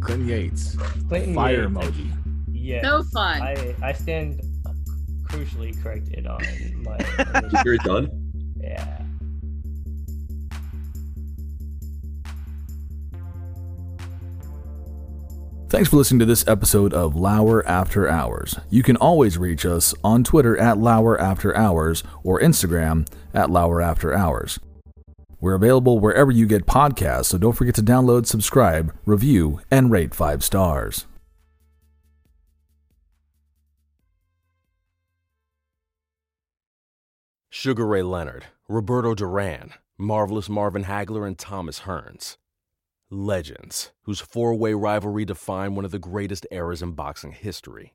Clinton 0.00 0.28
Yates, 0.28 0.76
Clinton 1.08 1.34
fire 1.34 1.62
Yates. 1.68 1.72
emoji. 1.72 2.12
Yeah. 2.52 2.82
So 2.82 3.02
fun. 3.04 3.42
I, 3.42 3.74
I 3.82 3.92
stand 3.92 4.40
crucially 5.24 5.80
corrected 5.82 6.26
on 6.26 6.40
my. 6.82 7.62
You're 7.64 7.76
done. 7.78 8.10
yeah. 8.60 9.02
Thanks 15.70 15.90
for 15.90 15.96
listening 15.96 16.20
to 16.20 16.24
this 16.24 16.48
episode 16.48 16.94
of 16.94 17.14
Lauer 17.14 17.66
After 17.66 18.08
Hours. 18.08 18.58
You 18.70 18.82
can 18.82 18.96
always 18.96 19.36
reach 19.36 19.66
us 19.66 19.94
on 20.02 20.24
Twitter 20.24 20.56
at 20.56 20.78
Lauer 20.78 21.20
After 21.20 21.54
Hours 21.54 22.02
or 22.24 22.40
Instagram 22.40 23.06
at 23.34 23.50
Lauer 23.50 23.82
After 23.82 24.14
Hours. 24.14 24.58
We're 25.40 25.54
available 25.54 26.00
wherever 26.00 26.32
you 26.32 26.46
get 26.46 26.66
podcasts, 26.66 27.26
so 27.26 27.38
don't 27.38 27.52
forget 27.52 27.76
to 27.76 27.82
download, 27.82 28.26
subscribe, 28.26 28.92
review, 29.06 29.60
and 29.70 29.90
rate 29.90 30.14
five 30.14 30.42
stars. 30.42 31.06
Sugar 37.50 37.86
Ray 37.86 38.02
Leonard, 38.02 38.46
Roberto 38.68 39.14
Duran, 39.14 39.74
Marvelous 39.96 40.48
Marvin 40.48 40.84
Hagler, 40.84 41.26
and 41.26 41.38
Thomas 41.38 41.80
Hearns. 41.80 42.36
Legends, 43.10 43.90
whose 44.02 44.20
four 44.20 44.54
way 44.54 44.74
rivalry 44.74 45.24
defined 45.24 45.74
one 45.74 45.84
of 45.84 45.90
the 45.90 45.98
greatest 45.98 46.46
eras 46.50 46.82
in 46.82 46.92
boxing 46.92 47.32
history. 47.32 47.94